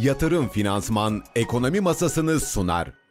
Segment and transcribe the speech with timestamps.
[0.00, 3.03] Yatırım Finansman Ekonomi Masasını sunar.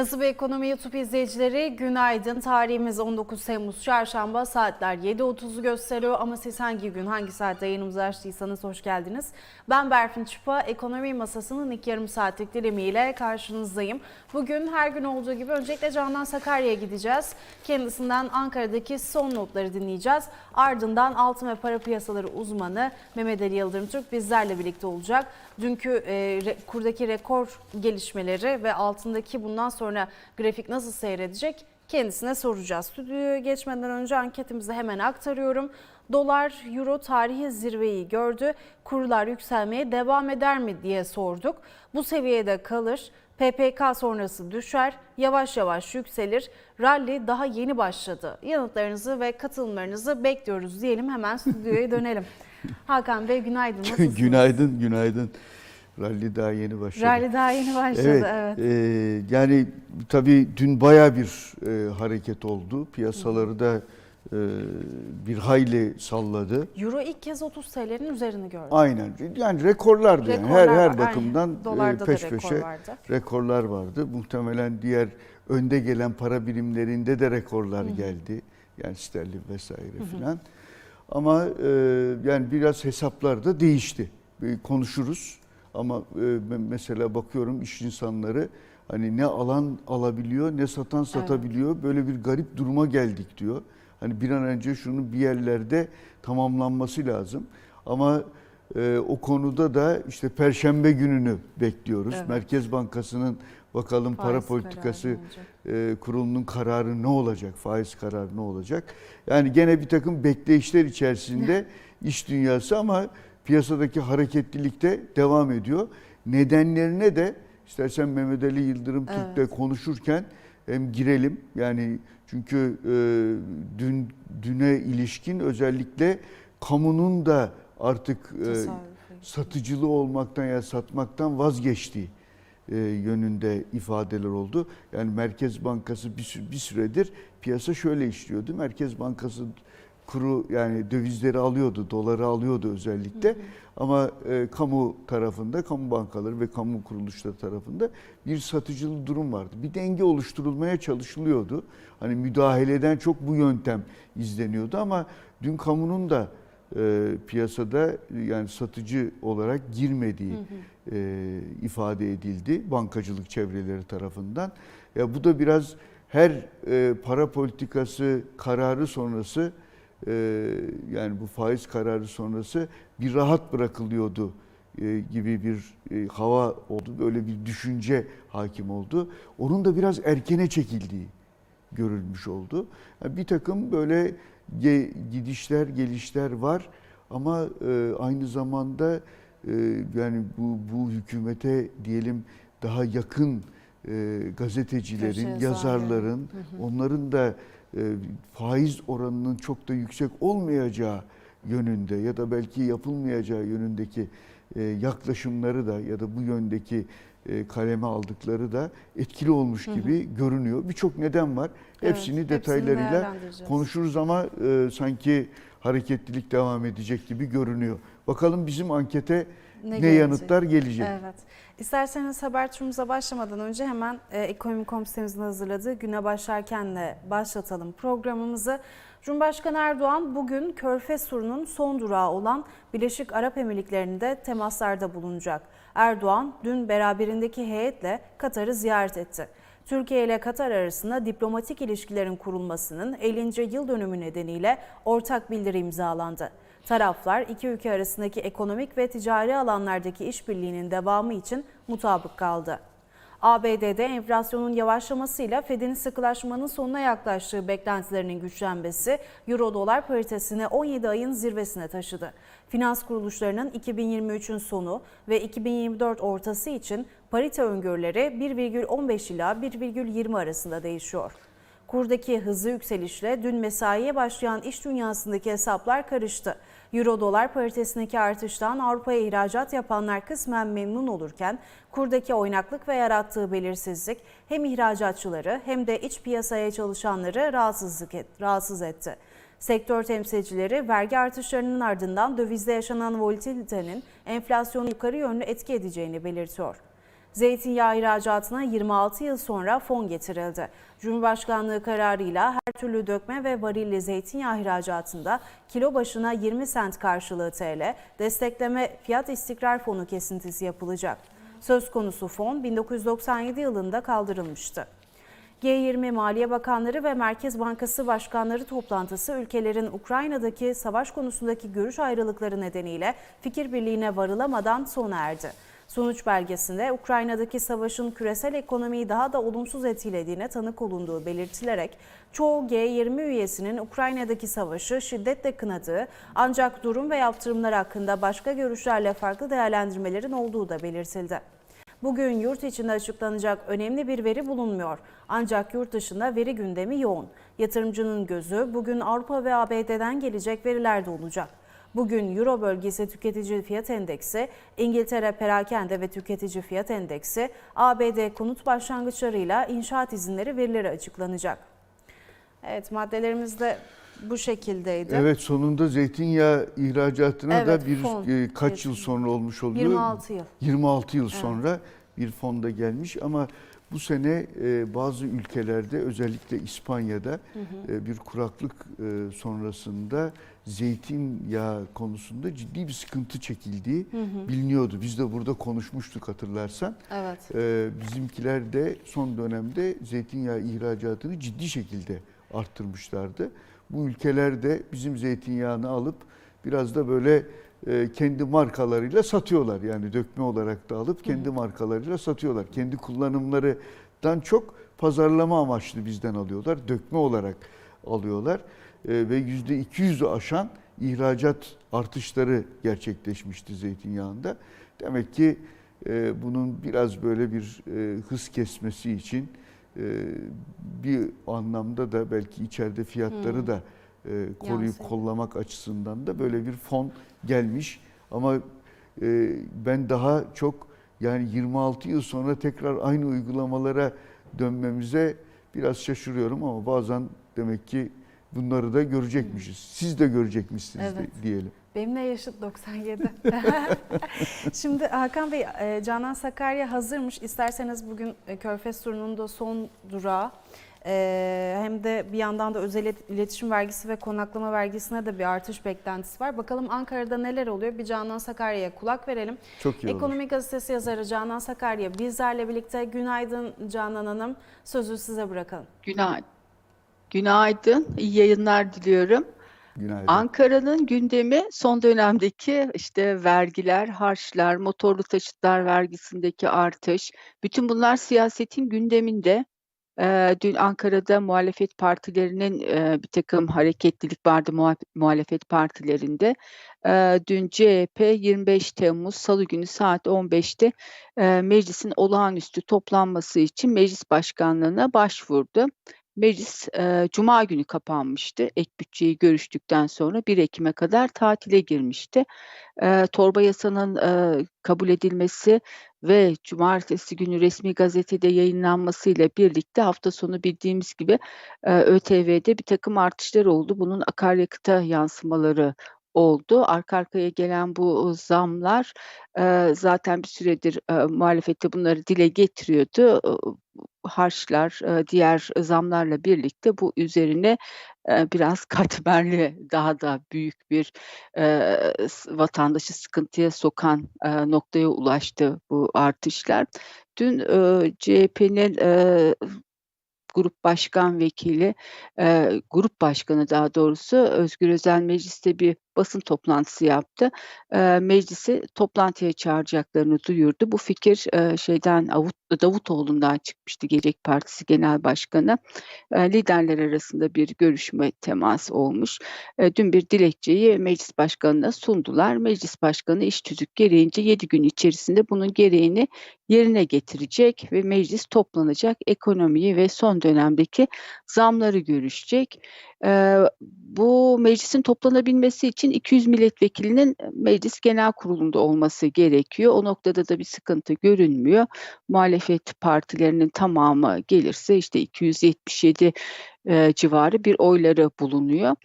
[0.00, 2.40] Nasıl bir ekonomi YouTube izleyicileri günaydın.
[2.40, 8.64] Tarihimiz 19 Temmuz Çarşamba saatler 7.30'u gösteriyor ama siz hangi gün hangi saatte yayınımızı açtıysanız
[8.64, 9.28] hoş geldiniz.
[9.68, 14.00] Ben Berfin Çıpa ekonomi masasının ilk yarım saatlik dilimiyle karşınızdayım.
[14.34, 17.32] Bugün her gün olduğu gibi öncelikle Canan Sakarya'ya gideceğiz.
[17.64, 20.24] Kendisinden Ankara'daki son notları dinleyeceğiz.
[20.54, 25.26] Ardından altın ve para piyasaları uzmanı Mehmet Ali Yıldırım Türk bizlerle birlikte olacak.
[25.60, 29.89] Dünkü e, kurdaki rekor gelişmeleri ve altındaki bundan sonra
[30.36, 32.86] grafik nasıl seyredecek kendisine soracağız.
[32.86, 35.70] Stüdyoya geçmeden önce anketimizi hemen aktarıyorum.
[36.12, 38.52] Dolar, euro tarihi zirveyi gördü.
[38.84, 41.56] Kurlar yükselmeye devam eder mi diye sorduk.
[41.94, 43.10] Bu seviyede kalır.
[43.38, 46.50] PPK sonrası düşer, yavaş yavaş yükselir.
[46.80, 48.38] Rally daha yeni başladı.
[48.42, 51.10] Yanıtlarınızı ve katılımlarınızı bekliyoruz diyelim.
[51.10, 52.24] Hemen stüdyoya dönelim.
[52.86, 53.78] Hakan Bey günaydın.
[53.78, 54.14] Nasılsınız?
[54.14, 55.30] günaydın, günaydın.
[56.00, 57.04] Rally daha yeni başladı.
[57.04, 58.08] Rally daha yeni başladı.
[58.08, 58.58] Evet, Evet.
[58.58, 59.66] e, yani
[60.08, 62.84] tabii dün baya bir e, hareket oldu.
[62.92, 63.82] Piyasaları da
[64.32, 64.36] e,
[65.26, 66.68] bir hayli salladı.
[66.76, 68.68] Euro ilk kez 30 TL'nin üzerini gördü.
[68.70, 69.08] Aynen.
[69.36, 70.42] Yani rekorlardı yani.
[70.42, 71.94] Rekorlar Her her var, bakımdan aynen.
[71.94, 72.90] e, peş rekor peşe vardı.
[73.10, 74.06] rekorlar vardı.
[74.06, 75.08] Muhtemelen diğer
[75.48, 78.42] önde gelen para birimlerinde de rekorlar geldi.
[78.84, 80.40] Yani sterlin vesaire filan.
[81.08, 81.68] Ama e,
[82.24, 84.10] yani biraz hesaplar da değişti.
[84.42, 85.39] E, konuşuruz
[85.74, 88.48] ama e, mesela bakıyorum iş insanları
[88.88, 91.82] hani ne alan alabiliyor ne satan satabiliyor.
[91.82, 93.62] Böyle bir garip duruma geldik diyor.
[94.00, 95.88] Hani bir an önce şunun bir yerlerde
[96.22, 97.46] tamamlanması lazım.
[97.86, 98.22] Ama
[98.76, 102.14] e, o konuda da işte Perşembe gününü bekliyoruz.
[102.16, 102.28] Evet.
[102.28, 103.38] Merkez Bankası'nın
[103.74, 105.46] bakalım para Faiz politikası ne olacak?
[105.66, 108.94] e, kurulunun kararı ne olacak, faiz kararı ne olacak?
[109.26, 111.66] Yani gene bir takım bekleyişler içerisinde
[112.02, 113.06] iş dünyası ama
[113.50, 115.88] piyasadaki hareketlilik de devam ediyor.
[116.26, 119.06] Nedenlerine de istersen Mehmet Ali Yıldırım
[119.36, 119.50] Evet.
[119.50, 120.24] konuşurken
[120.66, 121.40] hem girelim.
[121.54, 122.92] Yani çünkü e,
[123.78, 124.08] dün
[124.42, 126.18] düne ilişkin özellikle
[126.60, 128.54] kamunun da artık e,
[129.22, 132.08] satıcılı olmaktan ya satmaktan vazgeçtiği
[132.68, 134.68] e, yönünde ifadeler oldu.
[134.92, 137.12] Yani Merkez Bankası bir, bir süredir
[137.42, 138.54] piyasa şöyle işliyordu.
[138.54, 139.44] Merkez Bankası
[140.12, 143.36] kuru yani dövizleri alıyordu, doları alıyordu özellikle.
[143.76, 147.90] Ama e, kamu tarafında, kamu bankaları ve kamu kuruluşları tarafında
[148.26, 149.50] bir satıcılı durum vardı.
[149.62, 151.64] Bir denge oluşturulmaya çalışılıyordu.
[152.00, 153.82] Hani müdahaleden çok bu yöntem
[154.16, 155.06] izleniyordu ama
[155.42, 156.28] dün kamunun da
[156.76, 160.34] e, piyasada yani satıcı olarak girmediği
[160.92, 164.52] e, ifade edildi bankacılık çevreleri tarafından.
[164.96, 165.74] Ya bu da biraz
[166.08, 169.52] her e, para politikası kararı sonrası
[170.92, 172.68] yani bu faiz kararı sonrası
[173.00, 174.32] bir rahat bırakılıyordu
[174.78, 176.98] e, gibi bir e, hava oldu.
[176.98, 179.08] Böyle bir düşünce hakim oldu.
[179.38, 181.06] Onun da biraz erkene çekildiği
[181.72, 182.66] görülmüş oldu.
[183.04, 184.14] Yani bir takım böyle
[185.12, 186.68] gidişler, gelişler var
[187.10, 189.00] ama e, aynı zamanda
[189.94, 192.24] yani bu bu hükümete diyelim
[192.62, 193.42] daha yakın
[194.36, 195.44] gazetecilerin, Köşe yazarları.
[195.44, 196.28] yazarların,
[196.60, 197.34] onların da
[198.32, 201.02] faiz oranının çok da yüksek olmayacağı
[201.46, 204.06] yönünde ya da belki yapılmayacağı yönündeki
[204.56, 206.86] e, yaklaşımları da ya da bu yöndeki
[207.26, 210.68] e, kaleme aldıkları da etkili olmuş gibi görünüyor.
[210.68, 211.50] Birçok neden var.
[211.82, 213.48] Evet, Hepsini hepsini detaylarıyla değerlendireceğiz.
[213.48, 215.28] konuşuruz ama e, sanki
[215.60, 217.78] hareketlilik devam edecek gibi görünüyor.
[218.06, 219.26] Bakalım bizim ankete
[219.64, 220.00] ne, gelecek?
[220.00, 220.86] yanıtlar gelecek.
[221.02, 221.14] Evet.
[221.58, 228.60] İsterseniz haber turumuza başlamadan önce hemen e, Ekonomi Komisyonumuzun hazırladığı güne başlarkenle başlatalım programımızı.
[229.02, 232.44] Cumhurbaşkanı Erdoğan bugün Körfez turunun son durağı olan
[232.74, 235.42] Birleşik Arap Emirlikleri'nde temaslarda bulunacak.
[235.74, 239.28] Erdoğan dün beraberindeki heyetle Katar'ı ziyaret etti.
[239.66, 243.54] Türkiye ile Katar arasında diplomatik ilişkilerin kurulmasının 50.
[243.54, 246.30] yıl dönümü nedeniyle ortak bildiri imzalandı.
[246.66, 252.60] Taraflar iki ülke arasındaki ekonomik ve ticari alanlardaki işbirliğinin devamı için mutabık kaldı.
[253.22, 258.98] ABD'de enflasyonun yavaşlamasıyla Fed'in sıkılaşmanın sonuna yaklaştığı beklentilerinin güçlenmesi
[259.28, 262.14] Euro dolar paritesini 17 ayın zirvesine taşıdı.
[262.48, 271.12] Finans kuruluşlarının 2023'ün sonu ve 2024 ortası için parite öngörüleri 1,15 ila 1,20 arasında değişiyor.
[271.70, 276.36] Kurdaki hızlı yükselişle dün mesaiye başlayan iş dünyasındaki hesaplar karıştı.
[276.72, 281.38] Euro dolar paritesindeki artıştan Avrupa'ya ihracat yapanlar kısmen memnun olurken
[281.70, 288.62] kurdaki oynaklık ve yarattığı belirsizlik hem ihracatçıları hem de iç piyasaya çalışanları rahatsızlık et, rahatsız
[288.62, 288.96] etti.
[289.38, 296.69] Sektör temsilcileri vergi artışlarının ardından dövizde yaşanan volatilitenin enflasyonu yukarı yönlü etki edeceğini belirtiyor.
[297.12, 300.48] Zeytinyağı ihracatına 26 yıl sonra fon getirildi.
[300.78, 307.74] Cumhurbaşkanlığı kararıyla her türlü dökme ve varilli zeytinyağı ihracatında kilo başına 20 sent karşılığı TL,
[307.98, 310.98] destekleme fiyat istikrar fonu kesintisi yapılacak.
[311.40, 314.66] Söz konusu fon 1997 yılında kaldırılmıştı.
[315.42, 322.94] G20 Maliye Bakanları ve Merkez Bankası Başkanları toplantısı ülkelerin Ukrayna'daki savaş konusundaki görüş ayrılıkları nedeniyle
[323.20, 325.32] fikir birliğine varılamadan sona erdi.
[325.70, 331.76] Sonuç belgesinde Ukrayna'daki savaşın küresel ekonomiyi daha da olumsuz etkilediğine tanık olunduğu belirtilerek
[332.12, 339.30] çoğu G20 üyesinin Ukrayna'daki savaşı şiddetle kınadığı ancak durum ve yaptırımlar hakkında başka görüşlerle farklı
[339.30, 341.20] değerlendirmelerin olduğu da belirtildi.
[341.82, 344.78] Bugün yurt içinde açıklanacak önemli bir veri bulunmuyor.
[345.08, 347.08] Ancak yurt dışında veri gündemi yoğun.
[347.38, 351.39] Yatırımcının gözü bugün Avrupa ve ABD'den gelecek verilerde olacak.
[351.74, 354.28] Bugün Euro bölgesi tüketici fiyat endeksi,
[354.58, 361.38] İngiltere perakende ve tüketici fiyat endeksi, ABD konut başlangıçlarıyla inşaat izinleri verileri açıklanacak.
[362.42, 363.58] Evet maddelerimiz de
[364.10, 364.94] bu şekildeydi.
[364.94, 369.70] Evet sonunda zeytinyağı ihracatına Evet, da bir fon e, kaç yıl sonra olmuş oluyor?
[369.70, 370.24] 26 yıl.
[370.40, 371.60] 26 yıl sonra
[371.98, 373.28] bir fonda gelmiş ama
[373.72, 377.20] bu sene e, bazı ülkelerde özellikle İspanya'da
[377.68, 380.12] e, bir kuraklık e, sonrasında
[380.46, 383.86] zeytinyağı konusunda ciddi bir sıkıntı çekildiği
[384.28, 384.78] biliniyordu.
[384.80, 386.76] Biz de burada konuşmuştuk hatırlarsan.
[386.90, 387.18] Evet.
[387.34, 391.98] E, bizimkiler de son dönemde zeytinyağı ihracatını ciddi şekilde
[392.34, 393.30] arttırmışlardı.
[393.70, 395.96] Bu ülkeler de bizim zeytinyağını alıp
[396.44, 397.26] biraz da böyle
[397.66, 399.62] e, kendi markalarıyla satıyorlar.
[399.62, 402.46] Yani dökme olarak da alıp kendi markalarıyla satıyorlar.
[402.46, 406.68] Kendi kullanımlarından çok pazarlama amaçlı bizden alıyorlar.
[406.68, 407.36] Dökme olarak
[407.86, 408.40] alıyorlar.
[408.88, 410.50] E, ve yüzde 200'ü aşan
[410.80, 414.36] ihracat artışları gerçekleşmişti zeytinyağında.
[414.80, 415.38] Demek ki
[415.86, 419.28] e, bunun biraz böyle bir e, hız kesmesi için
[420.82, 423.62] bir anlamda da belki içeride fiyatları da
[424.06, 426.92] e, koruyup kollamak açısından da böyle bir fon
[427.24, 427.80] gelmiş.
[428.10, 428.38] Ama
[429.66, 430.66] ben daha çok
[431.00, 433.92] yani 26 yıl sonra tekrar aynı uygulamalara
[434.38, 435.16] dönmemize
[435.54, 437.02] biraz şaşırıyorum ama bazen
[437.36, 437.92] demek ki
[438.32, 439.56] bunları da görecekmişiz.
[439.58, 441.10] Siz de görecekmişsiniz de Evet.
[441.22, 441.52] diyelim.
[441.74, 443.02] Benimle yaşıt 97.
[444.52, 447.22] Şimdi Hakan Bey, e, Canan Sakarya hazırmış.
[447.22, 450.30] İsterseniz bugün e, Körfez turunun da son durağı.
[450.86, 455.24] e, Hem de bir yandan da özel ilet- iletişim vergisi ve konaklama vergisine de bir
[455.24, 456.36] artış beklentisi var.
[456.38, 457.78] Bakalım Ankara'da neler oluyor?
[457.78, 459.38] Bir Canan Sakarya'ya kulak verelim.
[459.62, 459.96] Çok iyi olur.
[459.96, 462.84] Ekonomi Gazetesi yazarı Canan Sakarya bizlerle birlikte.
[462.84, 464.36] Günaydın Canan Hanım.
[464.64, 465.66] Sözü size bırakalım.
[465.82, 466.24] Günaydın.
[467.10, 469.24] Günaydın, iyi yayınlar diliyorum.
[469.76, 470.06] Günaydın.
[470.06, 477.10] Ankara'nın gündemi son dönemdeki işte vergiler, harçlar, motorlu taşıtlar vergisindeki artış,
[477.42, 479.44] bütün bunlar siyasetin gündeminde.
[480.00, 486.34] Ee, dün Ankara'da muhalefet partilerinin e, bir takım hareketlilik vardı muha- muhalefet partilerinde.
[486.86, 490.72] Ee, dün CHP 25 Temmuz Salı günü saat 15'te
[491.16, 495.66] e, meclisin olağanüstü toplanması için meclis başkanlığına başvurdu.
[496.20, 498.50] Meclis e, Cuma günü kapanmıştı.
[498.56, 502.24] Ek bütçeyi görüştükten sonra 1 Ekim'e kadar tatile girmişti.
[502.82, 505.60] E, torba yasanın e, kabul edilmesi
[506.02, 511.18] ve Cumartesi günü resmi gazetede yayınlanmasıyla birlikte hafta sonu bildiğimiz gibi
[511.64, 513.78] e, ÖTV'de bir takım artışlar oldu.
[513.78, 515.74] Bunun akaryakıta yansımaları
[516.14, 516.64] oldu.
[516.66, 518.92] Arka arkaya gelen bu zamlar
[519.72, 523.20] zaten bir süredir e, muhalefette bunları dile getiriyordu.
[524.04, 527.58] Harçlar, diğer zamlarla birlikte bu üzerine
[528.08, 530.92] biraz katmerli, daha da büyük bir
[532.28, 534.08] vatandaşı sıkıntıya sokan
[534.46, 536.66] noktaya ulaştı bu artışlar.
[537.18, 538.76] Dün e, CHP'nin
[540.34, 541.74] grup başkan vekili,
[542.20, 547.30] e, grup başkanı daha doğrusu Özgür Özel mecliste bir basın toplantısı yaptı.
[547.74, 550.72] Eee, meclisi toplantıya çağıracaklarını duyurdu.
[550.72, 555.58] Bu fikir, eee, şeyden Avut Davutoğlu'ndan çıkmıştı, Gelecek Partisi Genel Başkanı.
[556.14, 559.18] Eee, liderler arasında bir görüşme, temas olmuş.
[559.60, 562.36] Eee, dün bir dilekçeyi meclis başkanına sundular.
[562.36, 566.08] Meclis başkanı iş tüzük gereğince 7 gün içerisinde bunun gereğini
[566.48, 568.96] yerine getirecek ve meclis toplanacak.
[569.06, 570.88] Ekonomiyi ve son dönemdeki
[571.26, 572.60] zamları görüşecek.
[573.04, 579.72] Eee, bu meclisin toplanabilmesi için 200 milletvekilinin meclis genel kurulunda olması gerekiyor.
[579.72, 581.66] O noktada da bir sıkıntı görünmüyor.
[582.08, 586.12] Muhalefet partilerinin tamamı gelirse işte 277
[586.66, 588.76] eee, civarı bir oyları bulunuyor.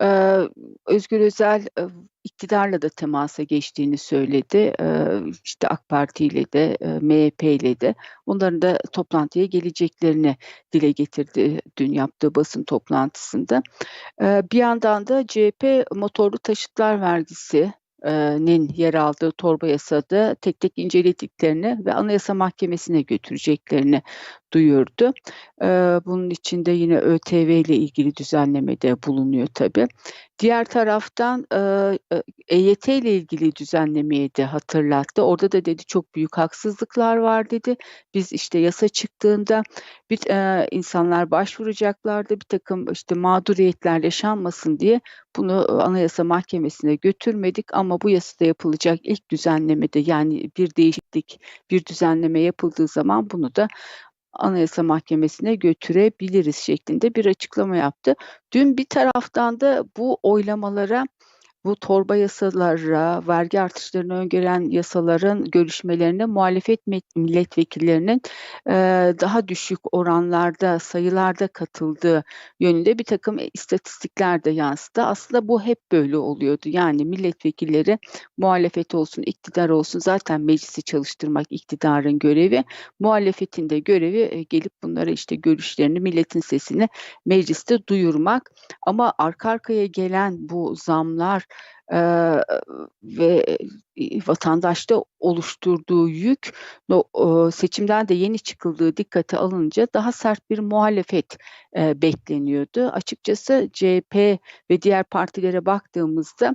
[0.00, 0.48] Eee,
[0.86, 1.86] Özgür Özel eee,
[2.24, 4.72] iktidarla da temasa geçtiğini söyledi.
[4.80, 7.94] Eee, işte AK Parti ile de eee, MHP ile de
[8.26, 10.36] onların da toplantıya geleceklerini
[10.72, 13.62] dile getirdi dün yaptığı basın toplantısında.
[14.22, 17.72] Eee, bir yandan da CHP motorlu taşıtlar vergisi
[18.38, 24.02] nin yer aldığı torba yasada tek tek incelediklerini ve Anayasa Mahkemesi'ne götüreceklerini
[24.52, 25.12] duyurdu.
[26.06, 29.86] Bunun içinde yine ÖTV ile ilgili düzenlemede bulunuyor tabii.
[30.38, 35.22] Diğer taraftan eee, e EYT ile ilgili düzenlemeyi de hatırlattı.
[35.22, 37.76] Orada da dedi çok büyük haksızlıklar var dedi.
[38.14, 39.62] Biz işte yasa çıktığında
[40.10, 40.18] bir
[40.70, 42.34] insanlar başvuracaklardı.
[42.34, 45.00] Birtakım işte mağduriyetler yaşanmasın diye
[45.36, 51.40] bunu Anayasa Mahkemesi'ne götürmedik ama bu yasada yapılacak ilk düzenlemede yani bir değişiklik,
[51.70, 53.68] bir düzenleme yapıldığı zaman bunu da
[54.32, 58.14] Anayasa Mahkemesi'ne götürebiliriz şeklinde bir açıklama yaptı.
[58.52, 61.06] Dün bir taraftan da bu oylamalara,
[61.64, 66.80] bu torba yasalara, vergi artışlarını öngören yasaların görüşmelerine muhalefet
[67.16, 68.20] milletvekillerinin
[68.68, 72.24] eee, daha düşük oranlarda, sayılarda katıldığı
[72.60, 75.02] yönünde birtakım istatistikler de yansıdı.
[75.02, 76.62] Aslında bu hep böyle oluyordu.
[76.66, 77.98] Yani milletvekilleri
[78.38, 82.64] muhalefet olsun, iktidar olsun zaten meclisi çalıştırmak iktidarın görevi.
[83.00, 86.88] Muhalefetin de görevi eee, gelip bunlara işte görüşlerini, milletin sesini
[87.26, 88.50] mecliste duyurmak.
[88.86, 91.44] Ama arka arkaya gelen bu zamlar
[91.92, 92.42] eee,
[93.02, 93.58] ve
[94.26, 96.54] vatandaşta oluşturduğu yük
[96.90, 101.36] eee, seçimden de yeni çıkıldığı dikkate alınınca daha sert bir muhalefet
[101.76, 102.88] eee, bekleniyordu.
[102.88, 104.38] Açıkçası CHP
[104.70, 106.54] ve diğer partilere baktığımızda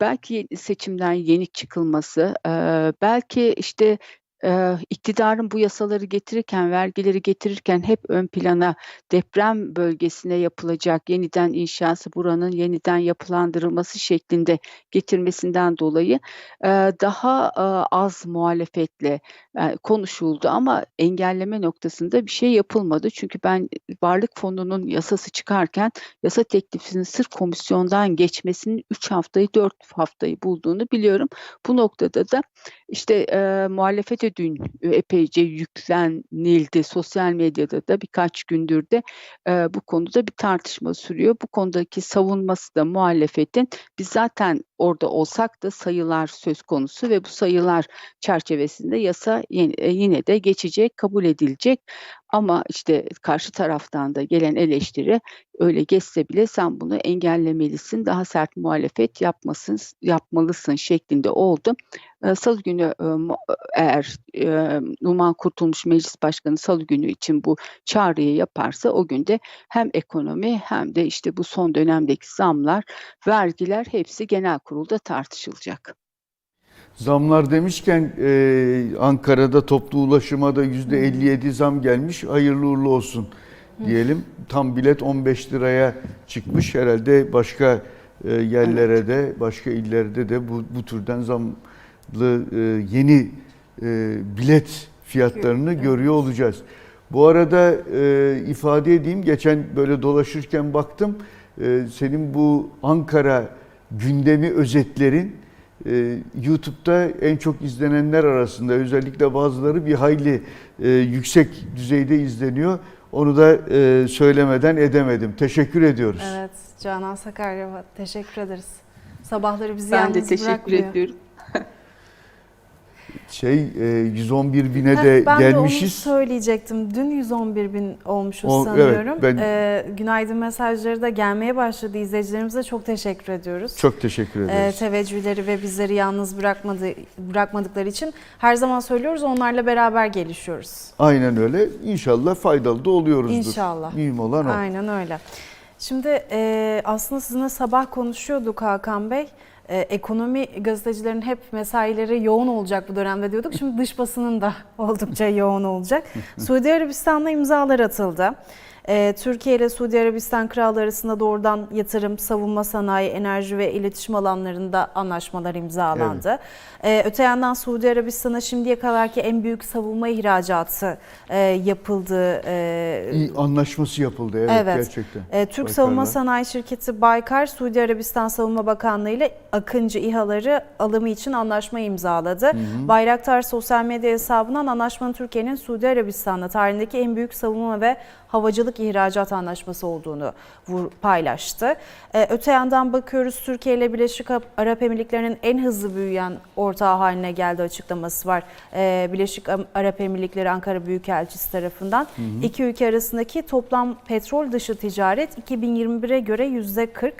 [0.00, 3.98] belki seçimden yenik çıkılması, eee, belki işte
[4.46, 8.74] eee, iktidarın bu yasaları getirirken, vergileri getirirken hep ön plana
[9.12, 14.58] deprem bölgesine yapılacak yeniden inşası, buranın yeniden yapılandırılması şeklinde
[14.90, 16.20] getirmesinden dolayı
[17.00, 17.50] daha
[17.92, 19.20] az muhalefetle
[19.82, 23.10] konuşuldu ama engelleme noktasında bir şey yapılmadı.
[23.10, 23.68] Çünkü ben
[24.02, 25.90] Varlık Fonu'nun yasası çıkarken
[26.22, 31.28] yasa teklifinin sırf komisyondan geçmesinin 3 haftayı 4 haftayı bulduğunu biliyorum.
[31.66, 32.42] Bu noktada da
[32.88, 36.82] işte eee, muhalefete dün epeyce yüklenildi.
[36.84, 39.02] Sosyal medyada da birkaç gündür de
[39.48, 41.36] eee, bu konuda bir tartışma sürüyor.
[41.42, 47.28] Bu konudaki savunması da muhalefetin biz zaten orada olsak da sayılar söz konusu ve bu
[47.28, 47.86] sayılar
[48.20, 51.80] çerçevesinde yasa yine, yine de geçecek, kabul edilecek.
[52.36, 55.20] Ama işte karşı taraftan da gelen eleştiri
[55.58, 61.74] öyle geçse bile sen bunu engellemelisin, daha sert muhalefet yapmasın, yapmalısın şeklinde oldu.
[62.24, 63.36] Eee, Salı günü mu
[63.76, 69.40] eğer eee, Numan Kurtulmuş Meclis Başkanı Salı günü için bu çağrıyı yaparsa o gün de
[69.70, 72.84] hem ekonomi hem de işte bu son dönemdeki zamlar,
[73.28, 75.96] vergiler hepsi genel kurulda tartışılacak.
[76.96, 82.24] Zamlar demişken e, Ankara'da toplu ulaşıma da %57 zam gelmiş.
[82.24, 83.28] Hayırlı uğurlu olsun
[83.86, 84.24] diyelim.
[84.48, 85.94] Tam bilet 15 liraya
[86.26, 86.74] çıkmış.
[86.74, 87.82] Herhalde başka
[88.24, 92.58] e, yerlere de başka illerde de bu, bu türden zamlı e,
[92.90, 93.30] yeni
[93.82, 96.56] e, bilet fiyatlarını görüyor olacağız.
[97.10, 101.16] Bu arada e, ifade edeyim geçen böyle dolaşırken baktım
[101.60, 103.48] e, senin bu Ankara
[103.90, 105.45] gündemi özetlerin
[105.86, 110.42] e, YouTube'da en çok izlenenler arasında özellikle bazıları bir hayli
[110.82, 112.78] e, yüksek düzeyde izleniyor.
[113.12, 115.34] Onu da e, söylemeden edemedim.
[115.38, 116.22] Teşekkür ediyoruz.
[116.38, 118.68] Evet, Canan Sakarya'ya teşekkür ederiz.
[119.22, 120.90] Sabahları bizi Ben yalnız de teşekkür bırakmıyor.
[120.90, 121.14] ediyorum.
[123.30, 125.94] Şey e, 111 bine Heh, de ben de onu gelmişiz.
[125.94, 126.94] söyleyecektim.
[126.94, 129.08] Dün 111 bin olmuşuz O- sanıyorum.
[129.08, 131.98] evet, ben- Ee, günaydın mesajları da gelmeye başladı.
[131.98, 133.76] İzleyicilerimize çok teşekkür ediyoruz.
[133.76, 134.78] Çok teşekkür Ee, ederiz.
[134.78, 136.86] teveccühleri ve bizleri yalnız bırakmadı,
[137.18, 140.84] bırakmadıkları için her zaman söylüyoruz onlarla beraber gelişiyoruz.
[140.98, 141.68] Aynen öyle.
[141.84, 143.36] İnşallah faydalı da oluyoruzdur.
[143.36, 143.94] İnşallah.
[143.94, 144.50] Mühim olan o.
[144.50, 145.18] Aynen öyle.
[145.78, 149.28] Şimdi e, aslında sizinle sabah konuşuyorduk Hakan Bey.
[149.68, 153.54] E, ekonomi gazetecilerin hep mesaileri yoğun olacak bu dönemde diyorduk.
[153.54, 156.04] Şimdi dış basının da oldukça yoğun olacak.
[156.38, 158.34] Suudi Arabistan'la imzalar atıldı.
[158.88, 164.90] E, Türkiye ile Suudi Arabistan Krallığı arasında doğrudan yatırım, savunma sanayi, enerji ve iletişim alanlarında
[164.94, 166.38] anlaşmalar imzalandı.
[166.84, 172.42] E, öte yandan Suudi Arabistan'a şimdiye kadarki en büyük savunma ihracatı e, yapıldı.
[172.46, 174.76] E, anlaşması yapıldı evet, Evet.
[174.76, 175.20] gerçekten.
[175.32, 175.74] e, Türk Baykar'la.
[175.74, 182.52] Savunma Sanayi Şirketi Baykar, Suudi Arabistan Savunma Bakanlığı ile Akıncı İHA'ları alımı için anlaşma imzaladı.
[182.88, 187.96] Bayraktar sosyal medya hesabından anlaşmanın Türkiye'nin Suudi Arabistan'la tarihindeki en büyük savunma ve
[188.36, 190.32] havacılık ihracat anlaşması olduğunu
[191.00, 191.74] paylaştı.
[192.14, 197.62] E, öte yandan bakıyoruz Türkiye ile Birleşik Arap Emirlikleri'nin en hızlı büyüyen ortağı haline geldi
[197.62, 198.42] açıklaması var.
[198.74, 202.06] E, Birleşik Arap Emirlikleri Ankara Büyükelçisi tarafından.
[202.42, 207.12] İki ülke arasındaki toplam petrol dışı ticaret 2021'e göre %40,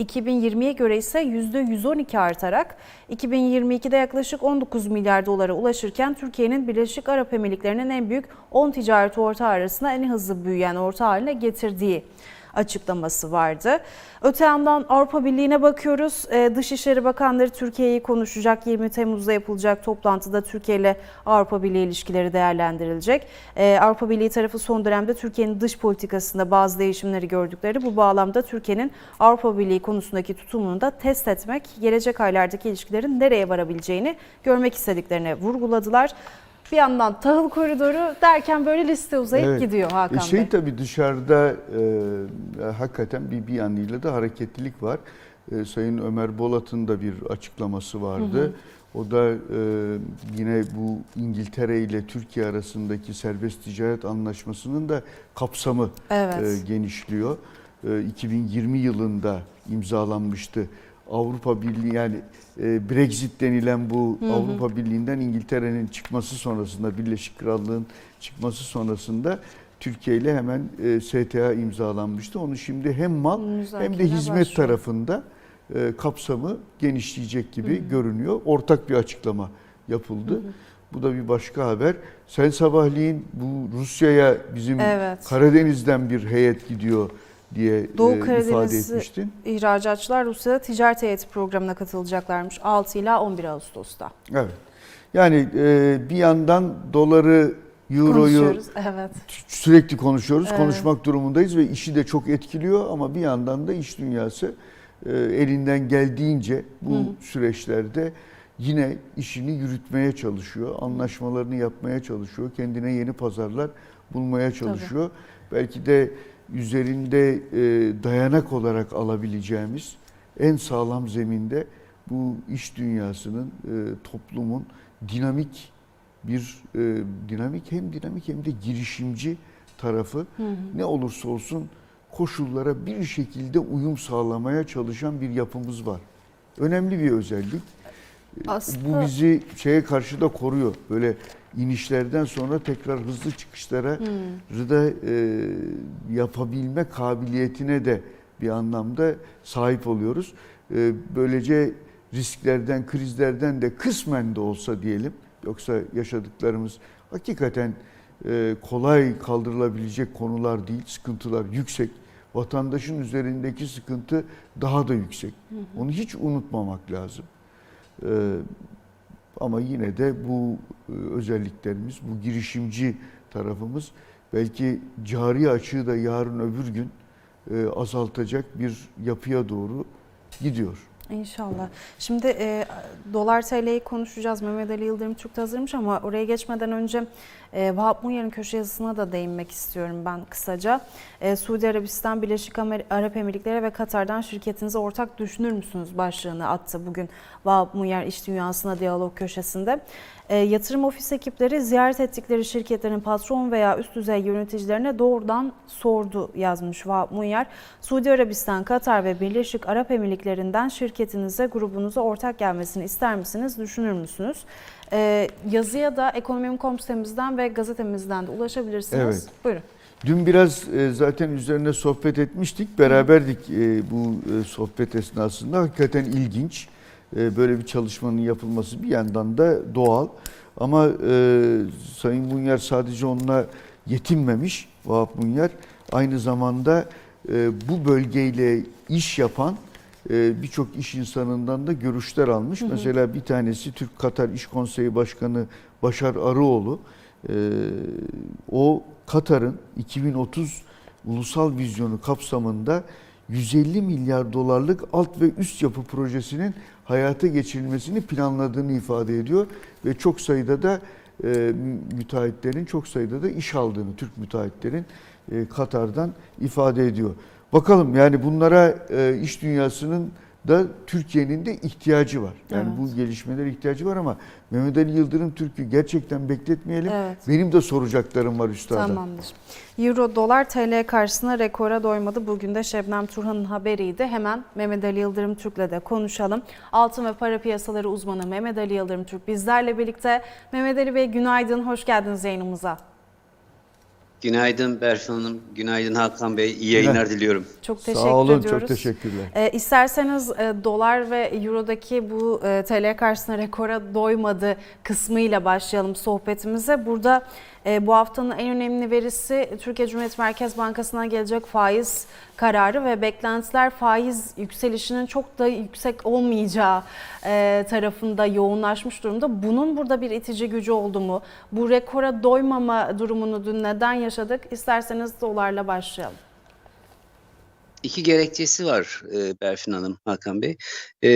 [0.00, 2.76] 2020'ye göre ise %112 artarak
[3.10, 9.48] 2022'de yaklaşık 19 milyar dolara ulaşırken Türkiye'nin Birleşik Arap Emirlikleri'nin en büyük 10 ticaret ortağı
[9.48, 12.04] arasında en hızlı büyüyen ortağı haline getirdiği
[12.56, 13.80] açıklaması vardı.
[14.22, 16.24] Öte yandan Avrupa Birliği'ne bakıyoruz.
[16.32, 18.66] Ee, Dışişleri Bakanları Türkiye'yi konuşacak.
[18.66, 20.96] 20 Temmuz'da yapılacak toplantıda Türkiye ile
[21.26, 23.26] Avrupa Birliği ilişkileri değerlendirilecek.
[23.56, 28.92] Ee, Avrupa Birliği tarafı son dönemde Türkiye'nin dış politikasında bazı değişimleri gördükleri bu bağlamda Türkiye'nin
[29.20, 36.10] Avrupa Birliği konusundaki tutumunu da test etmek, gelecek aylardaki ilişkilerin nereye varabileceğini görmek istediklerini vurguladılar.
[36.74, 39.60] Bir yandan tahıl koridoru derken böyle liste uzayıp Evet.
[39.60, 40.48] gidiyor Hakan E şey Bey.
[40.48, 41.56] tabii dışarıda
[42.58, 44.98] e, hakikaten bir bir yanıyla da hareketlilik var.
[45.52, 48.52] E, Sayın Ömer Bolat'ın da bir açıklaması vardı.
[48.94, 49.36] O da e,
[50.38, 55.02] yine bu İngiltere ile Türkiye arasındaki serbest ticaret anlaşmasının da
[55.34, 56.42] kapsamı Evet.
[56.42, 57.36] e, genişliyor.
[57.88, 59.40] E, 2020 yılında
[59.70, 60.66] imzalanmıştı.
[61.10, 62.16] Avrupa Birliği yani
[62.60, 67.86] e, Brexit denilen bu Avrupa Birliği'nden İngiltere'nin çıkması sonrasında Birleşik Krallığın
[68.20, 69.38] çıkması sonrasında
[69.80, 72.40] Türkiye ile hemen e, STA imzalanmıştı.
[72.40, 73.40] Onu şimdi hem mal
[73.72, 74.68] hem de hizmet başlıyor.
[74.68, 75.24] tarafında
[75.74, 78.40] e, kapsamı genişleyecek gibi görünüyor.
[78.44, 79.50] Ortak bir açıklama
[79.88, 80.42] yapıldı.
[80.92, 81.96] Bu da bir başka haber.
[82.26, 85.24] Sen sabahleyin bu Rusya'ya bizim Evet.
[85.28, 87.10] Karadeniz'den bir heyet gidiyor
[87.54, 89.32] diye Doğu e, ifade etmiştin.
[89.44, 94.10] İhracatçılar Rusya'da ticaret heyeti programına katılacaklarmış 6 ila 11 Ağustos'ta.
[94.32, 94.50] Evet.
[95.14, 97.54] Yani e, bir yandan doları,
[97.90, 98.56] euroyu.
[98.76, 99.10] Evet.
[99.48, 100.58] sürekli konuşuyoruz, Evet.
[100.58, 104.54] konuşmak durumundayız ve işi de çok etkiliyor ama bir yandan da iş dünyası
[105.06, 108.12] e, elinden geldiğince bu süreçlerde
[108.58, 113.70] yine işini yürütmeye çalışıyor, anlaşmalarını yapmaya çalışıyor, kendine yeni pazarlar
[114.12, 115.10] bulmaya çalışıyor.
[115.52, 116.10] Belki de
[116.52, 119.96] üzerinde e, dayanak olarak alabileceğimiz
[120.40, 121.66] en sağlam zeminde
[122.10, 123.72] bu iş dünyasının, e,
[124.04, 124.66] toplumun
[125.08, 125.72] dinamik
[126.24, 126.78] bir e,
[127.28, 129.36] dinamik hem dinamik hem de girişimci
[129.78, 130.26] tarafı
[130.74, 131.68] ne olursa olsun
[132.12, 136.00] koşullara bir şekilde uyum sağlamaya çalışan bir yapımız var.
[136.58, 137.62] Önemli bir özellik.
[138.46, 140.74] Aslında- Bu bizi şeye karşı da koruyor.
[140.90, 141.16] Böyle
[141.58, 143.98] inişlerden sonra tekrar hızlı çıkışlara
[144.68, 145.44] da e,
[146.12, 148.00] yapabilme kabiliyetine de
[148.40, 150.34] bir anlamda sahip oluyoruz.
[150.74, 151.74] E, böylece
[152.14, 155.12] risklerden, krizlerden de kısmen de olsa diyelim.
[155.44, 156.78] Yoksa yaşadıklarımız
[157.10, 157.74] hakikaten
[158.28, 161.90] e, kolay kaldırılabilecek konular değil, sıkıntılar yüksek.
[162.34, 164.24] Vatandaşın üzerindeki sıkıntı
[164.60, 165.34] daha da yüksek.
[165.78, 167.24] Onu hiç unutmamak lazım.
[168.02, 168.36] Ee,
[169.40, 170.56] ama yine de bu
[170.88, 172.96] e, özelliklerimiz, bu girişimci
[173.30, 173.90] tarafımız
[174.32, 176.90] belki cari açığı da yarın öbür gün
[177.50, 179.84] e, azaltacak bir yapıya doğru
[180.40, 180.78] gidiyor.
[181.10, 181.68] İnşallah.
[181.98, 182.64] Şimdi e,
[183.12, 184.42] dolar TL'yi konuşacağız.
[184.42, 187.04] Mehmet Ali Yıldırım da hazırmış ama oraya geçmeden önce
[187.52, 190.80] e, Vahap Munyar'ın köşe yazısına da değinmek istiyorum ben kısaca.
[191.20, 192.58] E, Suudi Arabistan, Birleşik
[192.90, 197.08] Arap Emirlikleri ve Katar'dan şirketinizi ortak düşünür müsünüz başlığını attı bugün
[197.44, 199.80] Vahap Munyar İş Dünyası'na diyalog köşesinde.
[200.28, 206.86] E, yatırım ofis ekipleri ziyaret ettikleri şirketlerin patron veya üst düzey yöneticilerine doğrudan sordu yazmış
[206.86, 207.46] Vahap Munyar.
[207.80, 214.44] Suudi Arabistan, Katar ve Birleşik Arap Emirlikleri'nden şirketinize, grubunuza ortak gelmesini ister misiniz, düşünür müsünüz?
[214.92, 219.02] E, yazıya da ekonomim.com sitemizden ve gazetemizden de ulaşabilirsiniz.
[219.04, 219.44] Evet.
[219.44, 219.62] Buyurun.
[220.04, 222.78] Dün biraz e, zaten üzerine sohbet etmiştik.
[222.78, 225.58] Beraberdik e, bu e, sohbet esnasında.
[225.58, 226.68] Hakikaten ilginç.
[227.16, 230.08] E, Böyle bir çalışmanın yapılması bir yandan da doğal.
[230.56, 231.60] Ama e,
[231.96, 233.46] Sayın Munyar sadece onunla
[233.86, 234.68] yetinmemiş.
[234.86, 235.50] Vahap Munyar
[235.92, 236.88] aynı zamanda
[237.28, 239.56] e, bu bölgeyle iş yapan
[240.10, 242.62] e, birçok iş insanından da görüşler almış.
[242.62, 245.46] Mesela bir tanesi Türk Katar İş Konseyi Başkanı
[245.82, 246.78] Başar Arıoğlu.
[247.28, 247.34] E,
[248.52, 250.62] o Katar'ın 2030
[251.06, 252.84] ulusal vizyonu kapsamında
[253.28, 259.46] 150 milyar dolarlık alt ve üst yapı projesinin hayata geçirilmesini planladığını ifade ediyor
[259.84, 260.80] ve çok sayıda da
[261.24, 261.52] e,
[261.96, 264.84] müteahhitlerin çok sayıda da iş aldığını Türk müteahhitlerin
[265.32, 267.10] e, Katar'dan ifade ediyor.
[267.52, 270.10] Bakalım yani bunlara e, iş dünyasının
[270.48, 272.32] da Türkiye'nin de ihtiyacı var.
[272.50, 272.78] Yani Evet.
[272.92, 274.16] bu gelişmelere ihtiyacı var ama
[274.50, 276.92] Mehmet Ali Yıldırım Türk'ü gerçekten bekletmeyelim.
[276.92, 277.18] Evet.
[277.28, 278.86] Benim de soracaklarım var üstada.
[278.86, 279.26] Tamamdır.
[279.78, 282.26] Euro dolar TL karşısında rekora doymadı.
[282.26, 284.04] Bugün de Şebnem Turhan'ın haberiydi.
[284.06, 286.42] Hemen Mehmet Ali Yıldırım Türk'le de konuşalım.
[286.72, 290.22] Altın ve para piyasaları uzmanı Mehmet Ali Yıldırım Türk bizlerle birlikte.
[290.52, 292.78] Mehmet Ali Bey günaydın, hoş geldiniz yayınımıza.
[294.24, 296.52] Günaydın Berfin Hanım, günaydın Hakan Bey.
[296.52, 297.46] İyi yayınlar diliyorum.
[297.62, 298.60] Çok teşekkür Sağ olun, ediyoruz.
[298.60, 299.24] çok teşekkürler.
[299.34, 306.86] E, isterseniz e, dolar ve eurodaki bu e, TL karşısında rekora doymadı kısmıyla başlayalım sohbetimize.
[306.86, 307.22] Burada
[307.66, 314.30] bu haftanın en önemli verisi Türkiye Cumhuriyet Merkez Bankası'na gelecek faiz kararı ve beklentiler faiz
[314.36, 316.82] yükselişinin çok da yüksek olmayacağı
[317.26, 319.42] e, tarafında yoğunlaşmış durumda.
[319.42, 321.22] Bunun burada bir itici gücü oldu mu?
[321.52, 324.40] Bu rekora doymama durumunu dün neden yaşadık?
[324.50, 326.16] İsterseniz dolarla başlayalım.
[327.82, 330.56] İki gerekçesi var e, Berfin Hanım, Hakan Bey.
[331.04, 331.10] E,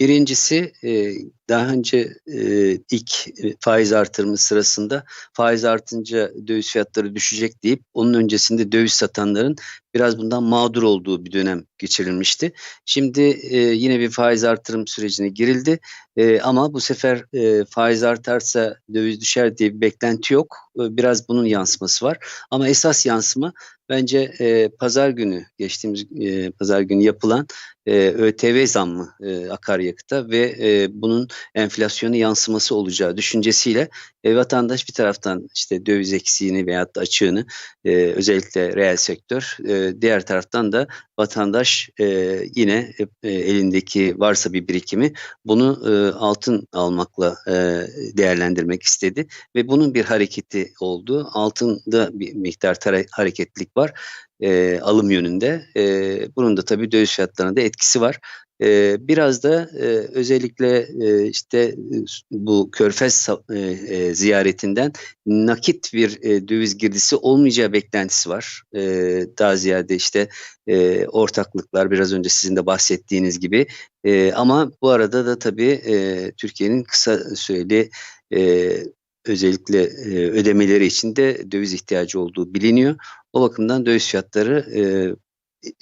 [0.00, 1.14] birincisi e,
[1.48, 8.14] daha önce e, ilk e, faiz artırımı sırasında faiz artınca döviz fiyatları düşecek deyip onun
[8.14, 9.56] öncesinde döviz satanların
[9.94, 12.52] biraz bundan mağdur olduğu bir dönem geçirilmişti.
[12.84, 13.20] Şimdi
[13.52, 15.78] yine bir faiz artırım sürecine girildi
[16.42, 17.24] ama bu sefer
[17.70, 20.56] faiz artarsa döviz düşer diye bir beklenti yok.
[20.76, 22.18] Biraz bunun yansıması var
[22.50, 23.52] ama esas yansıma
[23.88, 27.46] bence e, pazar günü geçtiğimiz e, pazar günü yapılan
[27.86, 33.88] e, ÖTV zammı e, akaryakıta ve e, bunun enflasyonu yansıması olacağı düşüncesiyle
[34.24, 37.46] e, vatandaş bir taraftan işte döviz eksiğini veyahut da açığını
[37.84, 40.86] e, özellikle reel sektör e, diğer taraftan da
[41.18, 45.12] vatandaş e, yine e, elindeki varsa bir birikimi
[45.44, 47.52] bunu e, altın almakla e,
[48.16, 51.28] değerlendirmek istedi ve bunun bir hareketi oldu.
[51.32, 52.76] Altında bir miktar
[53.10, 53.92] hareketlilik var
[54.40, 55.62] e, alım yönünde.
[55.76, 55.82] E,
[56.36, 58.18] bunun da tabii döviz fiyatlarına da etkisi var.
[58.62, 61.74] E, biraz da e, özellikle e, işte e,
[62.30, 64.92] bu Körfez e, e, ziyaretinden
[65.26, 68.62] nakit bir e, döviz girdisi olmayacağı beklentisi var.
[68.74, 68.80] E,
[69.38, 70.28] daha ziyade işte
[70.66, 73.66] e, ortaklıklar biraz önce sizin de bahsettiğiniz gibi.
[74.04, 77.90] E, ama bu arada da tabii e, Türkiye'nin kısa süreli
[78.34, 78.70] e,
[79.28, 82.96] özellikle e, ödemeleri için de döviz ihtiyacı olduğu biliniyor.
[83.32, 84.80] O bakımdan döviz fiyatları e,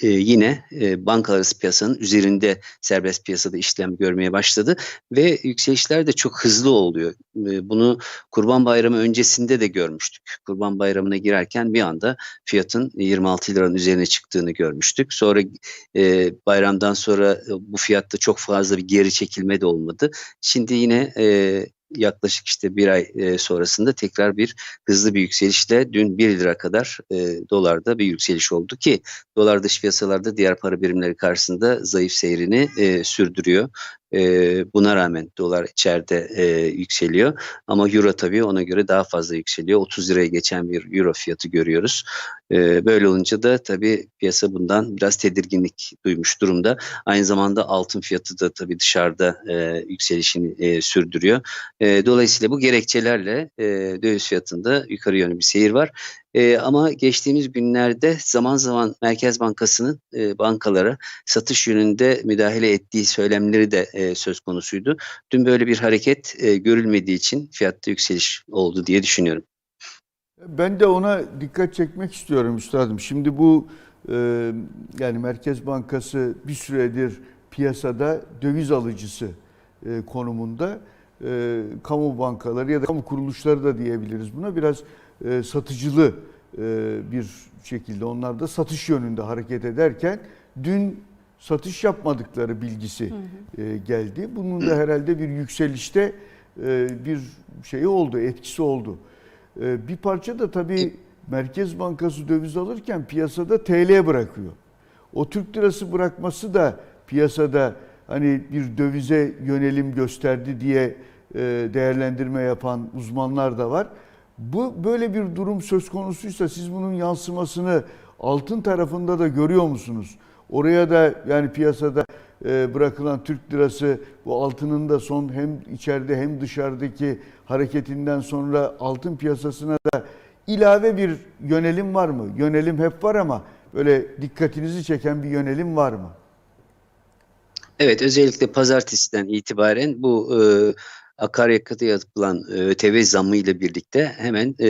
[0.02, 4.76] e, yine e, bankalar arası piyasanın üzerinde serbest piyasada işlem görmeye başladı
[5.12, 7.14] ve yükselişler de çok hızlı oluyor.
[7.37, 7.98] E, bunu
[8.30, 10.22] Kurban Bayramı öncesinde de görmüştük.
[10.46, 15.12] Kurban Bayramı'na girerken bir anda fiyatın 26 liranın üzerine çıktığını görmüştük.
[15.12, 15.40] Sonra
[15.96, 20.11] e, bayramdan sonra e, bu fiyatta çok fazla bir geri çekilme de olmadı.
[20.40, 26.18] Şimdi yine e, yaklaşık işte bir ay e, sonrasında tekrar bir hızlı bir yükselişle dün
[26.18, 27.16] 1 lira kadar e,
[27.51, 29.01] dolarda bir yükseliş oldu ki
[29.37, 33.68] dolar dış piyasalarda diğer para birimleri karşısında zayıf seyrini e, sürdürüyor.
[34.14, 39.80] E, buna rağmen dolar içeride e, yükseliyor ama euro tabii ona göre daha fazla yükseliyor.
[39.80, 42.04] 30 liraya geçen bir euro fiyatı görüyoruz.
[42.52, 46.76] E, böyle olunca da tabii piyasa bundan biraz tedirginlik duymuş durumda.
[47.06, 51.40] Aynı zamanda altın fiyatı da tabii dışarıda e, yükselişini e, sürdürüyor.
[51.80, 53.64] E, dolayısıyla bu gerekçelerle e,
[54.02, 55.90] döviz fiyatında yukarı yönlü bir seyir var.
[56.37, 63.70] E, ama geçtiğimiz günlerde zaman zaman Merkez Bankası'nın e, bankalara satış yönünde müdahale ettiği söylemleri
[63.70, 64.96] de e, söz konusuydu.
[65.31, 69.42] Dün böyle bir hareket e, görülmediği için fiyatta yükseliş oldu diye düşünüyorum.
[70.49, 73.01] Ben de ona dikkat çekmek istiyorum üstadım.
[73.01, 73.68] Şimdi bu
[74.09, 74.14] e,
[74.99, 77.20] yani Merkez Bankası bir süredir
[77.51, 79.29] piyasada döviz alıcısı
[79.87, 80.81] e, konumunda.
[81.24, 84.57] E, kamu bankaları ya da kamu kuruluşları da diyebiliriz buna.
[84.57, 84.83] Biraz
[85.24, 86.12] e, satıcılı
[86.59, 87.31] e, bir
[87.64, 90.20] şekilde onlar da satış yönünde hareket ederken
[90.64, 91.00] dün
[91.38, 93.12] satış yapmadıkları bilgisi
[93.59, 94.29] e, geldi.
[94.37, 96.12] Bunun da herhalde bir yükselişte
[96.62, 97.20] e, bir
[97.62, 98.98] şeyi oldu, etkisi oldu.
[99.61, 100.94] E, bir parça da tabii
[101.31, 104.52] Merkez Bankası döviz alırken piyasada TL bırakıyor.
[105.14, 106.76] O Türk lirası bırakması da
[107.07, 107.74] piyasada
[108.06, 110.96] hani bir dövize yönelim gösterdi diye
[111.34, 111.40] e,
[111.74, 113.86] değerlendirme yapan uzmanlar da var.
[114.38, 117.84] Bu böyle bir durum söz konusuysa siz bunun yansımasını
[118.20, 120.18] Altın tarafında da görüyor musunuz?
[120.50, 122.04] Oraya da yani piyasada
[122.44, 129.16] e, bırakılan Türk lirası bu altının da son hem içeride hem dışarıdaki hareketinden sonra altın
[129.16, 130.04] piyasasına da
[130.46, 132.26] ilave bir yönelim var mı?
[132.36, 133.42] Yönelim hep var ama
[133.74, 136.10] böyle dikkatinizi çeken bir yönelim var mı?
[137.78, 140.40] Evet, özellikle pazartesiden itibaren bu e,
[141.18, 144.68] akaryakıta yapılan e, ÖTV zammı ile birlikte hemen e,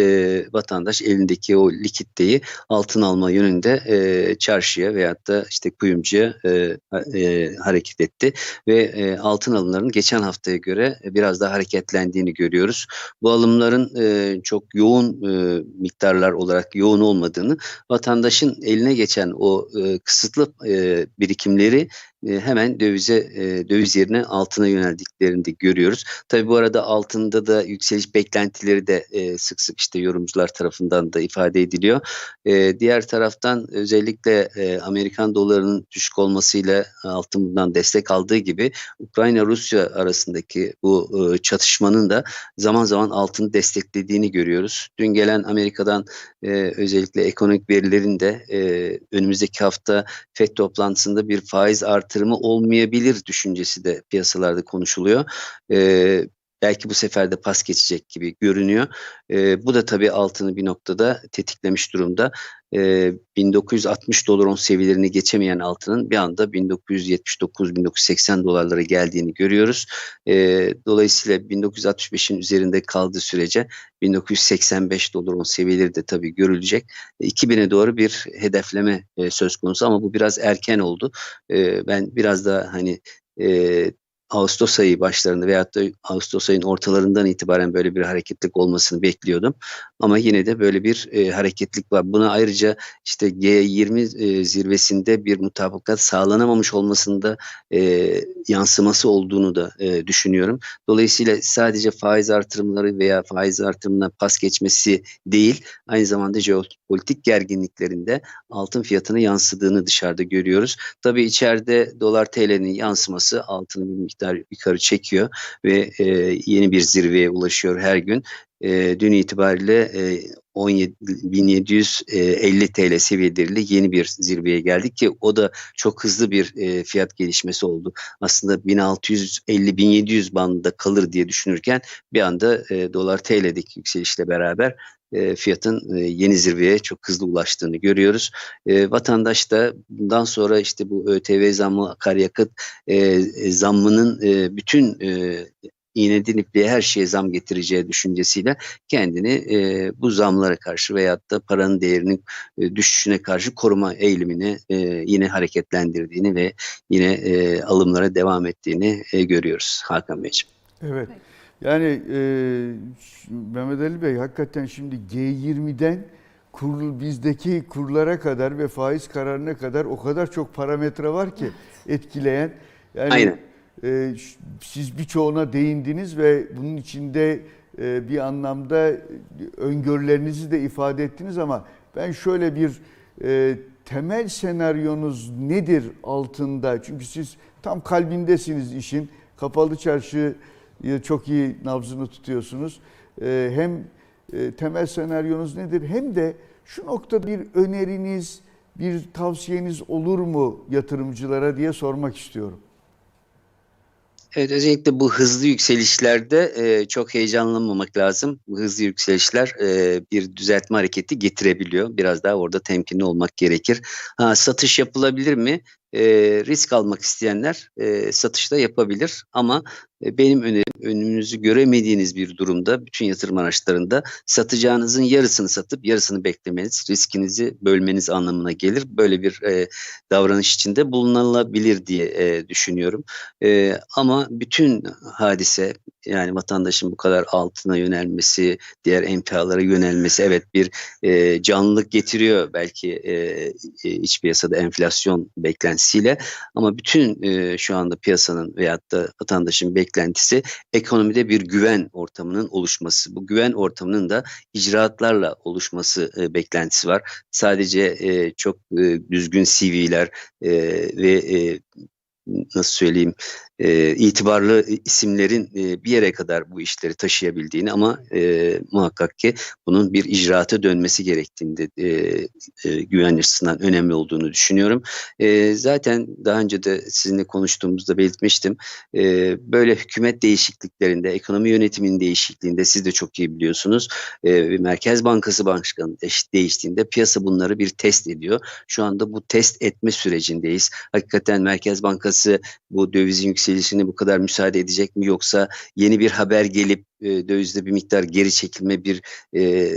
[0.52, 6.76] vatandaş elindeki o likitteyi altın alma yönünde e, çarşıya veyahut da işte kuyumcuya e,
[7.14, 8.32] e, hareket etti
[8.68, 12.86] ve e, altın alımlarının geçen haftaya göre biraz daha hareketlendiğini görüyoruz.
[13.22, 17.56] Bu alımların e, çok yoğun e, miktarlar olarak yoğun olmadığını,
[17.90, 21.88] vatandaşın eline geçen o e, kısıtlı e, birikimleri
[22.26, 26.04] e, hemen dövize e, döviz yerine altına yöneldiklerini de görüyoruz.
[26.28, 31.20] Tabii bu arada altında da yükseliş beklentileri de e, sık sık işte yorumcular tarafından da
[31.20, 32.00] ifade ediliyor.
[32.80, 34.48] Diğer taraftan özellikle
[34.82, 42.24] Amerikan dolarının düşük olmasıyla altın bundan destek aldığı gibi Ukrayna-Rusya arasındaki bu çatışmanın da
[42.58, 44.88] zaman zaman altını desteklediğini görüyoruz.
[44.98, 46.04] Dün gelen Amerika'dan
[46.76, 48.46] özellikle ekonomik verilerin de
[49.12, 51.82] önümüzdeki hafta FED toplantısında bir faiz
[52.16, 55.24] artırımı olmayabilir düşüncesi de piyasalarda konuşuluyor.
[55.72, 56.28] Ee,
[56.62, 58.86] belki bu sefer de pas geçecek gibi görünüyor.
[59.30, 62.32] Ee, bu da tabii altını bir noktada tetiklemiş durumda.
[62.74, 69.86] Ee, 1960 dolar on seviyelerini geçemeyen altının bir anda 1979-1980 dolarlara geldiğini görüyoruz.
[70.28, 73.68] Ee, dolayısıyla 1965'in üzerinde kaldığı sürece
[74.02, 76.86] 1985 dolar on seviyeleri de tabii görülecek.
[77.20, 81.12] 2000'e doğru bir hedefleme e, söz konusu ama bu biraz erken oldu.
[81.50, 83.00] E, ben biraz da hani
[83.40, 83.90] e,
[84.30, 89.54] Ağustos ayı başlarında veyahut da Ağustos ayın ortalarından itibaren böyle bir hareketlik olmasını bekliyordum.
[90.00, 92.12] Ama yine de böyle bir e, hareketlik var.
[92.12, 97.36] Buna ayrıca işte G20 e, zirvesinde bir mutabakat sağlanamamış olmasında
[97.72, 100.60] e, yansıması olduğunu da e, düşünüyorum.
[100.88, 108.82] Dolayısıyla sadece faiz artırımları veya faiz artırımına pas geçmesi değil, aynı zamanda jeopolitik gerginliklerinde altın
[108.82, 110.76] fiyatına yansıdığını dışarıda görüyoruz.
[111.02, 115.28] Tabii içeride dolar TL'nin yansıması altını bir miktar yukarı çekiyor
[115.64, 116.04] ve e,
[116.46, 118.22] yeni bir zirveye ulaşıyor her gün.
[118.60, 120.22] E, dün itibariyle e,
[120.54, 127.16] 17.750 TL seviyeleriyle yeni bir zirveye geldik ki o da çok hızlı bir e, fiyat
[127.16, 127.92] gelişmesi oldu.
[128.20, 131.80] Aslında 1650-1700 bandında kalır diye düşünürken
[132.12, 134.74] bir anda e, dolar TL'deki yükselişle beraber
[135.36, 138.30] fiyatın e, yeni zirveye çok hızlı ulaştığını görüyoruz.
[138.66, 142.50] E, vatandaş da bundan sonra işte bu ÖTV zammı, akaryakıt
[142.86, 145.38] e, e, zammının e, bütün e,
[145.94, 148.56] iğneden ipliğe her şeye zam getireceği düşüncesiyle
[148.88, 152.24] kendini e, bu zamlara karşı veyahut da paranın değerinin
[152.58, 156.52] e, düşüşüne karşı koruma eğilimini e, yine hareketlendirdiğini ve
[156.90, 160.54] yine e, alımlara devam ettiğini e, görüyoruz Hakan Beyciğim.
[160.82, 161.08] Evet.
[161.60, 162.18] Yani e,
[163.54, 165.98] Mehmet Ali Bey hakikaten şimdi G20'den
[166.52, 171.50] kur, bizdeki kurlara kadar ve faiz kararına kadar o kadar çok parametre var ki
[171.88, 172.50] etkileyen.
[172.94, 173.38] Yani Aynen.
[173.84, 174.14] e,
[174.60, 177.40] siz birçoğuna değindiniz ve bunun içinde
[177.78, 178.92] e, bir anlamda
[179.56, 181.64] öngörülerinizi de ifade ettiniz ama
[181.96, 182.80] ben şöyle bir
[183.24, 186.82] e, temel senaryonuz nedir altında?
[186.82, 189.08] Çünkü siz tam kalbindesiniz işin.
[189.36, 190.34] Kapalı çarşı
[191.04, 192.80] çok iyi nabzını tutuyorsunuz.
[193.22, 193.84] E, hem
[194.32, 198.40] e, temel senaryonuz nedir hem de şu noktada bir öneriniz,
[198.78, 202.60] bir tavsiyeniz olur mu yatırımcılara diye sormak istiyorum.
[204.36, 208.40] Evet özellikle bu hızlı yükselişlerde e, çok heyecanlanmamak lazım.
[208.48, 211.96] Bu hızlı yükselişler e, bir düzeltme hareketi getirebiliyor.
[211.96, 213.82] Biraz daha orada temkinli olmak gerekir.
[214.18, 215.60] Ha, satış yapılabilir mi?
[216.46, 217.70] Risk almak isteyenler
[218.12, 219.62] satışta yapabilir ama
[220.02, 227.56] benim önerim önünüzü göremediğiniz bir durumda bütün yatırım araçlarında satacağınızın yarısını satıp yarısını beklemeniz riskinizi
[227.62, 228.84] bölmeniz anlamına gelir.
[228.86, 229.68] Böyle bir e,
[230.10, 233.04] davranış içinde bulunulabilir diye e, düşünüyorum.
[233.42, 234.82] E, ama bütün
[235.12, 235.74] hadise
[236.06, 240.70] yani vatandaşın bu kadar altına yönelmesi, diğer emtialara yönelmesi evet bir
[241.02, 243.12] e, canlılık getiriyor belki e,
[243.84, 246.18] e, iç piyasada enflasyon beklentisiyle
[246.54, 249.85] ama bütün e, şu anda piyasanın veyahut da vatandaşın beklentisi
[250.72, 253.16] ekonomide bir güven ortamının oluşması.
[253.16, 257.02] Bu güven ortamının da icraatlarla oluşması e, beklentisi var.
[257.30, 260.10] Sadece e, çok e, düzgün CV'ler
[260.42, 260.50] e,
[260.96, 261.60] ve e,
[262.26, 263.14] nasıl söyleyeyim
[263.58, 269.34] e, itibarlı isimlerin e, bir yere kadar bu işleri taşıyabildiğini ama e, muhakkak ki
[269.66, 271.86] bunun bir icraata dönmesi gerektiğinde e,
[272.64, 274.82] e, güven açısından önemli olduğunu düşünüyorum.
[275.18, 278.56] E, zaten daha önce de sizinle konuştuğumuzda belirtmiştim.
[278.96, 283.88] E, böyle hükümet değişikliklerinde, ekonomi yönetiminin değişikliğinde siz de çok iyi biliyorsunuz.
[284.24, 288.40] E, Merkez Bankası Başkanı değiş- değiştiğinde piyasa bunları bir test ediyor.
[288.68, 290.70] Şu anda bu test etme sürecindeyiz.
[290.92, 292.40] Hakikaten Merkez Bankası
[292.70, 295.06] bu dövizin yükselişine bu kadar müsaade edecek mi?
[295.06, 299.02] Yoksa yeni bir haber gelip e, dövizde bir miktar geri çekilme bir
[299.36, 299.72] e,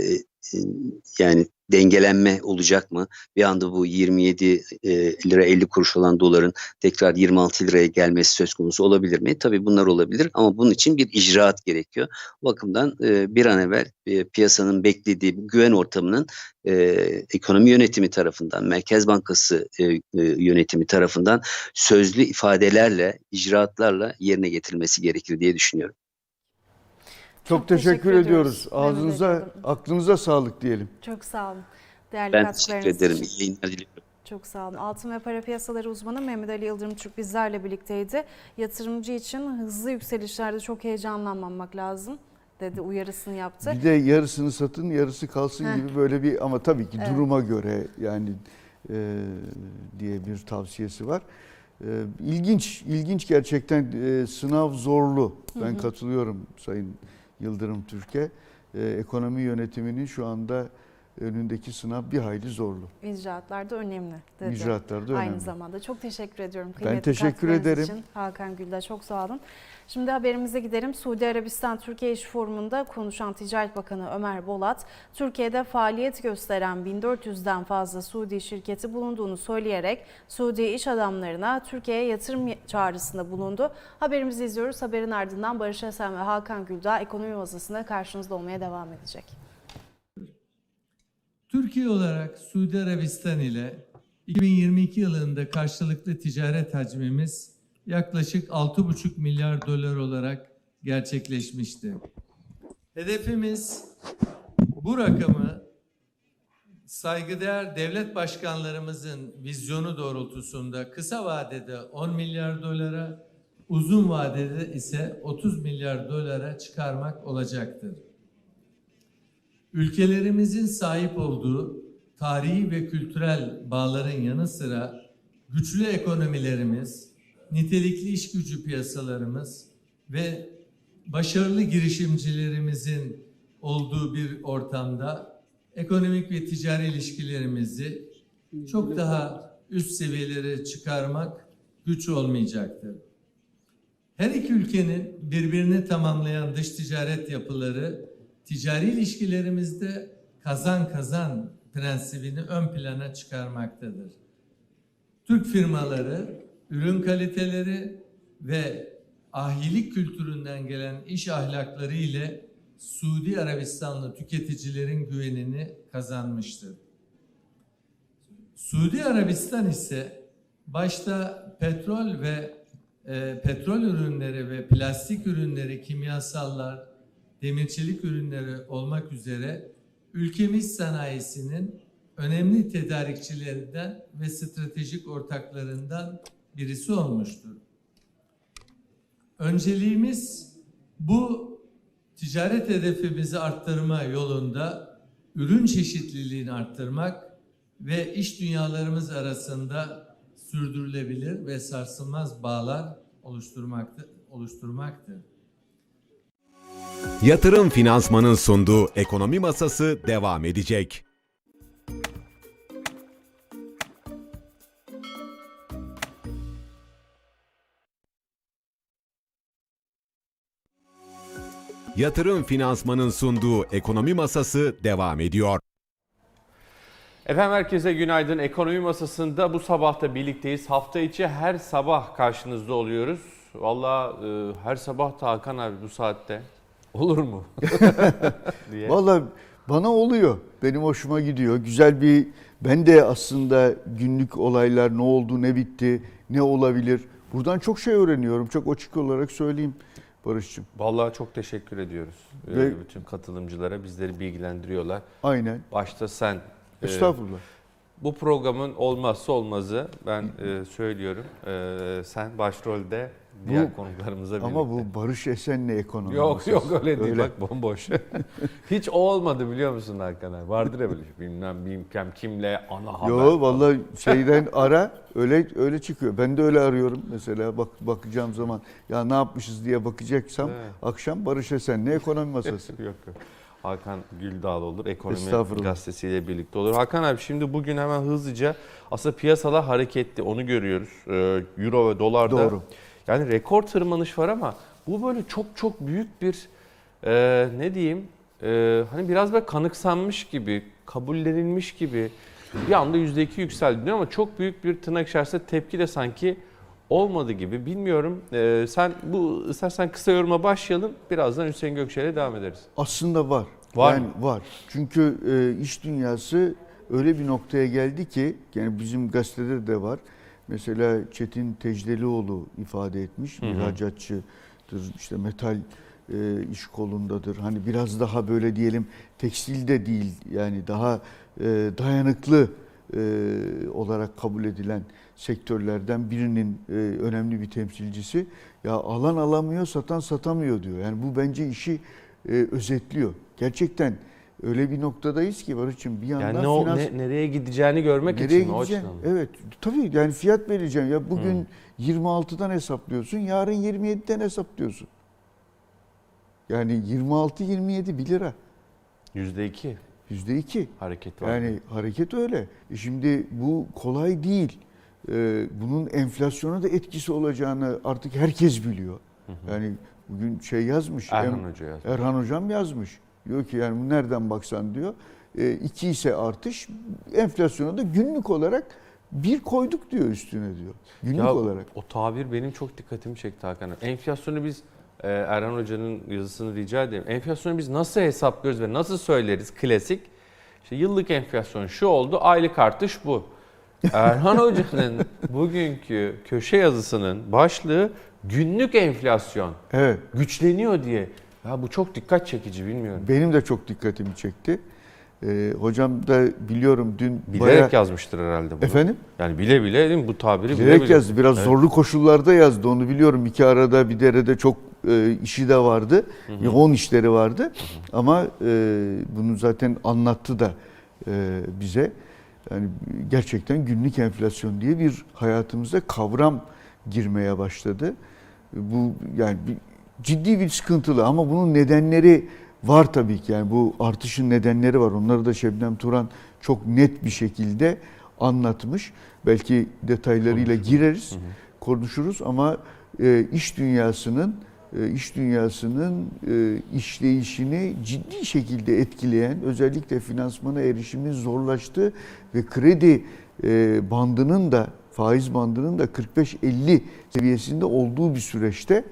[1.18, 3.08] yani dengelenme olacak mı?
[3.36, 8.54] Bir anda bu 27 e, lira 50 kuruş olan doların tekrar 26 liraya gelmesi söz
[8.54, 9.38] konusu olabilir mi?
[9.38, 12.08] Tabii bunlar olabilir ama bunun için bir icraat gerekiyor.
[12.42, 16.26] O bakımdan e, bir an evvel e, piyasanın beklediği güven ortamının
[17.34, 19.68] ekonomi yönetimi tarafından, Merkez Bankası
[20.14, 21.42] yönetimi tarafından
[21.74, 25.94] sözlü ifadelerle, icraatlarla yerine getirilmesi gerekir diye düşünüyorum.
[27.50, 28.68] Çok, teşekkür, teşekkür ediyoruz.
[28.72, 30.88] Ağzınıza, aklınıza sağlık diyelim.
[31.02, 31.62] Çok sağ olun.
[32.12, 33.16] Değerli Ben teşekkür ederim.
[33.16, 34.02] İyi yayınlar diliyorum.
[34.24, 34.76] Çok sağ olun.
[34.76, 38.24] Altın ve para piyasaları uzmanı Mehmet Ali Yıldırım Türk bizlerle birlikteydi.
[38.56, 42.18] Yatırımcı için hızlı yükselişlerde çok heyecanlanmamak lazım
[42.60, 43.72] dedi uyarısını yaptı.
[43.78, 45.76] Bir de yarısını satın, yarısı kalsın Heh.
[45.76, 47.14] gibi böyle bir ama tabii ki Evet.
[47.14, 48.32] duruma göre yani
[48.90, 49.16] e,
[49.98, 51.22] diye bir tavsiyesi var.
[51.80, 51.86] E,
[52.20, 55.36] ilginç, ilginç gerçekten e, sınav zorlu.
[55.62, 56.94] Ben katılıyorum Sayın
[57.40, 58.30] Yıldırım Türk'e.
[58.74, 60.66] E, ekonomi yönetiminin şu anda
[61.20, 62.88] önündeki sınav bir hayli zorlu.
[63.02, 64.54] İcraatlar da önemli dedi.
[64.54, 65.30] İcraatlar da önemli.
[65.30, 65.80] Aynı zamanda.
[65.80, 66.72] Çok teşekkür ediyorum.
[66.76, 67.84] Ben kıymetli teşekkür katkılarınız ederim.
[67.84, 68.04] Için.
[68.14, 69.40] Hakan Gül'de çok sağ olun.
[69.92, 70.94] Şimdi haberimize gidelim.
[70.94, 78.02] Suudi Arabistan Türkiye İş Forumu'nda konuşan Ticaret Bakanı Ömer Bolat, Türkiye'de faaliyet gösteren 1400'den fazla
[78.02, 83.72] Suudi şirketi bulunduğunu söyleyerek Suudi iş adamlarına Türkiye'ye yatırım çağrısında bulundu.
[84.00, 84.82] Haberimizi izliyoruz.
[84.82, 89.24] Haberin ardından Barış Esen ve Hakan Güldağ ekonomi masasında karşınızda olmaya devam edecek.
[91.48, 93.86] Türkiye olarak Suudi Arabistan ile
[94.26, 97.59] 2022 yılında karşılıklı ticaret hacmimiz
[97.90, 100.50] yaklaşık 6,5 milyar dolar olarak
[100.84, 101.94] gerçekleşmişti.
[102.94, 103.84] Hedefimiz
[104.58, 105.62] bu rakamı
[106.86, 113.26] saygıdeğer devlet başkanlarımızın vizyonu doğrultusunda kısa vadede 10 milyar dolara,
[113.68, 117.96] uzun vadede ise 30 milyar dolara çıkarmak olacaktır.
[119.72, 121.82] Ülkelerimizin sahip olduğu
[122.18, 125.02] tarihi ve kültürel bağların yanı sıra
[125.48, 127.09] güçlü ekonomilerimiz,
[127.52, 129.66] nitelikli iş gücü piyasalarımız
[130.10, 130.50] ve
[131.06, 133.24] başarılı girişimcilerimizin
[133.62, 135.42] olduğu bir ortamda
[135.76, 138.10] ekonomik ve ticari ilişkilerimizi
[138.70, 141.46] çok daha üst seviyelere çıkarmak
[141.86, 142.96] güç olmayacaktır.
[144.16, 148.10] Her iki ülkenin birbirini tamamlayan dış ticaret yapıları
[148.44, 150.10] ticari ilişkilerimizde
[150.40, 154.12] kazan kazan prensibini ön plana çıkarmaktadır.
[155.24, 156.39] Türk firmaları
[156.70, 158.02] ürün kaliteleri
[158.40, 158.92] ve
[159.32, 162.46] ahilik kültüründen gelen iş ahlakları ile
[162.78, 166.76] Suudi Arabistanlı tüketicilerin güvenini kazanmıştır.
[168.54, 170.22] Suudi Arabistan ise
[170.66, 172.54] başta petrol ve
[173.06, 176.88] e, petrol ürünleri ve plastik ürünleri, kimyasallar,
[177.42, 179.72] demirçelik ürünleri olmak üzere
[180.14, 181.80] ülkemiz sanayisinin
[182.16, 186.20] önemli tedarikçilerinden ve stratejik ortaklarından
[186.56, 187.56] birisi olmuştur.
[189.38, 190.52] Önceliğimiz
[191.00, 191.50] bu
[192.16, 194.90] ticaret hedefimizi arttırma yolunda
[195.34, 197.24] ürün çeşitliliğini arttırmak
[197.80, 204.06] ve iş dünyalarımız arasında sürdürülebilir ve sarsılmaz bağlar oluşturmaktır.
[204.30, 205.16] oluşturmaktır.
[207.22, 211.04] Yatırım Finansman'ın sunduğu ekonomi masası devam edecek.
[222.00, 225.58] Yatırım Finansman'ın sunduğu ekonomi masası devam ediyor.
[227.26, 228.38] Efendim herkese günaydın.
[228.38, 230.70] Ekonomi masasında bu sabah da birlikteyiz.
[230.70, 233.20] Hafta içi her sabah karşınızda oluyoruz.
[233.54, 236.42] Valla e, her sabah da Hakan abi bu saatte.
[236.94, 237.44] Olur mu?
[238.72, 238.88] diye.
[238.88, 239.22] Vallahi
[239.68, 240.38] bana oluyor.
[240.62, 241.56] Benim hoşuma gidiyor.
[241.56, 242.28] Güzel bir
[242.60, 247.00] ben de aslında günlük olaylar ne oldu, ne bitti, ne olabilir.
[247.32, 248.46] Buradan çok şey öğreniyorum.
[248.46, 249.74] Çok açık olarak söyleyeyim
[250.24, 250.66] Barış'cığım.
[250.78, 252.14] Vallahi çok teşekkür ediyoruz.
[252.52, 255.02] e, Ve- bütün katılımcılara bizleri bilgilendiriyorlar.
[255.22, 255.60] Aynen.
[255.72, 256.34] Başta sen.
[256.82, 257.38] e, Estağfurullah.
[257.98, 261.24] bu programın olmazsa olmazı ben e, söylüyorum.
[261.46, 263.10] E, sen başrolde
[263.48, 264.58] diğer Bu- konuklarımızla birlikte.
[264.58, 267.18] Ama bu Barış Esen'le ekonomi Yok yok öyle değil Öyle.
[267.22, 267.88] bak bomboş.
[268.70, 270.48] Hiç o olmadı biliyor musun Hakan abi?
[270.48, 273.08] Vardır ya böyle şey, bilmem bilmem kimle ana haber.
[273.08, 276.18] Yo vallahi şeyden ara öyle öyle çıkıyor.
[276.18, 280.72] Ben de öyle arıyorum mesela bak bakacağım zaman ya ne yapmışız diye bakacaksam Evet.
[280.82, 282.72] akşam Barış Esen'le ekonomi masası.
[282.82, 283.16] yok yok.
[283.62, 284.86] Hakan Güldağ olur.
[284.86, 286.74] Ekonomi gazetesiyle birlikte olur.
[286.74, 288.54] Hakan abi şimdi bugün hemen hızlıca
[288.90, 290.88] aslında piyasalar hareketli onu görüyoruz.
[291.06, 292.38] Ee, Euro ve dolarda.
[292.38, 292.62] Doğru.
[293.10, 294.54] Yani rekor tırmanış var ama
[294.86, 296.48] bu böyle çok çok büyük bir
[297.04, 298.08] e, ne diyeyim
[298.42, 302.10] e, hani biraz böyle kanıksanmış gibi, kabullenilmiş gibi
[302.68, 306.36] bir anda %2 yükseldi ama çok büyük bir tırnak içerisinde tepki de sanki
[306.90, 307.66] olmadı gibi.
[307.66, 308.22] Bilmiyorum.
[308.32, 310.92] E, sen bu istersen kısa yoruma başlayalım.
[311.10, 312.60] Birazdan Hüseyin Gökçe'yle devam ederiz.
[312.76, 313.44] Aslında var.
[313.74, 314.12] Var yani mı?
[314.18, 314.42] var.
[314.68, 316.54] Çünkü e, iş dünyası
[316.90, 319.98] öyle bir noktaya geldi ki yani bizim gazetede de var.
[320.50, 323.42] Mesela Çetin Tecdelioğlu ifade etmiş.
[323.42, 323.50] Hı hı.
[323.50, 324.24] İhracatçıdır.
[324.96, 325.56] işte metal
[326.14, 327.36] e, iş kolundadır.
[327.36, 328.86] Hani biraz daha böyle diyelim
[329.18, 331.00] tekstil de değil yani daha
[331.40, 331.44] e,
[331.78, 332.50] dayanıklı
[332.96, 333.00] e,
[333.72, 334.82] olarak kabul edilen
[335.16, 338.26] sektörlerden birinin e, önemli bir temsilcisi.
[338.64, 340.78] Ya alan alamıyor, satan satamıyor diyor.
[340.78, 341.80] Yani bu bence işi
[342.28, 343.14] e, özetliyor.
[343.36, 343.96] Gerçekten
[344.42, 346.78] öyle bir noktadayız ki Barış'ım bir yandan Yani ne, o- finans...
[346.78, 348.56] ne- nereye gideceğini görmek Nereye için mi?
[348.56, 348.82] o açıdan?
[349.06, 349.28] Evet.
[349.60, 350.92] Tabii yani fiyat vereceğim.
[350.92, 351.46] Ya bugün
[351.80, 354.88] 26'dan hesaplıyorsun, yarın 27'den hesaplıyorsun.
[356.48, 358.34] Yani 26-27 1 lira.
[359.14, 359.74] %2
[360.10, 360.68] Yüzde iki.
[360.80, 361.28] hareket var.
[361.34, 362.46] Yani hareket öyle.
[362.70, 364.58] E şimdi bu kolay değil.
[365.08, 369.00] Ee, bunun enflasyona da etkisi olacağını artık herkes biliyor.
[369.50, 369.72] Yani
[370.08, 371.12] bugün şey yazmış.
[371.12, 371.88] Erhan Em- Hoca yazdı.
[371.88, 372.98] Erhan Hocam yazmış.
[373.28, 374.94] Diyor ki yani nereden baksan diyor.
[375.38, 376.68] E, iki ise artış
[377.14, 378.64] enflasyona da günlük olarak
[379.12, 380.74] bir koyduk diyor üstüne diyor.
[381.02, 381.66] Günlük Ya, olarak.
[381.74, 383.70] O tabir benim çok dikkatimi çekti Hakan.
[383.82, 384.62] Enflasyonu biz
[385.02, 387.04] e, Erhan Hoca'nın yazısını rica edeyim.
[387.08, 389.54] Enflasyonu biz nasıl hesaplıyoruz ve nasıl söyleriz?
[389.54, 390.02] Klasik.
[390.64, 393.24] İşte yıllık enflasyon şu oldu, aylık artış bu.
[393.92, 397.90] Erhan Hoca'nın bugünkü köşe yazısının başlığı
[398.24, 399.98] günlük enflasyon Evet.
[400.14, 401.08] güçleniyor diye.
[401.44, 403.02] Ya bu çok dikkat çekici bilmiyorum.
[403.08, 404.60] Benim de çok dikkatimi çekti.
[405.26, 407.68] E, hocam da biliyorum dün Bilerek bayağı...
[407.72, 408.64] yazmıştır herhalde bunu.
[408.64, 408.96] Efendim?
[409.18, 410.08] Yani bile bile değil mi?
[410.08, 410.92] bu tabiri bile Bilerek bile.
[410.92, 411.16] yazdı.
[411.16, 411.46] Biraz Evet.
[411.46, 412.68] zorlu koşullarda yazdı.
[412.68, 413.26] Onu biliyorum.
[413.26, 414.56] İki arada bir derede çok
[414.88, 416.06] e, işi de vardı.
[416.42, 417.52] Yoğun işleri vardı.
[417.92, 418.46] Ama e,
[419.16, 420.50] bunu zaten anlattı da
[421.06, 421.92] e, bize.
[422.50, 422.68] Yani
[423.10, 426.44] gerçekten günlük enflasyon diye bir hayatımıza kavram
[426.90, 427.94] girmeye başladı.
[428.52, 429.56] Bu yani bir,
[430.02, 432.28] ciddi bir sıkıntılı ama bunun nedenleri
[432.64, 433.32] var tabii ki.
[433.32, 434.90] Yani bu artışın nedenleri var.
[434.90, 436.08] Onları da Şebnem Turan
[436.40, 437.78] çok net bir şekilde
[438.20, 438.92] anlatmış.
[439.26, 441.16] Belki detaylarıyla gireriz,
[441.60, 442.56] konuşuruz ama
[443.00, 444.34] e, iş dünyasının
[444.78, 451.92] e, iş dünyasının e, işleyişini ciddi şekilde etkileyen, özellikle finansmana erişimin zorlaştığı
[452.34, 453.04] ve kredi
[453.44, 456.80] e, bandının da faiz bandının da 45-50
[457.10, 458.84] seviyesinde olduğu bir süreçte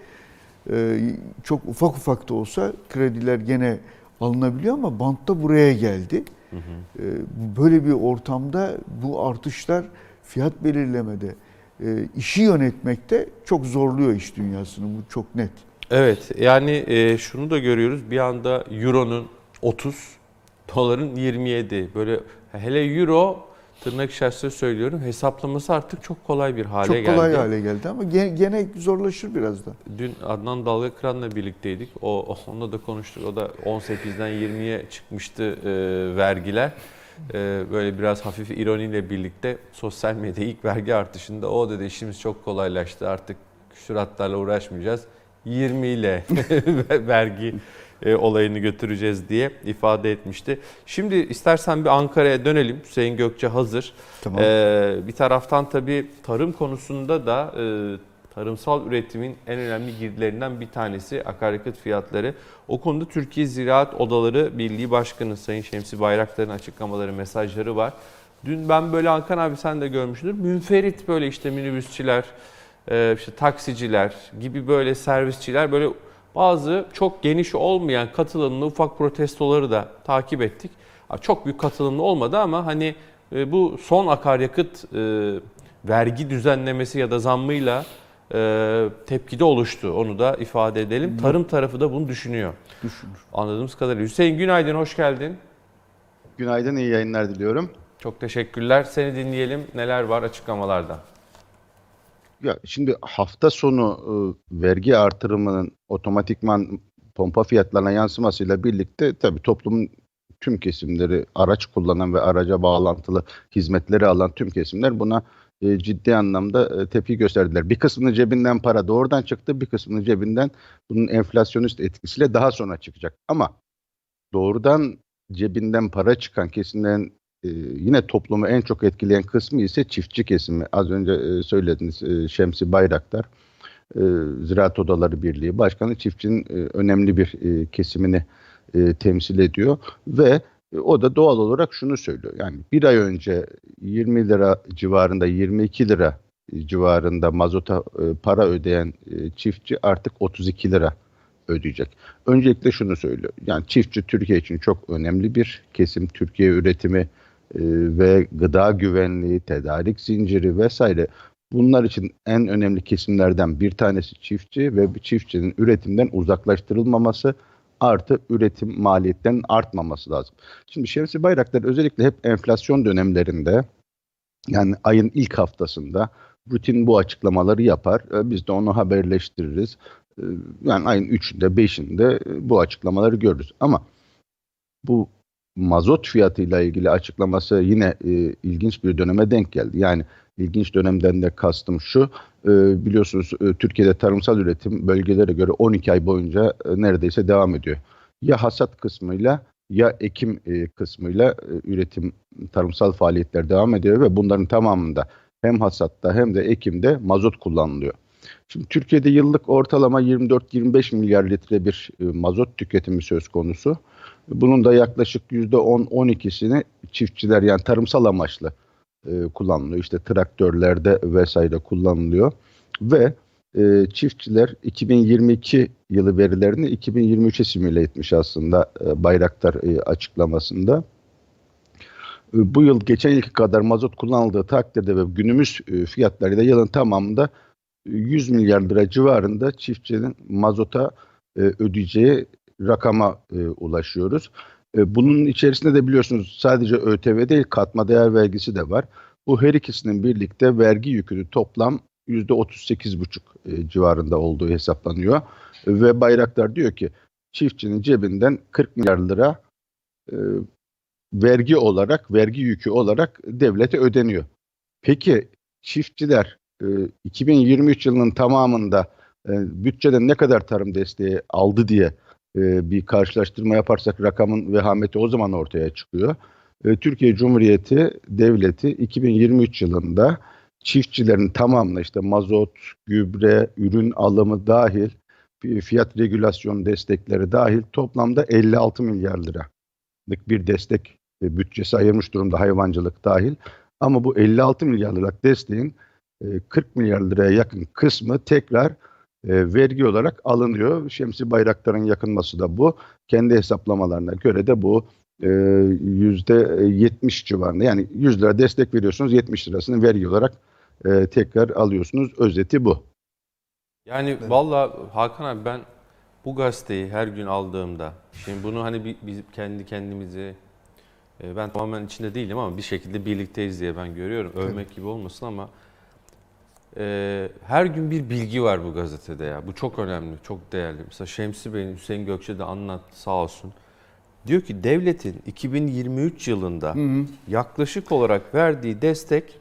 [1.42, 3.78] çok ufak ufak da olsa krediler gene
[4.20, 6.24] alınabiliyor ama bantta buraya geldi.
[6.52, 7.02] E,
[7.56, 9.84] Böyle bir ortamda bu artışlar
[10.22, 11.34] fiyat belirlemede,
[11.80, 14.86] e, işi yönetmekte çok zorluyor iş dünyasını.
[14.86, 15.50] Bu çok net.
[15.90, 19.26] Evet yani e, şunu da görüyoruz bir anda Euro'nun
[19.62, 20.08] 30
[20.76, 22.20] doların 27 böyle
[22.52, 23.47] hele Euro
[23.80, 27.14] tırnak içerisinde söylüyorum hesaplaması artık çok kolay bir hale çok geldi.
[27.14, 29.70] kolay hale geldi ama gene, gene zorlaşır biraz da.
[29.98, 31.88] Dün Adnan Dalgakıran'la birlikteydik.
[32.02, 33.24] O onunla da konuştuk.
[33.26, 36.72] O da 18'den 20'ye çıkmıştı e, vergiler.
[37.34, 42.44] E, böyle biraz hafif ironiyle birlikte sosyal medya ilk vergi artışında o dedi işimiz çok
[42.44, 43.08] kolaylaştı.
[43.08, 43.36] Artık
[43.74, 45.04] küsuratlarla uğraşmayacağız.
[45.44, 46.24] 20 ile
[46.90, 47.54] vergi
[48.02, 50.60] e, olayını götüreceğiz diye ifade etmişti.
[50.86, 52.80] Şimdi istersen bir Ankara'ya dönelim.
[52.84, 53.92] Hüseyin Gökçe hazır.
[54.20, 54.40] Tamam.
[54.42, 57.64] Ee, bir taraftan tabii tarım konusunda da e,
[58.34, 62.34] tarımsal üretimin en önemli girdilerinden bir tanesi akaryakıt fiyatları.
[62.68, 67.92] O konuda Türkiye Ziraat Odaları Birliği Başkanı Sayın Şemsi Bayraktar'ın açıklamaları, mesajları var.
[68.44, 70.34] Dün ben böyle Hakan abi sen de görmüşsündür.
[70.34, 72.24] Münferit böyle işte minibüsçiler,
[72.90, 75.88] e, işte taksiciler gibi böyle servisçiler böyle
[76.34, 80.70] bazı çok geniş olmayan katılımlı ufak protestoları da takip ettik.
[81.20, 82.94] Çok büyük katılımlı olmadı ama hani
[83.32, 84.98] e, bu son akaryakıt e,
[85.84, 87.84] vergi düzenlemesi ya da zammıyla
[88.34, 89.92] e, tepkide oluştu.
[89.92, 91.18] Onu da ifade edelim.
[91.18, 92.54] Tarım tarafı da bunu düşünüyor.
[92.82, 93.18] Düşünür.
[93.32, 94.04] Anladığımız kadarıyla.
[94.04, 95.36] Hüseyin günaydın, hoş geldin.
[96.38, 97.70] Günaydın, iyi yayınlar diliyorum.
[97.98, 98.84] Çok teşekkürler.
[98.84, 99.66] Seni dinleyelim.
[99.74, 100.98] Neler var açıklamalarda?
[102.42, 104.12] Ya şimdi hafta sonu e,
[104.62, 106.80] vergi artırımının otomatikman
[107.14, 109.88] pompa fiyatlarına yansımasıyla birlikte tabii toplumun
[110.40, 113.22] tüm kesimleri araç kullanan ve araca bağlantılı
[113.56, 115.22] hizmetleri alan tüm kesimler buna
[115.60, 117.70] e, ciddi anlamda e, tepki gösterdiler.
[117.70, 120.50] Bir kısmının cebinden para doğrudan çıktı, bir kısmının cebinden
[120.90, 123.14] bunun enflasyonist etkisiyle daha sonra çıkacak.
[123.28, 123.52] Ama
[124.32, 124.98] doğrudan
[125.32, 130.64] cebinden para çıkan kesimlerin e, yine toplumu en çok etkileyen kısmı ise çiftçi kesimi.
[130.72, 133.24] Az önce e, söylediniz e, Şemsi Bayraktar,
[133.96, 134.02] e,
[134.44, 137.34] Ziraat Odaları Birliği Başkanı çiftçinin e, önemli bir
[137.66, 138.24] kesimini
[139.00, 139.78] temsil ediyor
[140.08, 140.40] ve
[140.82, 142.34] o da doğal olarak şunu söylüyor.
[142.38, 143.46] Yani bir ay önce
[143.80, 146.18] 20 lira civarında 22 lira
[146.66, 147.82] civarında mazota
[148.22, 148.94] para ödeyen
[149.36, 150.94] çiftçi artık 32 lira
[151.48, 151.88] ödeyecek.
[152.26, 153.32] Öncelikle şunu söylüyor.
[153.46, 156.06] Yani çiftçi Türkiye için çok önemli bir kesim.
[156.06, 157.08] Türkiye üretimi
[157.98, 161.06] ve gıda güvenliği, tedarik zinciri vesaire
[161.52, 167.34] bunlar için en önemli kesimlerden bir tanesi çiftçi ve bir çiftçinin üretimden uzaklaştırılmaması
[167.80, 170.34] artı üretim maliyetlerinin artmaması lazım.
[170.66, 173.64] Şimdi Şemsi Bayraktar özellikle hep enflasyon dönemlerinde
[174.48, 176.08] yani ayın ilk haftasında
[176.52, 178.00] rutin bu açıklamaları yapar.
[178.14, 179.78] E, Biz de onu haberleştiririz.
[180.18, 180.22] E,
[180.64, 183.52] Yani ayın 3'ünde 5'inde e, bu açıklamaları görürüz.
[183.60, 183.82] Ama
[184.84, 185.08] bu
[185.58, 188.10] mazot fiyatıyla ilgili açıklaması yine e,
[188.42, 189.78] ilginç bir döneme denk geldi.
[189.78, 190.04] Yani
[190.38, 192.10] ilginç dönemden de kastım şu.
[192.44, 192.50] e,
[192.86, 197.76] biliyorsunuz e, Türkiye'de tarımsal üretim bölgelere göre 12 ay boyunca e, neredeyse devam ediyor.
[198.22, 202.12] Ya hasat kısmıyla ya ekim e, kısmıyla e, üretim
[202.52, 205.08] tarımsal faaliyetler devam ediyor ve bunların tamamında
[205.42, 207.94] hem hasatta hem de ekimde mazot kullanılıyor.
[208.48, 213.76] Şimdi Türkiye'de yıllık ortalama 24-25 milyar litre bir e, mazot tüketimi söz konusu.
[214.28, 218.52] Bunun da yaklaşık %10-12'sini çiftçiler yani tarımsal amaçlı
[219.06, 219.82] e, kullanılıyor.
[219.82, 222.32] İşte traktörlerde vesaire kullanılıyor.
[222.82, 223.14] Ve
[223.58, 230.84] e, çiftçiler 2022 yılı verilerini 2023'e simüle etmiş aslında e, Bayraktar e, açıklamasında.
[232.34, 237.28] E, Bu yıl geçen yılki kadar mazot kullanıldığı takdirde ve günümüz e, fiyatlarıyla yılın tamamında
[237.86, 240.90] 100 milyar lira civarında çiftçinin mazota
[241.36, 242.26] e, ödeyeceği
[242.60, 244.30] rakama e, ulaşıyoruz.
[244.76, 248.84] E, bunun içerisinde de biliyorsunuz sadece ÖTV değil katma değer vergisi de var.
[249.26, 255.22] Bu her ikisinin birlikte vergi yükünü toplam %38,5 e, civarında olduğu hesaplanıyor.
[255.66, 256.90] Ve Bayraktar diyor ki
[257.32, 259.42] çiftçinin cebinden 40 milyar lira
[260.12, 260.16] e,
[261.12, 264.24] vergi olarak, vergi yükü olarak devlete ödeniyor.
[264.82, 265.28] Peki
[265.62, 266.66] çiftçiler e,
[267.04, 268.88] 2023 yılının tamamında
[269.28, 271.94] e, bütçeden ne kadar tarım desteği aldı diye
[272.36, 276.16] e, bir karşılaştırma yaparsak rakamın vehameti o zaman ortaya çıkıyor.
[276.64, 280.18] E, Türkiye Cumhuriyeti Devleti 2023 yılında
[280.64, 282.50] çiftçilerin tamamına işte mazot,
[282.86, 284.90] gübre, ürün alımı dahil,
[285.42, 292.40] fi- fiyat regülasyon destekleri dahil toplamda 56 milyar liralık bir destek e, bütçesi ayırmış durumda
[292.40, 293.34] hayvancılık dahil.
[293.80, 295.74] Ama bu 56 milyar liralık desteğin
[296.24, 298.72] e, 40 milyar liraya yakın kısmı tekrar
[299.24, 300.90] e, vergi olarak alınıyor.
[300.90, 302.76] Şemsi Bayraktar'ın yakınması da bu.
[303.08, 304.84] Kendi hesaplamalarına göre de bu
[305.22, 305.28] e,
[305.82, 307.64] yüzde 70 civarında.
[307.64, 310.32] Yani 100 lira destek veriyorsunuz 70 lirasını vergi olarak
[310.84, 312.12] e, tekrar alıyorsunuz.
[312.18, 312.82] Özeti bu.
[313.86, 315.60] Yani valla Hakan abi ben
[316.24, 317.92] bu gazeteyi her gün aldığımda
[318.24, 320.34] şimdi bunu hani bi- biz kendi kendimizi
[321.22, 324.32] e, ben tamamen içinde değilim ama bir şekilde birlikteyiz diye ben görüyorum.
[324.36, 325.48] Övmek gibi olmasın ama
[326.76, 329.46] e, her gün bir bilgi var bu gazetede ya.
[329.46, 330.78] Bu çok önemli, çok değerli.
[330.86, 333.52] Mesela Şemsi Bey'in Hüseyin Gökçe de anlattı sağ olsun.
[334.26, 336.74] Diyor ki devletin 2023 yılında
[337.28, 339.38] yaklaşık olarak verdiği destek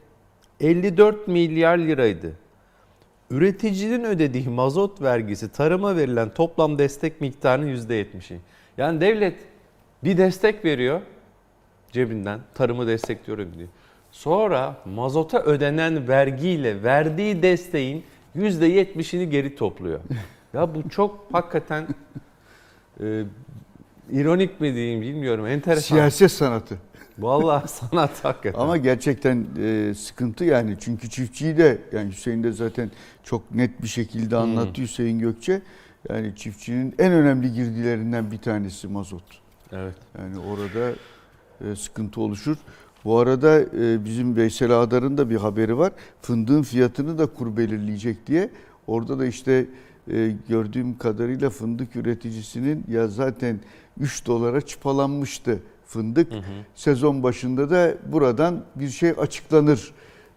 [0.60, 2.32] 54 milyar liraydı.
[3.30, 8.38] Üreticinin ödediği mazot vergisi tarıma verilen toplam destek miktarının %70'i.
[8.78, 9.36] Yani devlet
[10.04, 11.00] bir destek veriyor
[11.92, 13.68] cebinden tarımı destekliyorum diyor.
[14.12, 18.04] Sonra mazota ödenen vergiyle verdiği desteğin
[18.36, 20.00] %70'ini geri topluyor.
[20.54, 21.88] Ya bu çok hakikaten
[23.00, 23.24] e,
[24.10, 25.96] ironik mi diyeyim bilmiyorum enteresan.
[25.96, 26.78] Siyaset sanatı.
[27.18, 28.60] Vallahi sanat hakikaten.
[28.60, 30.76] Ama gerçekten e, sıkıntı yani.
[30.80, 32.90] Çünkü çiftçiyi de yani Hüseyin de zaten
[33.24, 35.62] çok net bir şekilde anlattı Hüseyin Gökçe.
[36.08, 39.24] Yani çiftçinin en önemli girdilerinden bir tanesi mazot.
[39.72, 39.94] Evet.
[40.18, 40.94] Yani orada
[41.64, 42.56] e, sıkıntı oluşur.
[43.04, 45.92] Bu arada e, bizim Veysel Ağdar'ın da bir haberi var.
[46.22, 48.50] Fındığın fiyatını da kur belirleyecek diye.
[48.86, 49.66] Orada da işte
[50.12, 53.60] e, gördüğüm kadarıyla fındık üreticisinin ya zaten
[54.00, 56.32] 3 dolara çıpalanmıştı fındık.
[56.74, 59.92] Sezon başında da buradan bir şey açıklanır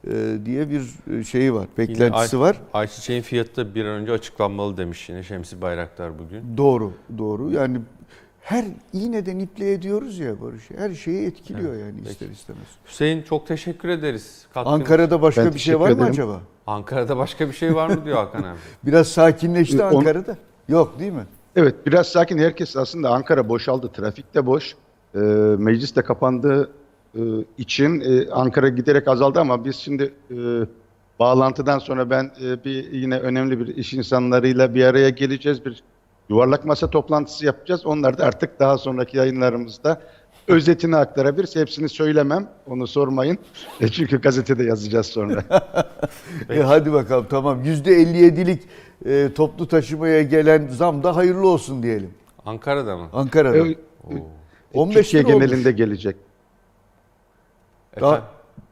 [0.08, 0.84] e, diye bir
[1.24, 2.62] şeyi var, beklentisi Yine var.
[2.74, 6.58] Ay, ayçiçeğin fiyatı da bir an önce açıklanmalı demiş yine Şemsi Bayraktar bugün.
[6.58, 7.52] Doğru, doğru.
[7.52, 7.80] Yani
[8.42, 10.70] her iğneden ipliğe diyoruz ya Barış.
[10.78, 12.10] Her şeyi etkiliyor yani peki.
[12.12, 12.64] ister istemez.
[12.88, 14.46] Hüseyin çok teşekkür ederiz.
[14.54, 16.10] Katkınız- Ankara'da başka Ben bir şey var mı ederim.
[16.12, 16.42] acaba?
[16.68, 18.58] Ankara'da başka bir şey var mı diyor Hakan abi.
[18.84, 20.38] Biraz sakinleşti Ee, Ankara'da.
[20.70, 21.26] Yok değil mi?
[21.56, 23.92] Evet biraz sakin herkes aslında Ankara boşaldı.
[23.94, 24.76] Trafik de boş.
[25.16, 25.20] Ee,
[25.58, 26.72] meclis de kapandığı
[27.16, 27.22] e,
[27.58, 30.36] için e, Ankara giderek azaldı ama biz şimdi e,
[31.20, 35.66] bağlantıdan sonra ben e, bir yine önemli bir iş insanlarıyla bir araya geleceğiz.
[35.66, 35.84] Bir
[36.30, 37.86] yuvarlak masa toplantısı yapacağız.
[37.86, 40.02] Onlar da artık daha sonraki yayınlarımızda
[40.48, 41.56] özetini aktarabiliriz.
[41.56, 42.50] Hepsini söylemem.
[42.68, 43.38] Onu sormayın.
[43.82, 45.44] E, çünkü gazetede yazacağız sonra.
[46.50, 47.64] E hadi bakalım tamam.
[47.64, 48.64] %57'lik
[49.06, 52.14] e, toplu taşımaya gelen zam da hayırlı olsun diyelim.
[52.46, 53.08] Ankara'da mı?
[53.14, 53.68] Ankara'da.
[53.68, 53.76] E,
[54.74, 55.48] 15 Türkiye lira olmuş.
[55.48, 56.16] genelinde gelecek.
[58.02, 58.24] Daha-?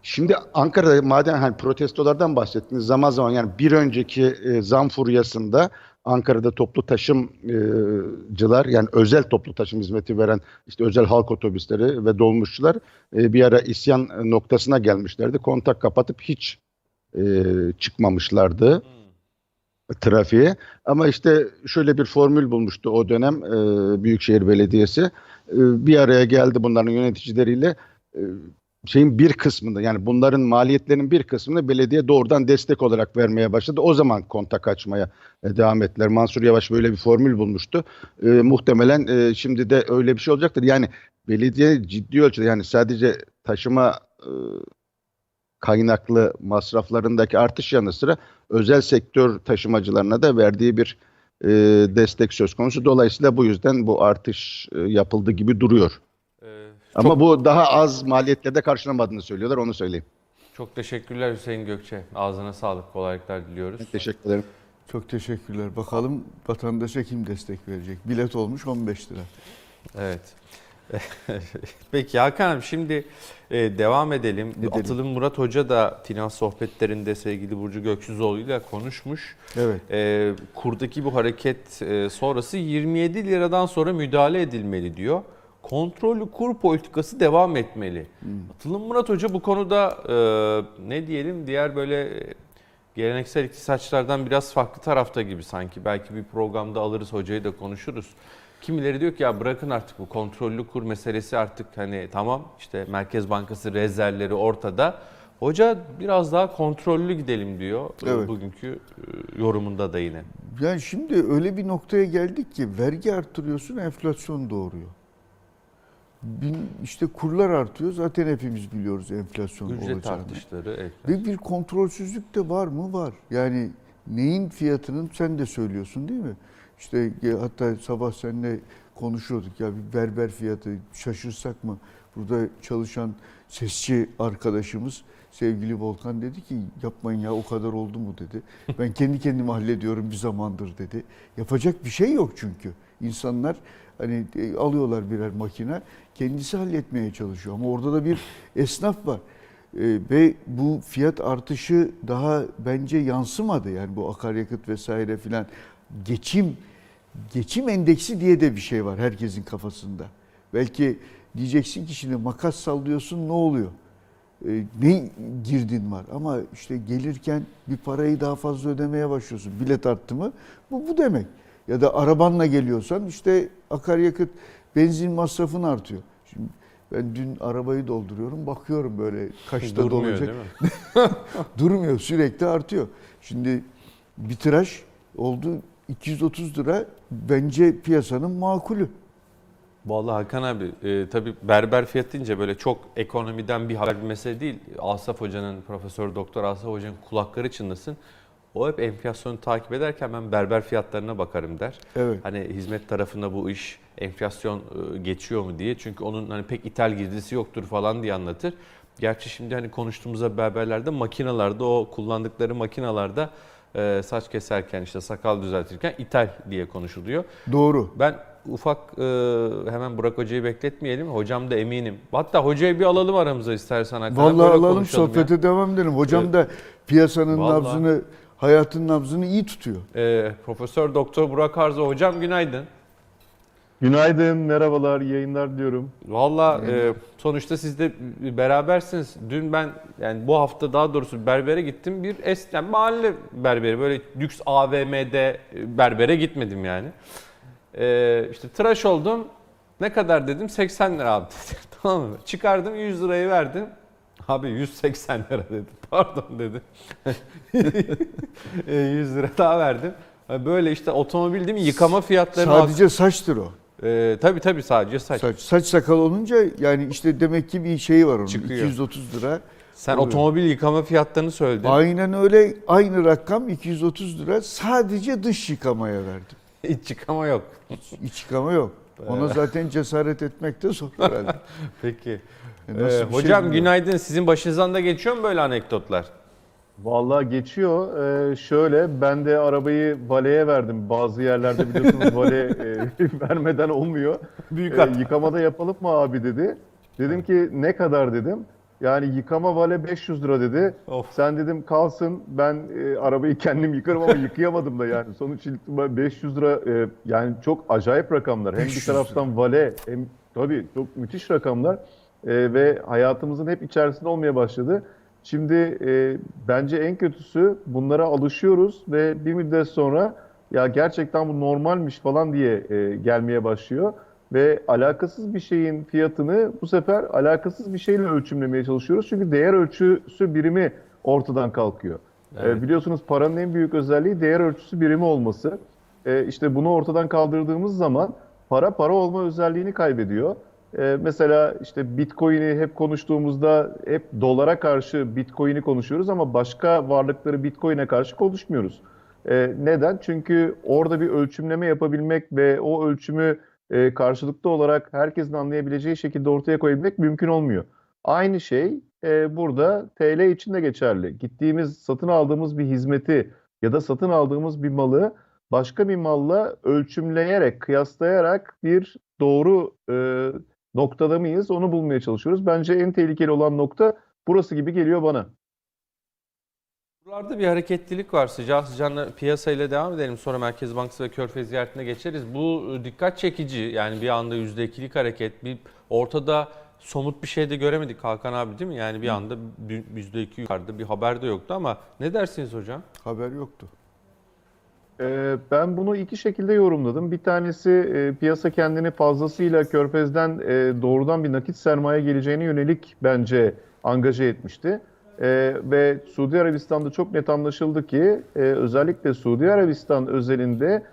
[0.04, 5.70] Şimdi Ankara'da madem hani protestolardan bahsettiniz zaman zaman yani bir önceki e, zam furyasında
[6.10, 12.76] Ankara'da toplu taşımcılar yani özel toplu taşım hizmeti veren işte özel halk otobüsleri ve dolmuşçular
[13.16, 15.38] e, bir ara isyan noktasına gelmişlerdi.
[15.38, 16.60] Kontak kapatıp hiç
[17.18, 17.44] e,
[17.80, 18.84] çıkmamışlardı
[20.02, 20.56] trafiğe.
[20.86, 25.02] Ama işte şöyle bir formül bulmuştu o dönem e, Büyükşehir Belediyesi.
[25.52, 27.76] E, bir araya geldi bunların yöneticileriyle.
[28.16, 28.22] E,
[28.86, 33.82] şeyin bir kısmını yani bunların maliyetlerinin bir kısmını belediye doğrudan destek olarak vermeye başladı.
[33.82, 35.10] O zaman kontak açmaya
[35.44, 36.08] e, devam ettiler.
[36.08, 37.84] Mansur Yavaş böyle bir formül bulmuştu.
[38.24, 40.64] E, muhtemelen e, şimdi de öyle bir şey olacaktır.
[40.64, 40.90] Yani
[41.28, 44.32] belediye ciddi ölçüde yani sadece taşıma e,
[45.60, 48.18] kaynaklı masraflarındaki artış yanı sıra
[48.50, 50.98] özel sektör taşımacılarına da verdiği bir
[51.44, 51.50] e,
[51.96, 52.86] destek söz konusu.
[52.86, 56.02] Dolayısıyla bu yüzden bu artış e, yapıldı gibi duruyor.
[56.96, 60.06] Ama çok, bu daha az maliyetlerde karşılamadığını söylüyorlar onu söyleyeyim.
[60.54, 62.04] çok teşekkürler Hüseyin Gökçe.
[62.16, 63.82] Ağzına sağlık, kolaylıklar diliyoruz.
[63.92, 64.44] Teşekkür ederim.
[64.92, 65.76] Çok teşekkürler.
[65.76, 67.98] Bakalım vatandaşa kim destek verecek?
[68.06, 69.20] Bilet olmuş 15 lira.
[69.98, 70.22] Evet.
[71.92, 73.06] Peki Hakan abi şimdi
[73.52, 74.50] e, devam edelim.
[74.50, 74.74] Edelim.
[74.74, 79.36] Atılım Murat Hoca da finans sohbetlerinde sevgili Burcu Göksüzoğlu ile konuşmuş.
[79.58, 79.82] Evet.
[79.92, 85.22] E, kurdaki bu hareket e, sonrası 27 liradan sonra müdahale edilmeli diyor.
[85.62, 88.06] Kontrollü kur politikası devam etmeli.
[88.56, 90.16] Atılım Murat Hoca bu konuda e,
[90.90, 92.24] ne diyelim diğer böyle
[92.96, 95.86] geleneksel iktisatçılardan biraz farklı tarafta gibi sanki.
[95.86, 98.10] Belki bir programda alırız hocayı da konuşuruz.
[98.62, 103.30] Kimileri diyor ki ya bırakın artık bu kontrollü kur meselesi artık hani tamam işte Merkez
[103.30, 104.98] Bankası rezervleri ortada.
[105.40, 108.28] Hoca biraz daha kontrollü gidelim diyor e, Evet.
[108.28, 110.22] bugünkü e, yorumunda da yine.
[110.62, 114.88] Yani şimdi öyle bir noktaya geldik ki vergi arttırıyorsun enflasyon doğuruyor.
[116.24, 120.22] Bin, işte kurlar artıyor zaten hepimiz biliyoruz enflasyon Ücret olacağını.
[120.22, 120.76] artışları.
[120.80, 120.92] evet.
[121.08, 122.94] Ve bir kontrolsüzlük de var mı?
[122.94, 123.14] Var.
[123.32, 123.70] Yani
[124.08, 126.36] neyin fiyatının sen de söylüyorsun değil mi?
[126.80, 128.60] İşte e, hatta sabah seninle
[128.96, 131.78] konuşuyorduk ya bir berber fiyatı şaşırsak mı?
[132.16, 133.14] Burada çalışan
[133.48, 135.02] sesçi arkadaşımız
[135.32, 138.42] sevgili Volkan dedi ki yapmayın ya o kadar oldu mu dedi.
[138.80, 141.04] Ben kendi kendime hallediyorum bir zamandır dedi.
[141.38, 142.72] Yapacak bir şey yok çünkü.
[143.02, 143.56] İnsanlar
[144.00, 145.82] hani e, alıyorlar birer makine
[146.16, 148.20] kendisi halletmeye çalışıyor ama orada da bir
[148.56, 149.20] esnaf var.
[149.78, 153.72] Ee, ve bu fiyat artışı daha bence yansımadı.
[153.72, 155.46] Yani bu akaryakıt vesaire filan
[156.06, 156.58] geçim
[157.34, 160.06] geçim endeksi diye de bir şey var herkesin kafasında.
[160.54, 161.00] Belki
[161.38, 163.68] diyeceksin ki şimdi makas sallıyorsun ne oluyor?
[164.48, 165.10] Ee, ne
[165.44, 169.54] girdin var ama işte gelirken bir parayı daha fazla ödemeye başlıyorsun.
[169.60, 170.32] Bilet arttı mı?
[170.72, 171.26] Bu bu demek.
[171.70, 174.30] Ya da arabanla geliyorsan işte akaryakıt
[174.76, 176.02] benzin masrafın artıyor.
[176.26, 176.50] Şimdi
[176.92, 180.28] ben dün arabayı dolduruyorum bakıyorum böyle kaçta Durmuyor dolacak.
[180.28, 180.40] değil
[181.06, 181.12] mi?
[181.58, 182.88] Durmuyor sürekli artıyor.
[183.22, 183.64] Şimdi
[184.18, 184.84] bir tıraş
[185.18, 188.90] oldu 230 lira bence piyasanın makulü.
[189.86, 194.40] Vallahi Hakan abi e, tabii berber fiyatı deyince böyle çok ekonomiden bir haber bir mesele
[194.40, 194.60] değil.
[194.80, 197.98] Asaf Hoca'nın, Profesör Doktor Asaf Hoca'nın kulakları çınlasın.
[198.56, 201.80] O hep enflasyonu takip ederken ben berber fiyatlarına bakarım der.
[201.96, 202.20] Evet.
[202.24, 205.78] Hani hizmet tarafında bu iş enflasyon e, geçiyor mu diye.
[205.78, 208.54] Çünkü onun hani pek ithal girdisi yoktur falan diye anlatır.
[209.00, 213.30] Gerçi şimdi hani konuştuğumuzda berberlerde makinalarda o kullandıkları makinalarda
[213.76, 217.24] e, saç keserken işte sakal düzeltirken ithal diye konuşuluyor.
[217.52, 217.90] Doğru.
[218.00, 218.16] Ben
[218.50, 219.02] ufak e,
[219.72, 221.08] hemen Burak Hoca'yı bekletmeyelim.
[221.08, 221.98] Hocam da eminim.
[222.12, 224.02] Hatta hocayı bir alalım aramıza istersen.
[224.02, 224.18] Hakan.
[224.18, 225.44] Vallahi Böyle alalım sohbete ya.
[225.44, 225.92] devam edelim.
[225.92, 226.48] Hocam da
[226.88, 227.64] piyasanın Vallahi.
[227.64, 228.02] nabzını,
[228.40, 229.78] hayatın nabzını iyi tutuyor.
[229.96, 232.66] E, Profesör Doktor Burak Arzu hocam günaydın.
[233.82, 235.92] Günaydın, merhabalar, iyi yayınlar diliyorum.
[236.08, 237.92] Valla e, sonuçta siz de
[238.38, 239.16] berabersiniz.
[239.30, 239.70] Dün ben
[240.02, 242.04] yani bu hafta daha doğrusu berbere gittim.
[242.04, 246.88] Bir es, yani mahalle berberi böyle lüks AVM'de berbere gitmedim yani.
[247.78, 249.28] E, işte tıraş oldum.
[249.82, 250.50] Ne kadar dedim?
[250.50, 251.60] 80 lira abi dedi.
[251.84, 252.18] tamam mı?
[252.26, 253.66] Çıkardım 100 lirayı verdim.
[254.30, 255.66] Abi 180 lira dedi.
[255.92, 256.62] Pardon dedi.
[258.68, 259.92] E, 100 lira daha verdim.
[260.30, 261.62] Böyle işte otomobil değil mi?
[261.62, 263.52] Yıkama fiyatları Sadece saçtır o.
[263.84, 265.22] Ee, tabii tabii sadece saç.
[265.22, 268.26] Saç, saç sakal olunca yani işte demek ki bir şeyi var onun.
[268.26, 268.60] Çıkıyor.
[268.60, 269.40] 230 lira.
[269.74, 270.08] Sen Oluyor.
[270.08, 271.68] otomobil yıkama fiyatlarını söyledin.
[271.68, 276.38] Aynen öyle aynı rakam 230 lira sadece dış yıkamaya verdim.
[276.64, 277.44] Hiç yıkama yok.
[278.04, 278.72] İç yıkama yok.
[279.08, 281.36] Ona zaten cesaret etmek de zor herhalde.
[281.82, 282.22] Peki.
[282.78, 283.52] E, Ee, şey hocam bilmiyorum.
[283.52, 283.98] günaydın.
[283.98, 286.06] Sizin başınızdan da geçiyor mu böyle anekdotlar?
[286.84, 287.98] Vallahi geçiyor.
[288.32, 290.90] Ee, şöyle, ben de arabayı valeye verdim.
[290.90, 292.50] Bazı yerlerde biliyorsunuz vale e,
[293.30, 294.16] vermeden olmuyor.
[294.52, 295.00] Büyük Ee, hata.
[295.00, 296.58] yıkamada yapalım mı abi dedi.
[297.00, 298.40] Dedim ki ne kadar dedim.
[298.82, 300.74] Yani yıkama vale 500 lira dedi.
[300.88, 301.12] Of.
[301.12, 305.14] Sen dedim kalsın ben e, arabayı kendim yıkarım ama yıkayamadım da yani.
[305.14, 308.54] Sonuç itibariyle 500 lira e, yani çok acayip rakamlar.
[308.54, 308.94] Hem bir 500 lira.
[308.96, 311.80] taraftan vale hem tabii çok müthiş rakamlar.
[312.28, 314.84] E, ve hayatımızın hep içerisinde olmaya başladı.
[315.24, 316.18] Şimdi e,
[316.48, 320.16] bence en kötüsü bunlara alışıyoruz ve bir müddet sonra
[320.52, 323.94] ya gerçekten bu normalmiş falan diye e, gelmeye başlıyor.
[324.34, 329.08] Ve alakasız bir şeyin fiyatını bu sefer alakasız bir şeyle ölçümlemeye çalışıyoruz.
[329.10, 332.00] Çünkü değer ölçüsü birimi ortadan kalkıyor.
[332.38, 332.58] Evet.
[332.58, 335.60] E, biliyorsunuz paranın en büyük özelliği değer ölçüsü birimi olması.
[336.06, 338.14] E, işte bunu ortadan kaldırdığımız zaman
[338.50, 340.36] para para olma özelliğini kaybediyor.
[340.78, 347.88] E, mesela işte Bitcoin'i hep konuştuğumuzda hep dolara karşı Bitcoin'i konuşuyoruz ama başka varlıkları Bitcoin'e
[347.88, 348.82] karşı konuşmuyoruz.
[349.30, 350.00] E, neden?
[350.02, 353.40] Çünkü orada bir ölçümleme yapabilmek ve o ölçümü
[353.70, 357.64] e, karşılıklı olarak herkesin anlayabileceği şekilde ortaya koyabilmek mümkün olmuyor.
[358.04, 361.18] Aynı şey e, burada TL için de geçerli.
[361.20, 365.14] Gittiğimiz, satın aldığımız bir hizmeti ya da satın aldığımız bir malı
[365.52, 369.96] başka bir malla ölçümleyerek, kıyaslayarak bir doğru e,
[370.74, 372.46] noktada mıyız onu bulmaya çalışıyoruz.
[372.46, 373.98] Bence en tehlikeli olan nokta
[374.28, 375.30] burası gibi geliyor bana.
[377.06, 378.28] Buralarda bir hareketlilik var.
[378.28, 380.18] Sıcağı sıcağına piyasayla devam edelim.
[380.18, 382.34] Sonra Merkez Bankası ve Körfez ziyaretine geçeriz.
[382.34, 383.60] Bu e, dikkat çekici.
[383.60, 385.44] Yani bir anda %2'lik hareket.
[385.44, 385.58] Bir
[385.90, 386.48] ortada
[386.80, 388.76] somut bir şey de göremedik Hakan abi değil mi?
[388.76, 392.84] Yani bir anda %2 yukarıda bir haber de yoktu ama ne dersiniz hocam?
[393.04, 393.68] Haber yoktu.
[395.00, 397.12] Ee, Ben bunu iki şekilde yorumladım.
[397.12, 403.54] Bir tanesi e, piyasa kendini fazlasıyla Körfez'den e, doğrudan bir nakit sermaye geleceğine yönelik bence
[403.84, 404.80] angaje etmişti.
[405.22, 410.84] Ee, Ve Suudi Arabistan'da çok net anlaşıldı ki e, özellikle Suudi Arabistan özelinde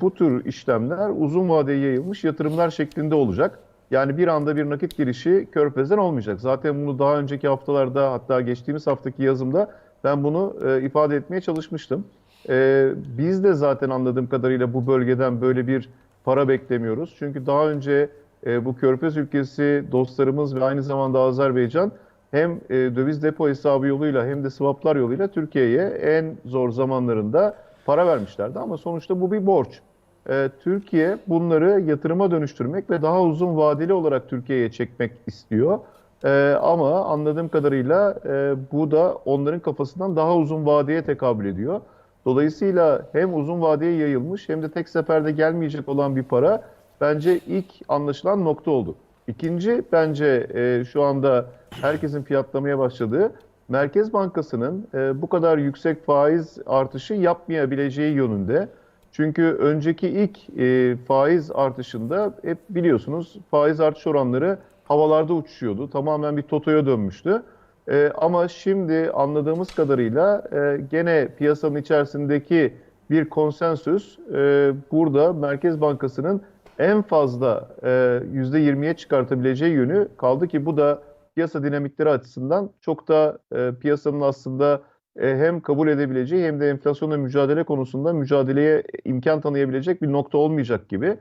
[0.00, 3.58] bu tür işlemler uzun vadeye yayılmış yatırımlar şeklinde olacak.
[3.90, 6.40] Yani bir anda bir nakit girişi Körfez'den olmayacak.
[6.40, 9.70] Zaten bunu daha önceki haftalarda hatta geçtiğimiz haftaki yazımda
[10.04, 12.04] ben bunu ifade etmeye çalışmıştım.
[12.48, 12.88] Ee,
[13.18, 15.88] biz de zaten anladığım kadarıyla bu bölgeden böyle bir
[16.24, 17.14] para beklemiyoruz.
[17.18, 18.10] Çünkü daha önce
[18.46, 21.92] e, bu Körfez ülkesi dostlarımız ve aynı zamanda Azerbaycan
[22.30, 27.54] hem e, döviz depo hesabı yoluyla hem de swaplar yoluyla Türkiye'ye en zor zamanlarında
[27.86, 28.58] para vermişlerdi.
[28.58, 29.80] Ama sonuçta bu bir borç.
[30.28, 35.78] Ee, Türkiye bunları yatırıma dönüştürmek ve daha uzun vadeli olarak Türkiye'ye çekmek istiyor.
[36.24, 41.80] Ee, ama anladığım kadarıyla e, bu da onların kafasından daha uzun vadeye tekabül ediyor.
[42.24, 46.62] Dolayısıyla hem uzun vadeye yayılmış hem de tek seferde gelmeyecek olan bir para
[47.00, 48.94] bence ilk anlaşılan nokta oldu.
[49.28, 53.32] İkinci bence e, şu anda herkesin fiyatlamaya başladığı
[53.68, 58.68] Merkez Bankası'nın e, bu kadar yüksek faiz artışı yapmayabileceği yönünde.
[59.12, 65.90] Çünkü önceki ilk e, faiz artışında hep biliyorsunuz faiz artış oranları havalarda uçuşuyordu.
[65.90, 67.42] Tamamen bir totoya dönmüştü.
[67.90, 72.74] E, ama şimdi anladığımız kadarıyla e, gene piyasanın içerisindeki
[73.10, 76.42] bir konsensüs e, burada Merkez Bankası'nın
[76.78, 77.88] en fazla e,
[78.34, 81.02] %20'ye çıkartabileceği yönü kaldı ki bu da
[81.34, 84.80] piyasa dinamikleri açısından çok da e, piyasanın aslında
[85.20, 90.88] e, hem kabul edebileceği hem de enflasyonla mücadele konusunda mücadeleye imkan tanıyabilecek bir nokta olmayacak
[90.88, 91.16] gibi.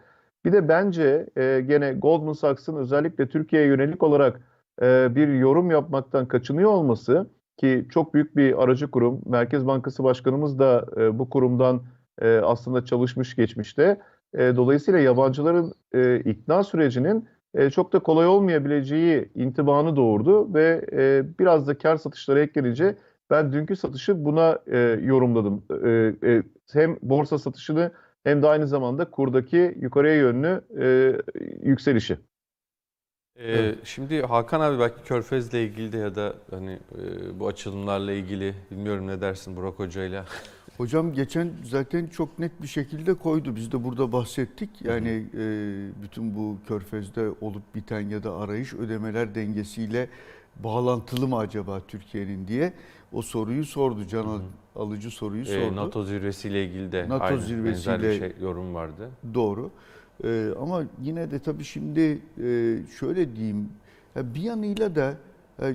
[0.46, 4.42] Bir de bence e, gene Goldman Sachs'ın özellikle Türkiye'ye yönelik olarak
[4.82, 9.22] e, bir yorum yapmaktan kaçınıyor olması ki çok büyük bir aracı kurum.
[9.26, 11.82] Merkez Bankası Başkanımız da e, bu kurumdan
[12.22, 14.02] e, aslında çalışmış geçmişte.
[14.36, 15.74] Dolayısıyla yabancıların
[16.26, 17.28] ikna sürecinin
[17.72, 20.86] çok da kolay olmayabileceği intibanı doğurdu ve
[21.40, 22.96] biraz da kar satışları eklenince
[23.30, 24.60] ben dünkü satışı buna
[25.02, 25.64] yorumladım.
[26.74, 27.92] Hem borsa satışını
[28.24, 30.62] hem de aynı zamanda kurdaki yukarıya yönlü
[31.64, 32.18] yükselişi.
[33.40, 38.54] Ee, Şimdi Hakan abi belki Körfez'le ilgili de ya da hani e, bu açılımlarla ilgili
[38.72, 40.26] bilmiyorum ne dersin Burak Hoca'yla.
[40.78, 43.56] Hocam geçen zaten çok net bir şekilde koydu.
[43.56, 44.70] Biz de burada bahsettik.
[44.84, 45.44] Yani e,
[46.04, 50.10] bütün bu körfezde olup biten ya da arayış ödemeler dengesiyle
[50.64, 52.74] bağlantılı mı acaba Türkiye'nin diye
[53.14, 54.08] o soruyu sordu.
[54.08, 54.42] Can al-
[54.76, 55.76] alıcı soruyu Ee, sordu.
[55.76, 57.74] NATO zirvesiyle ilgili de NATO aynı benzer bir
[58.08, 59.10] zirvesiyle- şey, yorum vardı.
[59.34, 59.72] Doğru.
[60.24, 63.70] Ee, ama yine de tabii şimdi e, şöyle diyeyim.
[64.16, 65.14] ya bir yanıyla da
[65.62, 65.74] e,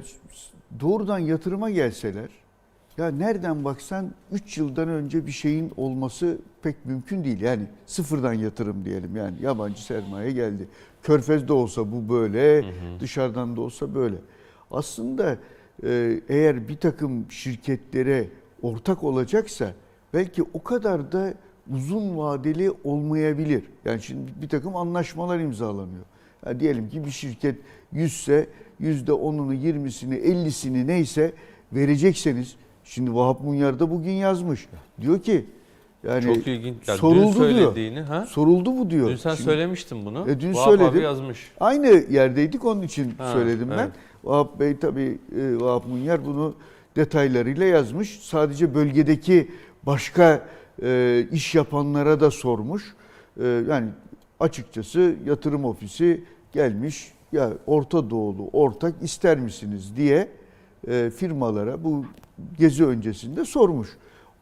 [0.80, 2.28] doğrudan yatırıma gelseler
[2.98, 7.40] ya nereden baksan 3 yıldan önce bir şeyin olması pek mümkün değil.
[7.40, 9.16] Yani sıfırdan yatırım diyelim.
[9.16, 10.68] Yani yabancı sermaye geldi.
[11.02, 12.64] Körfez'de olsa bu böyle,
[13.00, 14.16] dışarıdan da olsa böyle.
[14.70, 15.38] Aslında
[15.84, 18.28] e, eğer bir takım şirketlere
[18.62, 19.72] ortak olacaksa
[20.14, 21.34] belki o kadar da
[21.72, 23.62] uzun vadeli olmayabilir.
[23.84, 26.04] Yani şimdi bir takım anlaşmalar imzalanıyor.
[26.46, 27.56] Ya diyelim ki bir şirket
[27.92, 28.46] 100 ise
[28.80, 31.32] %10'unu, 20'sini, 50'sini neyse
[31.72, 34.66] verecekseniz şimdi Vahap Munyar da bugün yazmış.
[35.00, 35.44] Diyor ki
[36.08, 36.88] yani Çok ilginç.
[36.88, 37.32] Ya dün soruldu diyor.
[37.34, 38.26] söylediğini ha?
[38.26, 39.08] Soruldu bu diyor.
[39.10, 40.30] Dün sen Şimdi- söylemiştin bunu.
[40.30, 41.02] E, dün Vahap abi söyledim.
[41.02, 41.52] yazmış.
[41.60, 43.78] Aynı yerdeydik onun için Ha, söyledim ben.
[43.78, 43.90] evet.
[44.24, 46.54] Vahap Bey tabii e, Vahap Munyar bunu
[46.96, 48.18] detaylarıyla yazmış.
[48.22, 49.50] Sadece bölgedeki
[49.82, 50.46] başka
[50.82, 52.94] e, iş yapanlara da sormuş.
[53.40, 53.88] E, yani
[54.40, 60.28] açıkçası yatırım ofisi gelmiş ya Orta Doğulu ortak ister misiniz diye
[60.88, 62.04] e, firmalara bu
[62.58, 63.88] gezi öncesinde sormuş.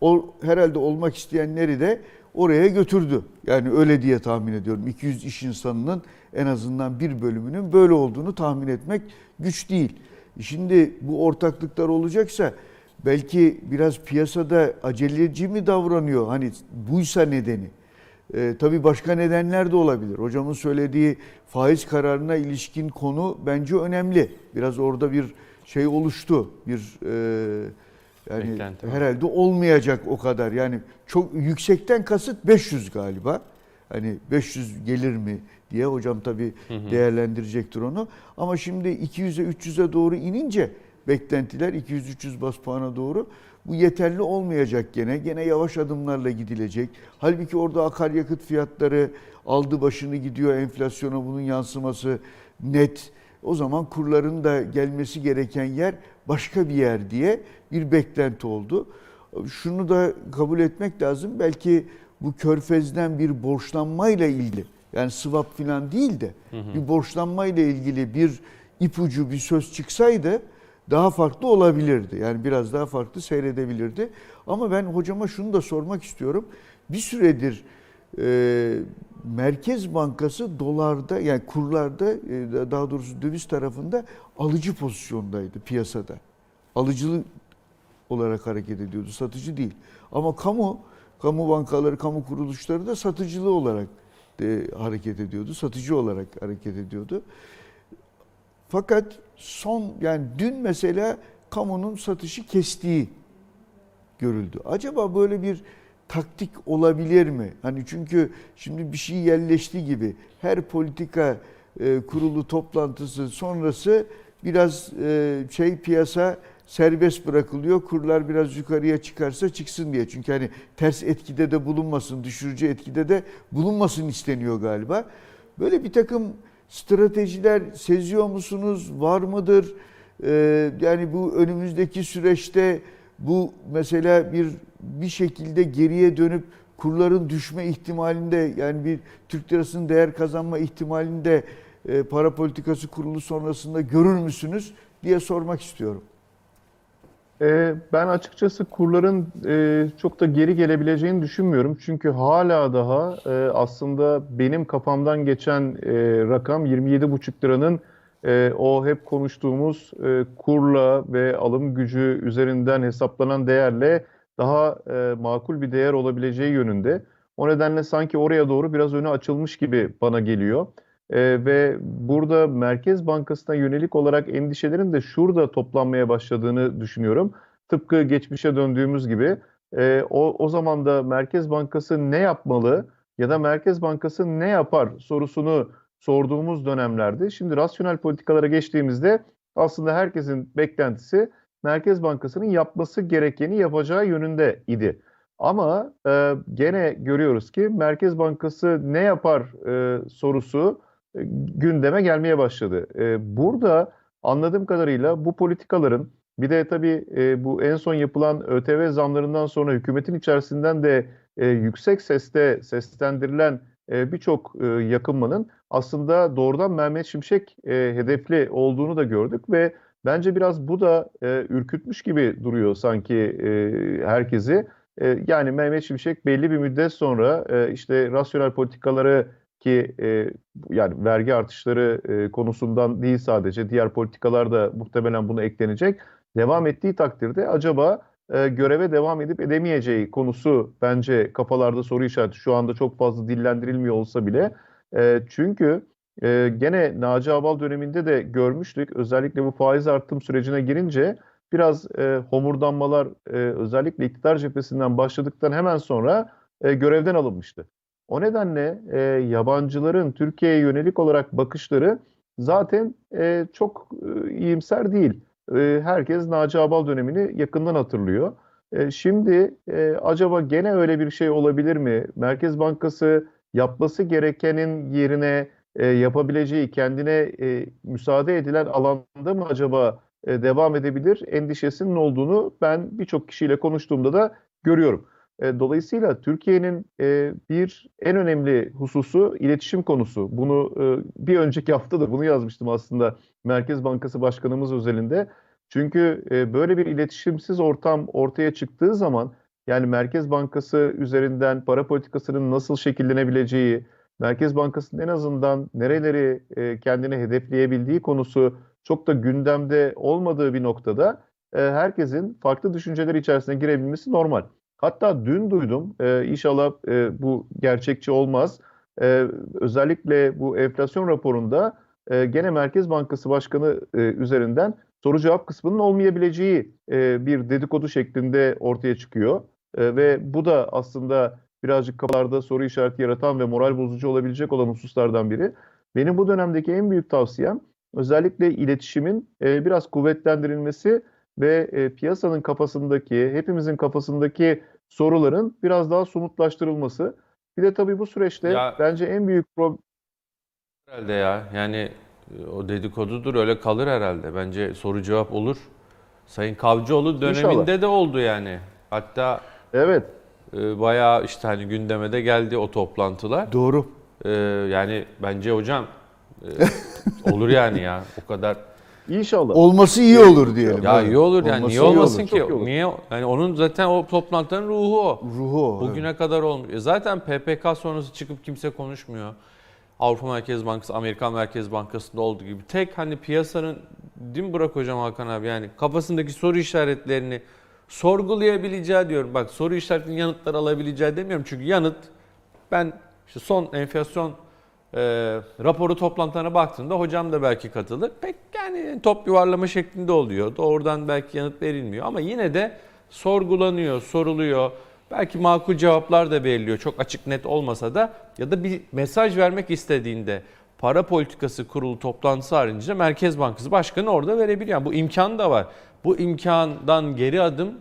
[0.00, 2.02] O herhalde olmak isteyenleri de
[2.34, 3.22] oraya götürdü.
[3.46, 4.88] Yani öyle diye tahmin ediyorum.
[4.88, 6.02] 200 iş insanının
[6.34, 9.02] en azından bir bölümünün böyle olduğunu tahmin etmek
[9.38, 9.98] güç değil.
[10.40, 12.54] Şimdi bu ortaklıklar olacaksa
[13.06, 16.26] belki biraz piyasada aceleci mi davranıyor?
[16.28, 16.50] Hani
[16.90, 17.70] buysa nedeni.
[18.34, 20.18] Ee, tabii başka nedenler de olabilir.
[20.18, 21.16] Hocamın söylediği
[21.48, 24.30] faiz kararına ilişkin konu bence önemli.
[24.54, 25.34] Biraz orada bir
[25.64, 26.50] şey oluştu.
[26.66, 27.68] Bir e,
[28.30, 28.94] yani Beklenti var.
[28.94, 30.52] herhalde olmayacak o kadar.
[30.52, 33.42] Yani çok yüksekten kasıt 500 galiba.
[33.88, 35.38] Hani 500 gelir mi
[35.70, 36.52] diye hocam tabii
[36.90, 38.08] değerlendirecektir onu.
[38.36, 40.70] Ama şimdi 200'e 300'e doğru inince
[41.08, 43.26] beklentiler 200-300 bas puana doğru
[43.66, 45.18] bu yeterli olmayacak gene.
[45.18, 46.90] Gene yavaş adımlarla gidilecek.
[47.18, 49.10] Halbuki orada akaryakıt fiyatları
[49.46, 50.54] aldı başını gidiyor.
[50.54, 52.18] Enflasyona bunun yansıması
[52.60, 53.10] net.
[53.42, 55.94] O zaman kurların da gelmesi gereken yer
[56.28, 57.40] başka bir yer diye
[57.72, 58.86] bir beklenti oldu.
[59.46, 61.38] Şunu da kabul etmek lazım.
[61.38, 61.86] Belki
[62.20, 68.40] bu körfezden bir borçlanmayla ilgili yani swap falan değil de bir borçlanmayla ilgili bir
[68.80, 70.42] ipucu bir söz çıksaydı
[70.90, 72.16] daha farklı olabilirdi.
[72.16, 74.10] Yani biraz daha farklı seyredebilirdi.
[74.46, 76.44] Ama ben hocama şunu da sormak istiyorum.
[76.90, 77.64] Bir süredir
[78.18, 78.78] e,
[79.24, 84.04] Merkez Bankası dolarda yani kurlarda e, daha doğrusu döviz tarafında
[84.38, 86.14] alıcı pozisyondaydı piyasada.
[86.74, 87.22] Alıcılı
[88.10, 89.74] olarak hareket ediyordu, satıcı değil.
[90.12, 90.80] Ama kamu,
[91.22, 93.88] kamu bankaları, kamu kuruluşları da satıcılı olarak
[94.42, 97.22] e, hareket ediyordu, satıcı olarak hareket ediyordu.
[98.68, 101.16] Fakat son yani dün mesela
[101.50, 103.08] kamunun satışı kestiği
[104.18, 104.58] görüldü.
[104.64, 105.62] Acaba böyle bir
[106.08, 107.52] taktik olabilir mi?
[107.62, 111.36] Hani çünkü şimdi bir şey yerleşti gibi her politika
[111.80, 114.06] e, kurulu toplantısı sonrası
[114.44, 116.36] biraz e, şey piyasa
[116.66, 117.84] serbest bırakılıyor.
[117.84, 120.08] Kurlar biraz yukarıya çıkarsa çıksın diye.
[120.08, 123.22] Çünkü hani ters etkide de bulunmasın, düşürücü etkide de
[123.52, 125.04] bulunmasın isteniyor galiba.
[125.58, 126.32] Böyle bir takım
[126.72, 128.92] stratejiler seziyor musunuz?
[128.98, 129.74] Var mıdır?
[130.24, 132.80] Ee, yani bu önümüzdeki süreçte
[133.18, 134.48] bu mesela bir
[134.80, 136.44] bir şekilde geriye dönüp
[136.76, 141.44] kurların düşme ihtimalinde yani bir Türk lirasının değer kazanma ihtimalinde
[141.88, 146.02] e, para politikası kurulu sonrasında görür müsünüz diye sormak istiyorum.
[147.42, 151.78] Ee, Ben açıkçası kurların e, çok da geri gelebileceğini düşünmüyorum.
[151.80, 155.92] Çünkü hala daha e, aslında benim kafamdan geçen e,
[156.28, 157.80] rakam 27,5 liranın
[158.24, 159.90] e, o hep konuştuğumuz
[160.36, 164.04] kurla ve alım gücü üzerinden hesaplanan değerle
[164.38, 164.78] daha
[165.20, 167.02] makul bir değer olabileceği yönünde.
[167.36, 170.66] O nedenle sanki oraya doğru biraz önü açılmış gibi bana geliyor.
[171.12, 177.32] Ee, ve burada Merkez Bankası'na yönelik olarak endişelerin de şurada toplanmaya başladığını düşünüyorum.
[177.68, 179.36] Tıpkı geçmişe döndüğümüz gibi
[179.76, 182.86] Ee, o, o zaman da Merkez Bankası ne yapmalı
[183.18, 187.30] ya da Merkez Bankası ne yapar sorusunu sorduğumuz dönemlerde.
[187.30, 189.22] Şimdi rasyonel politikalara geçtiğimizde
[189.56, 191.30] aslında herkesin beklentisi
[191.62, 195.02] Merkez Bankası'nın yapması gerekeni yapacağı yönünde idi.
[195.38, 202.86] Ama e, gene görüyoruz ki Merkez Bankası ne yapar e, sorusu e, gündeme gelmeye başladı.
[202.98, 203.92] E, burada
[204.22, 209.72] anladığım kadarıyla bu politikaların bir de tabii e, bu en son yapılan ÖTV zamlarından sonra
[209.72, 211.06] hükümetin içerisinden de
[211.36, 213.60] e, yüksek seste seslendirilen
[213.92, 220.36] e, birçok e, yakınmanın aslında doğrudan Mehmet Şimşek e, hedefli olduğunu da gördük ve bence
[220.36, 223.48] biraz bu da e, ürkütmüş gibi duruyor sanki e,
[224.06, 224.66] herkesi.
[225.00, 229.26] E, yani Mehmet Şimşek belli bir müddet sonra e, işte rasyonel politikaları
[229.62, 230.30] ki e,
[230.70, 236.00] yani vergi artışları e, konusundan değil sadece diğer politikalar da muhtemelen buna eklenecek.
[236.36, 242.36] Devam ettiği takdirde acaba e, göreve devam edip edemeyeceği konusu bence kafalarda soru işareti.
[242.36, 244.54] Şu anda çok fazla dillendirilmiyor olsa bile.
[244.96, 245.86] E, çünkü
[246.22, 248.96] e, gene Naci Abal döneminde de görmüştük.
[248.96, 251.16] Özellikle bu faiz artım sürecine girince
[251.52, 257.66] biraz e, homurdanmalar e, özellikle iktidar cephesinden başladıktan hemen sonra e, görevden alınmıştı.
[258.08, 261.98] O nedenle e, yabancıların Türkiye'ye yönelik olarak bakışları
[262.38, 263.88] zaten e, çok
[264.26, 265.20] e, iyimser değil.
[265.54, 268.32] E, herkes Naci Abal dönemini yakından hatırlıyor.
[268.72, 272.06] E, şimdi e, acaba gene öyle bir şey olabilir mi?
[272.16, 280.42] Merkez Bankası yapması gerekenin yerine e, yapabileceği, kendine e, müsaade edilen alanda mı acaba e,
[280.42, 281.22] devam edebilir?
[281.28, 285.06] Endişesinin olduğunu ben birçok kişiyle konuştuğumda da görüyorum.
[285.40, 290.28] E, dolayısıyla Türkiye'nin e, bir en önemli hususu iletişim konusu.
[290.36, 290.84] Bunu e,
[291.26, 295.28] bir önceki hafta da bunu yazmıştım aslında Merkez Bankası Başkanımız özelinde.
[295.68, 299.32] Çünkü böyle bir iletişimsiz ortam ortaya çıktığı zaman
[299.66, 303.86] yani Merkez Bankası üzerinden para politikasının nasıl şekillenebileceği,
[304.20, 306.42] Merkez Bankası'nın en azından nereleri
[306.80, 314.42] kendine hedefleyebildiği konusu çok da gündemde olmadığı bir noktada herkesin farklı düşünceler içerisine girebilmesi normal.
[314.82, 318.60] Hatta dün duydum, e, inşallah e, bu gerçekçi olmaz.
[319.02, 321.78] E, özellikle bu enflasyon raporunda
[322.10, 328.56] e, gene Merkez Bankası Başkanı e, üzerinden soru cevap kısmının olmayabileceği e, bir dedikodu şeklinde
[328.60, 329.40] ortaya çıkıyor.
[329.76, 334.66] E, ve bu da aslında birazcık kafalarda soru işareti yaratan ve moral bozucu olabilecek olan
[334.66, 335.52] hususlardan biri.
[335.96, 337.60] Benim bu dönemdeki en büyük tavsiyem
[337.94, 341.02] özellikle iletişimin e, biraz kuvvetlendirilmesi
[341.38, 344.62] ve e, piyasanın kafasındaki, hepimizin kafasındaki
[344.92, 347.16] soruların biraz daha somutlaştırılması.
[347.58, 349.78] Bir de tabii bu süreçte Ya- bence en büyük problem
[350.88, 351.42] Herhalde ya.
[351.54, 351.92] Yani
[352.38, 354.34] e, o dedikodudur öyle kalır herhalde.
[354.34, 355.56] Bence soru cevap olur.
[356.26, 357.80] Sayın Kavcıoğlu döneminde İnşallah.
[357.80, 358.58] de oldu yani.
[358.90, 359.40] Hatta
[359.74, 360.04] evet
[360.56, 363.52] e, bayağı işte hani gündeme de geldi o toplantılar.
[363.52, 363.86] Doğru.
[364.24, 364.30] E,
[364.70, 365.86] yani bence hocam
[366.42, 366.48] e,
[367.32, 368.02] olur yani ya.
[368.24, 368.56] O kadar
[369.08, 369.56] inşallah.
[369.56, 370.82] Olması iyi olur diyelim.
[370.82, 372.28] ya iyi olur yani Olması niye iyi olmasın olur.
[372.28, 372.36] ki?
[372.38, 372.66] Çok iyi olur.
[372.66, 372.86] Niye?
[373.10, 375.20] Yani onun zaten o toplantıların ruhu o.
[375.38, 375.80] Ruhu o.
[375.80, 376.68] Bugüne kadar olmuş.
[376.72, 379.34] E Zaten PPK sonrası çıkıp kimse konuşmuyor.
[380.00, 382.62] Avrupa Merkez Bankası, Amerikan Merkez Bankası'nda olduğu gibi.
[382.68, 383.78] Tek hani piyasanın,
[384.16, 387.42] değil mi Burak Hocam Hakan abi yani kafasındaki soru işaretlerini
[387.88, 389.34] sorgulayabileceği diyorum.
[389.34, 391.44] Bak soru işaretinin yanıtlar alabileceği demiyorum.
[391.48, 391.96] Çünkü yanıt
[392.72, 392.92] ben
[393.26, 394.32] işte son enflasyon
[394.94, 395.00] e,
[395.64, 398.10] raporu toplantılarına baktığımda hocam da belki katılır.
[398.20, 400.56] Pek yani top yuvarlama şeklinde oluyor.
[400.56, 402.76] Doğrudan belki yanıt verilmiyor ama yine de
[403.10, 404.70] sorgulanıyor, soruluyor.
[405.10, 406.78] Belki makul cevaplar da veriliyor.
[406.78, 410.42] Çok açık net olmasa da ya da bir mesaj vermek istediğinde
[410.78, 414.78] para politikası kurulu toplantısı haricinde Merkez Bankası Başkanı orada verebiliyor.
[414.78, 415.66] Yani bu imkan da var.
[416.04, 417.74] Bu imkandan geri adım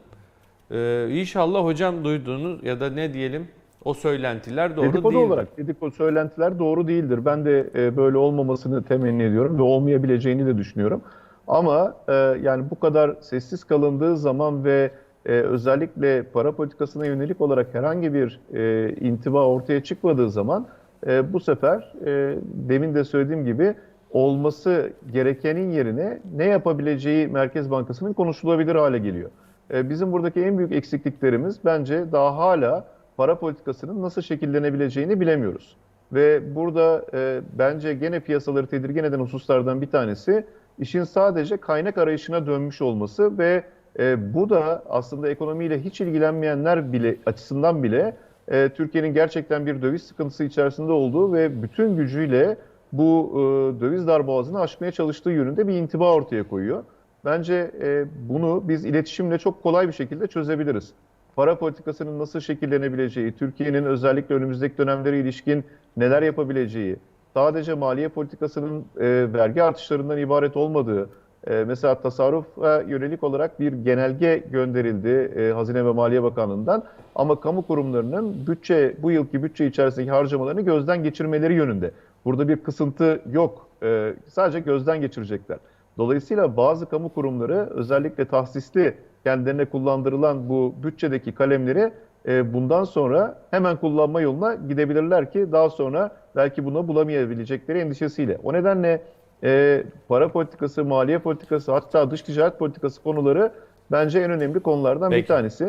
[0.71, 3.47] e, inşallah hocam duyduğunuz ya da ne diyelim
[3.85, 5.25] o söylentiler doğru dedikodu değil.
[5.25, 7.25] olarak dedikodu söylentiler doğru değildir.
[7.25, 11.01] Ben de e, böyle olmamasını temenni ediyorum ve olmayabileceğini de düşünüyorum.
[11.47, 14.91] Ama e, yani bu kadar sessiz kalındığı zaman ve
[15.25, 20.67] e, özellikle para politikasına yönelik olarak herhangi bir e, intiba ortaya çıkmadığı zaman
[21.07, 23.75] e, bu sefer e, demin de söylediğim gibi
[24.11, 29.29] olması gerekenin yerine ne yapabileceği Merkez Bankası'nın konuşulabilir hale geliyor.
[29.73, 32.85] E, bizim buradaki en büyük eksikliklerimiz bence daha hala
[33.17, 35.77] para politikasının nasıl şekillenebileceğini bilemiyoruz.
[36.13, 40.45] Ve burada e, bence gene piyasaları tedirgin eden hususlardan bir tanesi
[40.79, 43.63] işin sadece kaynak arayışına dönmüş olması ve
[43.99, 50.03] e, bu da aslında ekonomiyle hiç ilgilenmeyenler bile açısından bile e, Türkiye'nin gerçekten bir döviz
[50.03, 52.57] sıkıntısı içerisinde olduğu ve bütün gücüyle
[52.91, 53.39] bu e,
[53.81, 56.83] döviz darboğazını aşmaya çalıştığı yönünde bir intiba ortaya koyuyor.
[57.25, 60.93] Bence e, bunu biz iletişimle çok kolay bir şekilde çözebiliriz.
[61.35, 65.63] Para politikasının nasıl şekillenebileceği, Türkiye'nin özellikle önümüzdeki dönemlere ilişkin
[65.97, 66.95] neler yapabileceği,
[67.33, 71.09] sadece maliye politikasının e, vergi artışlarından ibaret olmadığı,
[71.47, 76.83] E, mesela tasarrufa yönelik olarak bir genelge gönderildi e, Hazine ve Maliye Bakanlığı'ndan.
[77.15, 81.91] Ama kamu kurumlarının bütçe bu yılki bütçe içerisindeki harcamalarını gözden geçirmeleri yönünde.
[82.25, 83.67] Burada bir kısıntı yok.
[83.83, 85.57] E, sadece gözden geçirecekler.
[85.97, 88.93] Dolayısıyla bazı kamu kurumları özellikle tahsisli
[89.23, 91.91] kendilerine kullandırılan bu bütçedeki kalemleri
[92.27, 98.37] e, bundan sonra hemen kullanma yoluna gidebilirler ki daha sonra belki bunu bulamayabilecekleri endişesiyle.
[98.43, 99.01] O nedenle
[99.43, 103.51] e, para politikası, maliye politikası hatta dış ticaret politikası konuları
[103.91, 105.23] bence en önemli konulardan Peki.
[105.23, 105.63] bir tanesi.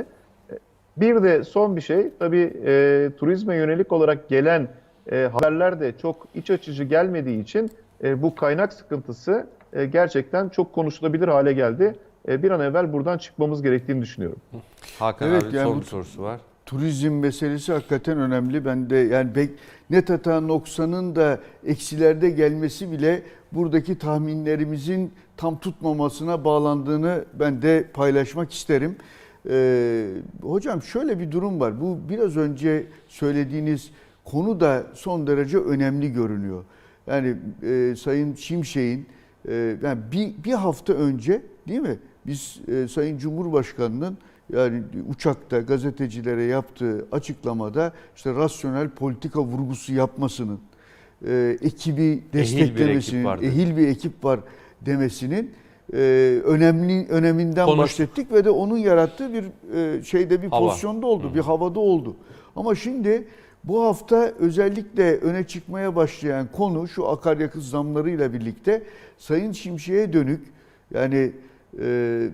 [0.51, 0.55] E,
[0.97, 4.69] Bir de son bir şey tabii e, turizme yönelik olarak gelen
[5.13, 7.71] e, haberler de çok iç açıcı gelmediği için
[8.05, 11.95] e, bu kaynak sıkıntısı e, gerçekten çok konuşulabilir hale geldi.
[12.29, 14.39] E, bir an evvel buradan çıkmamız gerektiğini düşünüyorum.
[14.99, 16.41] Hakan Evet, abi yani son bu- sorusu var.
[16.67, 18.65] Turizm meselesi hakikaten önemli.
[18.65, 19.51] Ben de yani bek,
[19.91, 28.53] net hata noksanın da eksilerde gelmesi bile buradaki tahminlerimizin tam tutmamasına bağlandığını ben de paylaşmak
[28.53, 28.97] isterim.
[29.51, 30.07] Ee,
[30.43, 31.81] hocam şöyle bir durum var.
[31.81, 33.91] Bu biraz önce söylediğiniz
[34.25, 36.65] konu da son derece önemli görünüyor.
[37.07, 39.07] Yani e, Sayın Şimşek'in
[39.49, 41.99] e, yani bir, bir hafta önce değil mi?
[42.27, 44.19] Biz e, Sayın Cumhurbaşkanı'nın
[44.53, 50.61] yani uçakta gazetecilere yaptığı açıklamada işte rasyonel politika vurgusu yapmasının,
[51.27, 53.45] e, ekibi desteklemesinin, vardı.
[53.45, 54.41] ehil bir ekip var
[54.81, 55.51] demesinin
[55.93, 55.99] e,
[56.45, 59.45] önemli öneminden Konuş- bahsettik ve de onun yarattığı bir
[59.77, 60.69] e, şeyde bir Hava.
[60.69, 62.17] pozisyonda oldu, bir havada oldu.
[62.57, 63.25] Ama şimdi
[63.65, 68.83] bu hafta özellikle öne çıkmaya başlayan konu şu akaryakıt zamlarıyla birlikte
[69.19, 70.41] Sayın Şimşek'e dönük
[70.95, 71.33] yani
[71.81, 72.29] e,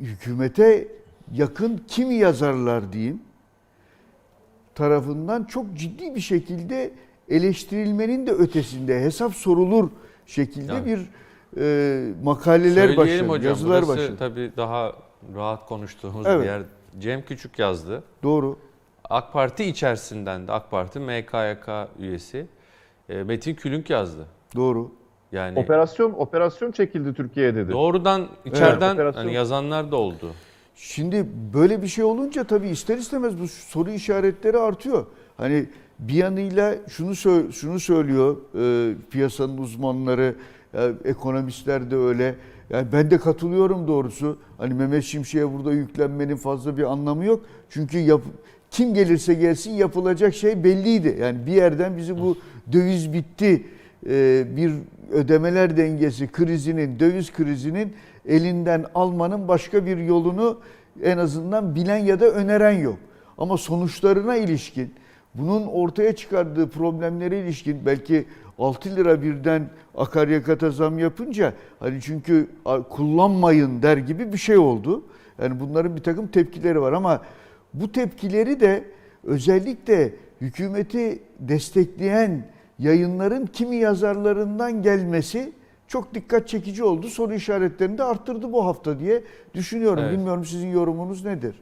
[0.00, 0.88] hükümete
[1.32, 3.22] yakın kimi yazarlar diyeyim
[4.74, 6.90] tarafından çok ciddi bir şekilde
[7.28, 9.90] eleştirilmenin de ötesinde hesap sorulur
[10.26, 10.86] şekilde Yani.
[10.86, 11.00] bir
[11.60, 14.16] e, makaleler başladı, hocam yazılar burası başladı.
[14.18, 14.92] tabii daha
[15.34, 16.40] rahat konuştuğumuz Evet.
[16.40, 16.62] bir yer.
[16.98, 18.02] Cem Küçük yazdı.
[18.22, 18.58] Doğru.
[19.10, 21.68] AK Parti içerisinden de AK Parti MKYK
[21.98, 22.46] üyesi
[23.08, 24.26] e, Metin Külünk yazdı.
[24.54, 24.92] Doğru.
[25.34, 27.72] Yani Operasyon operasyon çekildi Türkiye'ye dedi.
[27.72, 30.30] doğrudan içeriden operasyon- hani yazanlar da oldu.
[30.76, 35.06] Şimdi böyle bir şey olunca tabii ister istemez bu soru işaretleri artıyor.
[35.36, 35.66] Hani
[35.98, 40.34] bir yanıyla şunu sö- şunu söylüyor e, piyasanın uzmanları,
[40.74, 42.34] e, ekonomistler de öyle.
[42.70, 44.38] Yani ben de katılıyorum doğrusu.
[44.58, 47.40] Hani Mehmet Şimşek'e burada yüklenmenin fazla bir anlamı yok.
[47.70, 48.20] Çünkü yap,
[48.70, 51.16] kim gelirse gelsin yapılacak şey belliydi.
[51.20, 52.36] Yani bir yerden bizi bu
[52.72, 53.66] döviz bitti
[54.08, 54.72] e, bir
[55.12, 57.92] ödemeler dengesi krizinin, döviz krizinin
[58.26, 60.60] elinden almanın başka bir yolunu
[61.02, 62.98] en azından bilen ya da öneren yok.
[63.38, 64.94] Ama sonuçlarına ilişkin,
[65.34, 68.24] bunun ortaya çıkardığı problemlere ilişkin belki
[68.58, 72.48] 6 lira birden akaryakata zam yapınca hani çünkü
[72.90, 75.02] kullanmayın der gibi bir şey oldu.
[75.42, 77.22] Yani bunların bir takım tepkileri var ama
[77.74, 78.84] bu tepkileri de
[79.24, 85.52] özellikle hükümeti destekleyen yayınların kimi yazarlarından gelmesi
[85.88, 87.08] çok dikkat çekici oldu.
[87.08, 89.22] Soru işaretlerini de arttırdı bu hafta diye
[89.54, 90.02] düşünüyorum.
[90.02, 90.12] Evet.
[90.12, 91.54] Bilmiyorum sizin yorumunuz nedir?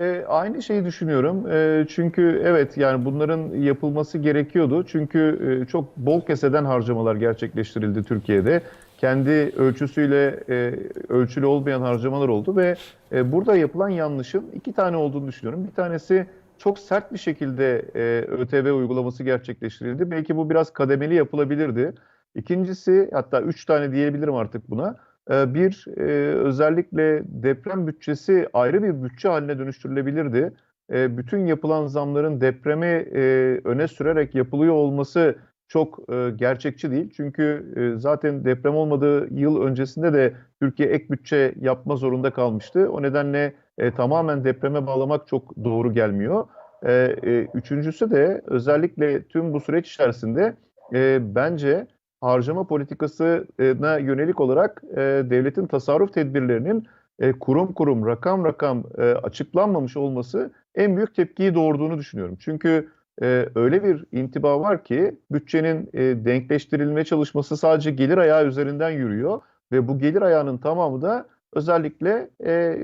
[0.00, 1.50] E, aynı şeyi düşünüyorum.
[1.50, 4.84] E, çünkü evet yani bunların yapılması gerekiyordu.
[4.86, 8.62] Çünkü e, çok bol keseden harcamalar gerçekleştirildi Türkiye'de.
[8.98, 10.74] Kendi ölçüsüyle e,
[11.08, 12.76] ölçülü olmayan harcamalar oldu ve
[13.12, 15.66] e, burada yapılan yanlışın iki tane olduğunu düşünüyorum.
[15.66, 16.26] Bir tanesi
[16.58, 20.10] çok sert bir şekilde e, ÖTV uygulaması gerçekleştirildi.
[20.10, 21.94] Belki bu biraz kademeli yapılabilirdi.
[22.34, 24.96] İkincisi hatta üç tane diyebilirim artık buna.
[25.30, 26.02] Ee, Bir, e,
[26.34, 30.52] özellikle deprem bütçesi ayrı bir bütçe haline dönüştürülebilirdi.
[30.92, 33.20] E, Bütün yapılan zamların depremi e,
[33.64, 35.36] öne sürerek yapılıyor olması
[35.68, 37.10] çok e, gerçekçi değil.
[37.16, 42.90] Çünkü e, zaten deprem olmadığı yıl öncesinde de Türkiye ek bütçe yapma zorunda kalmıştı.
[42.92, 46.46] O nedenle e, tamamen depreme bağlamak çok doğru gelmiyor.
[46.82, 46.92] E,
[47.22, 50.56] e, Üçüncüsü de özellikle tüm bu süreç içerisinde
[50.94, 51.86] e, bence
[52.20, 54.96] harcama politikasına yönelik olarak e,
[55.30, 56.86] devletin tasarruf tedbirlerinin
[57.18, 62.36] e, kurum kurum, rakam rakam e, açıklanmamış olması en büyük tepkiyi doğurduğunu düşünüyorum.
[62.40, 62.88] Çünkü
[63.22, 69.40] e, öyle bir intiba var ki bütçenin e, denkleştirilme çalışması sadece gelir ayağı üzerinden yürüyor
[69.72, 72.78] ve bu gelir ayağının tamamı da özellikle e,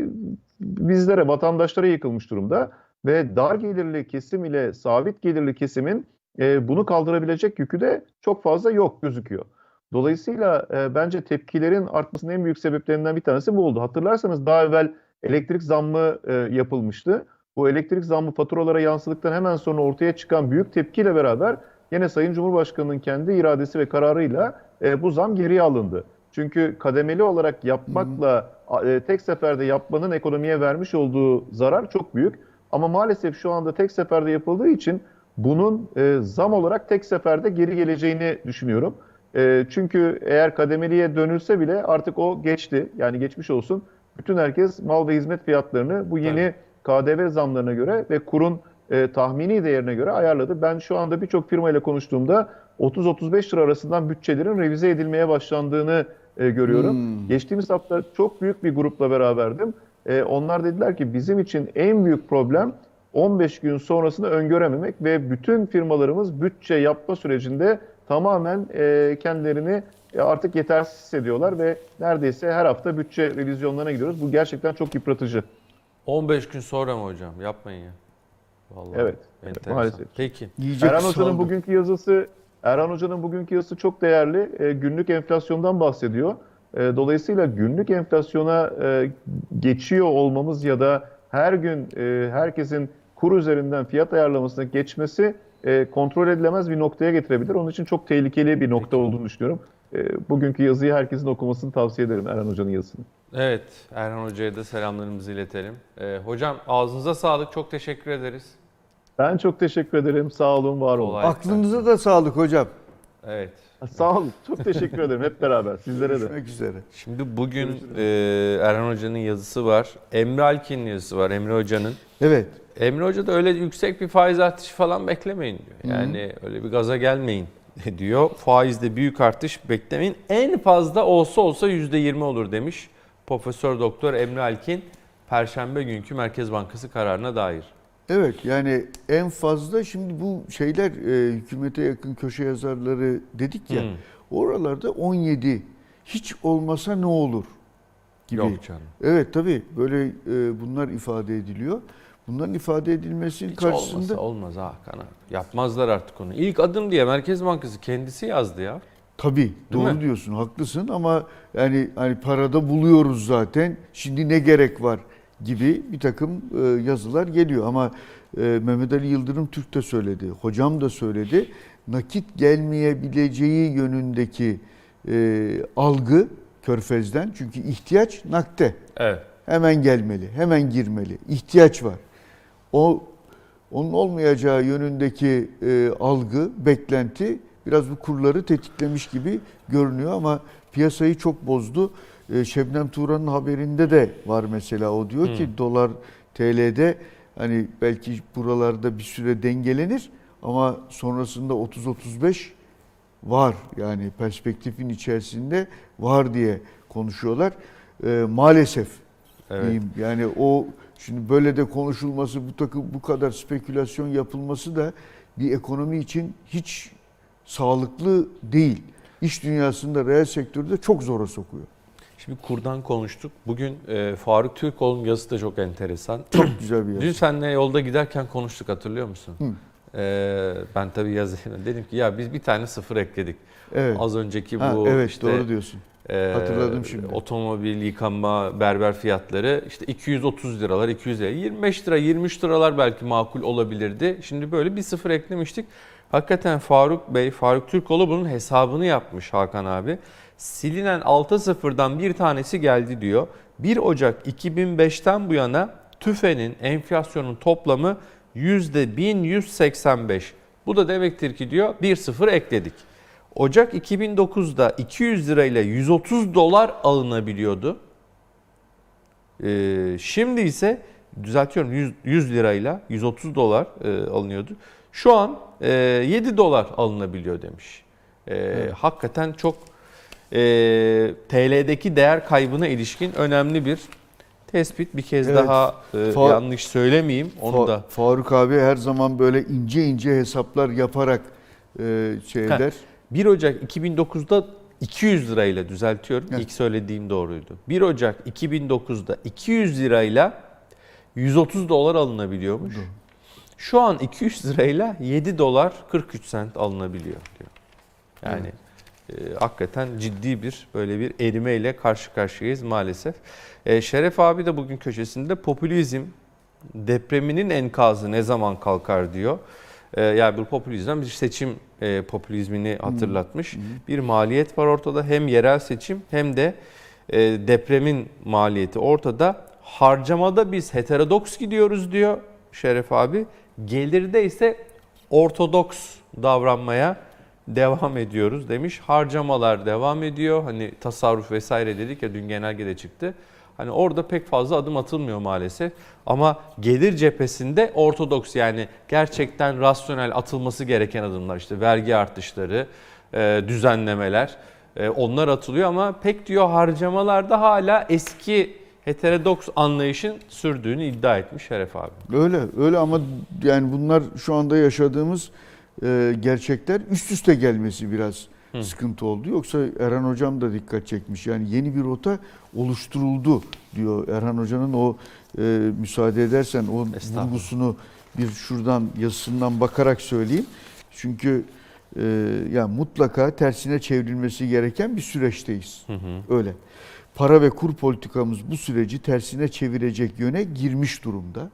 [0.61, 2.71] bizlere, vatandaşlara yıkılmış durumda
[3.07, 6.07] ve dar gelirli kesim ile sabit gelirli kesimin
[6.39, 9.45] e, bunu kaldırabilecek yükü de çok fazla yok gözüküyor.
[9.93, 13.81] Dolayısıyla e, bence tepkilerin artmasının en büyük sebeplerinden bir tanesi bu oldu.
[13.81, 17.27] Hatırlarsanız daha evvel elektrik zammı e, yapılmıştı.
[17.57, 21.57] Bu elektrik zammı faturalara yansıdıktan hemen sonra ortaya çıkan büyük tepkiyle beraber
[21.93, 26.05] yine Sayın Cumhurbaşkanı'nın kendi iradesi ve kararıyla e, bu zam geriye alındı.
[26.33, 28.51] Çünkü kademeli olarak yapmakla
[28.85, 32.39] e, tek seferde yapmanın ekonomiye vermiş olduğu zarar çok büyük.
[32.73, 35.03] Ama maalesef şu anda tek seferde yapıldığı için
[35.37, 38.95] bunun e, zam olarak tek seferde geri geleceğini düşünüyorum.
[39.37, 42.89] E, çünkü eğer kademeliye dönülse bile artık o geçti.
[42.97, 43.83] Yani geçmiş olsun.
[44.19, 48.61] Bütün herkes mal ve hizmet fiyatlarını bu yeni KDV zamlarına göre ve kurun
[48.91, 50.63] e, tahmini değerine göre ayarladı.
[50.63, 52.49] Ben şu anda birçok firmayla konuştuğumda
[52.81, 56.07] 30-35 lira arasından bütçelerin revize edilmeye başlandığını
[56.37, 56.93] e, görüyorum.
[56.93, 57.29] Hmm.
[57.29, 59.75] Geçtiğimiz hafta çok büyük bir grupla beraberdim.
[60.07, 62.73] E, onlar dediler ki bizim için en büyük problem
[63.13, 67.79] 15 gün sonrasını öngörememek ve bütün firmalarımız bütçe yapma sürecinde
[68.09, 69.83] tamamen e, kendilerini
[70.15, 74.23] e, artık yetersiz hissediyorlar ve neredeyse her hafta bütçe revizyonlarına gidiyoruz.
[74.23, 75.43] Bu gerçekten çok yıpratıcı.
[76.07, 77.41] 15 gün sonra mı hocam?
[77.41, 77.91] Yapmayın ya.
[78.71, 79.75] Vallahi Evet, enteresan.
[79.75, 80.07] maalesef.
[80.17, 80.49] Peki.
[80.59, 81.01] İyice Erhan.
[81.01, 82.27] Hoca'nın bugünkü yazısı
[82.63, 84.51] Erhan Hoca'nın bugünkü yazısı çok değerli.
[84.59, 86.35] E, günlük enflasyondan bahsediyor.
[86.75, 89.11] E, dolayısıyla günlük enflasyona e,
[89.61, 95.35] geçiyor olmamız ya da her gün e, herkesin kur üzerinden fiyat ayarlamasına geçmesi
[95.65, 97.55] e, kontrol edilemez bir noktaya getirebilir.
[97.55, 99.61] Onun için çok tehlikeli bir nokta olduğunu düşünüyorum.
[99.95, 103.05] E, bugünkü yazıyı herkesin okumasını tavsiye ederim Erhan Hoca'nın yazısını.
[103.35, 103.63] Evet,
[103.95, 105.75] Erhan Hoca'ya da selamlarımızı iletelim.
[106.01, 108.45] Ee, hocam ağzınıza sağlık, çok teşekkür ederiz.
[109.19, 110.31] Ben çok teşekkür ederim.
[110.31, 111.11] Sağ olun, var olun.
[111.11, 112.67] Kolay Aklınıza da sağlık hocam.
[113.27, 113.53] Evet.
[113.91, 114.33] Sağ olun.
[114.47, 115.77] Çok teşekkür ederim hep beraber.
[115.77, 116.19] Sizlere de.
[116.19, 116.77] Görüşmek üzere.
[116.93, 118.03] Şimdi bugün e,
[118.63, 119.89] Erhan Hoca'nın yazısı var.
[120.13, 121.95] Emre Alkin'in yazısı var, Emre Hoca'nın.
[122.21, 122.47] Evet.
[122.81, 125.97] Emre Hoca da öyle yüksek bir faiz artışı falan beklemeyin diyor.
[125.97, 127.47] Yani öyle bir gaza gelmeyin
[127.99, 128.31] diyor.
[128.31, 130.17] Faizde büyük artış beklemeyin.
[130.29, 132.91] En fazla olsa olsa %20 olur demiş
[133.27, 134.85] Profesör Doktor Emre Alkin.
[135.29, 137.65] Perşembe günkü Merkez Bankası kararına dair.
[138.09, 143.89] Evet yani en fazla şimdi bu şeyler e, hükümete yakın köşe yazarları dedik ya Hmm.
[144.31, 145.63] oralarda 17
[146.05, 147.45] hiç olmasa ne olur
[148.29, 148.41] gibi.
[148.41, 148.83] Yok canım.
[149.03, 151.81] Evet tabii böyle e, bunlar ifade ediliyor.
[152.33, 155.07] Bunların ifade edilmesinin Hiç karşısında olmasa olmaz Hakan abi.
[155.31, 156.35] Yapmazlar artık onu.
[156.35, 158.81] İlk adım diye Merkez Bankası kendisi yazdı ya.
[159.19, 160.01] tabii doğru mi?
[160.01, 163.77] diyorsun haklısın ama yani hani parada buluyoruz zaten.
[163.93, 165.01] Şimdi ne gerek var
[165.45, 167.91] gibi bir takım e, yazılar geliyor ama
[168.37, 170.29] e, Mehmet Ali Yıldırım Türk de söyledi.
[170.29, 171.51] Hocam da söyledi.
[171.89, 174.61] Nakit gelmeyebileceği yönündeki
[175.09, 176.29] e, algı
[176.63, 178.75] Körfez'den çünkü ihtiyaç nakte.
[178.97, 179.23] Evet.
[179.47, 181.19] Hemen gelmeli, hemen girmeli.
[181.29, 181.95] İhtiyaç var.
[182.73, 183.03] O
[183.71, 190.41] onun olmayacağı yönündeki e, algı, beklenti biraz bu kurları tetiklemiş gibi görünüyor ama
[190.73, 191.91] piyasayı çok bozdu.
[192.35, 195.91] E, Şebnem Turan'ın haberinde de var mesela o diyor ki dolar
[196.35, 196.99] TL'de
[197.39, 200.11] hani belki buralarda bir süre dengelenir
[200.43, 202.49] ama sonrasında 30-35
[203.25, 205.67] var yani perspektifin içerisinde
[205.99, 207.53] var diye konuşuyorlar.
[208.07, 208.89] E, maalesef
[209.51, 209.63] Evet.
[209.63, 209.91] diyeyim.
[209.99, 210.67] Yani o
[211.05, 214.93] şimdi böyle de konuşulması, bu takım bu kadar spekülasyon yapılması da
[215.39, 216.91] bir ekonomi için hiç
[217.45, 218.83] sağlıklı değil.
[219.21, 221.65] İş dünyasında reel sektörde çok zora sokuyor.
[222.19, 223.33] Şimdi kurdan konuştuk.
[223.47, 226.21] Bugün e, Faruk Türkoğlu'nun yazısı da çok enteresan.
[226.31, 227.19] Çok güzel bir Dün yazı.
[227.19, 229.35] seninle yolda giderken konuştuk hatırlıyor musun?
[229.39, 229.53] Hı.
[229.95, 233.37] Ee, ben tabii yazıyla dedim ki ya biz bir tane sıfır ekledik.
[233.75, 233.97] Evet.
[234.01, 235.81] Az önceki Ha, bu evet işte doğru diyorsun.
[236.11, 237.07] E, Hatırladım şimdi.
[237.07, 243.43] otomobil yıkama berber fiyatları işte 230 liralar 200 lira 25 lira 23 liralar belki makul
[243.43, 244.19] olabilirdi.
[244.23, 245.67] Şimdi böyle bir sıfır eklemiştik.
[246.11, 249.99] Hakikaten Faruk Bey, Faruk Türkoğlu bunun hesabını yapmış Hakan abi.
[250.37, 253.27] Silinen 6 sıfırdan bir tanesi geldi diyor.
[253.59, 257.99] 1 Ocak 2005'ten bu yana TÜFE'nin enflasyonun toplamı
[258.37, 260.23] %1185.
[260.67, 262.73] Bu da demektir ki diyor bir sıfır ekledik.
[263.37, 267.77] Ocak 2009'da 200 lirayla 130 dolar alınabiliyordu.
[269.45, 270.83] Ee, şimdi ise
[271.23, 274.53] düzeltiyorum 100, 100 lirayla 130 dolar e, alınıyordu.
[274.93, 277.83] Şu an e, 7 dolar alınabiliyor demiş.
[278.29, 279.55] E, Hakikaten çok
[280.33, 280.39] e,
[281.29, 283.79] TL'deki değer kaybına ilişkin önemli bir
[284.47, 284.97] tespit.
[284.97, 285.39] Bir kez Evet.
[285.39, 287.85] daha e, Fa- yanlış söylemeyeyim onu Fa- da.
[287.89, 291.21] Faruk abi her zaman böyle ince ince hesaplar yaparak
[291.79, 292.73] e, şey eder.
[293.15, 294.47] 1 Ocak 2009'da
[294.81, 296.29] 200 lirayla düzeltiyorum.
[296.31, 296.41] Evet.
[296.43, 297.59] İlk söylediğim doğruydu.
[297.69, 300.43] 1 Ocak 2009'da 200 lirayla
[301.15, 302.75] 130 dolar alınabiliyormuş.
[303.59, 307.51] Şu an 200 lirayla 7 dolar 43 sent alınabiliyor diyor.
[308.23, 308.53] Yani
[309.11, 313.15] e, hakikaten ciddi bir böyle bir erimeyle karşı karşıyayız maalesef.
[313.67, 316.03] E, Şeref abi de bugün köşesinde popülizm
[316.75, 319.39] depreminin enkazı ne zaman kalkar diyor.
[319.95, 323.57] E, yani bu popülizmden bir seçim e, popülizmini hatırlatmış.
[323.89, 326.55] Bir maliyet var ortada hem yerel seçim hem de
[327.11, 329.47] e, depremin maliyeti ortada.
[329.63, 332.19] Harcamada biz heterodoks gidiyoruz diyor
[332.53, 333.27] Şeref abi.
[333.65, 334.57] Gelirde ise
[335.11, 336.97] ortodoks davranmaya
[337.49, 338.81] devam ediyoruz demiş.
[338.81, 340.43] Harcamalar devam ediyor.
[340.43, 343.15] Hani tasarruf vesaire dedik ya dün genelgede çıktı.
[343.57, 345.73] Hani orada pek fazla adım atılmıyor maalesef.
[346.07, 352.67] Ama gelir cephesinde ortodoks yani gerçekten rasyonel atılması gereken adımlar işte vergi artışları,
[353.15, 354.37] e, düzenlemeler
[354.77, 361.77] e, onlar atılıyor ama pek diyor harcamalarda hala eski heterodoks anlayışın sürdüğünü iddia etmiş Şeref
[361.77, 361.91] abi.
[362.15, 363.01] Öyle öyle ama
[363.43, 365.31] yani bunlar şu anda yaşadığımız
[365.83, 368.27] e, gerçekler üst üste gelmesi biraz
[368.61, 369.29] sıkıntı oldu.
[369.29, 371.27] Yoksa Erhan Hocam da dikkat çekmiş.
[371.27, 372.19] Yani yeni bir rota
[372.57, 373.43] oluşturuldu
[373.75, 374.97] diyor Erhan Hoca'nın o
[375.39, 375.43] e,
[375.81, 377.77] müsaade edersen o vurgusunu
[378.19, 380.47] bir şuradan yazısından bakarak söyleyeyim.
[380.91, 381.45] Çünkü
[381.97, 382.03] e,
[382.53, 385.87] yani mutlaka tersine çevrilmesi gereken bir süreçteyiz.
[386.29, 386.55] Öyle.
[387.15, 391.51] Para ve kur politikamız bu süreci tersine çevirecek yöne girmiş durumda.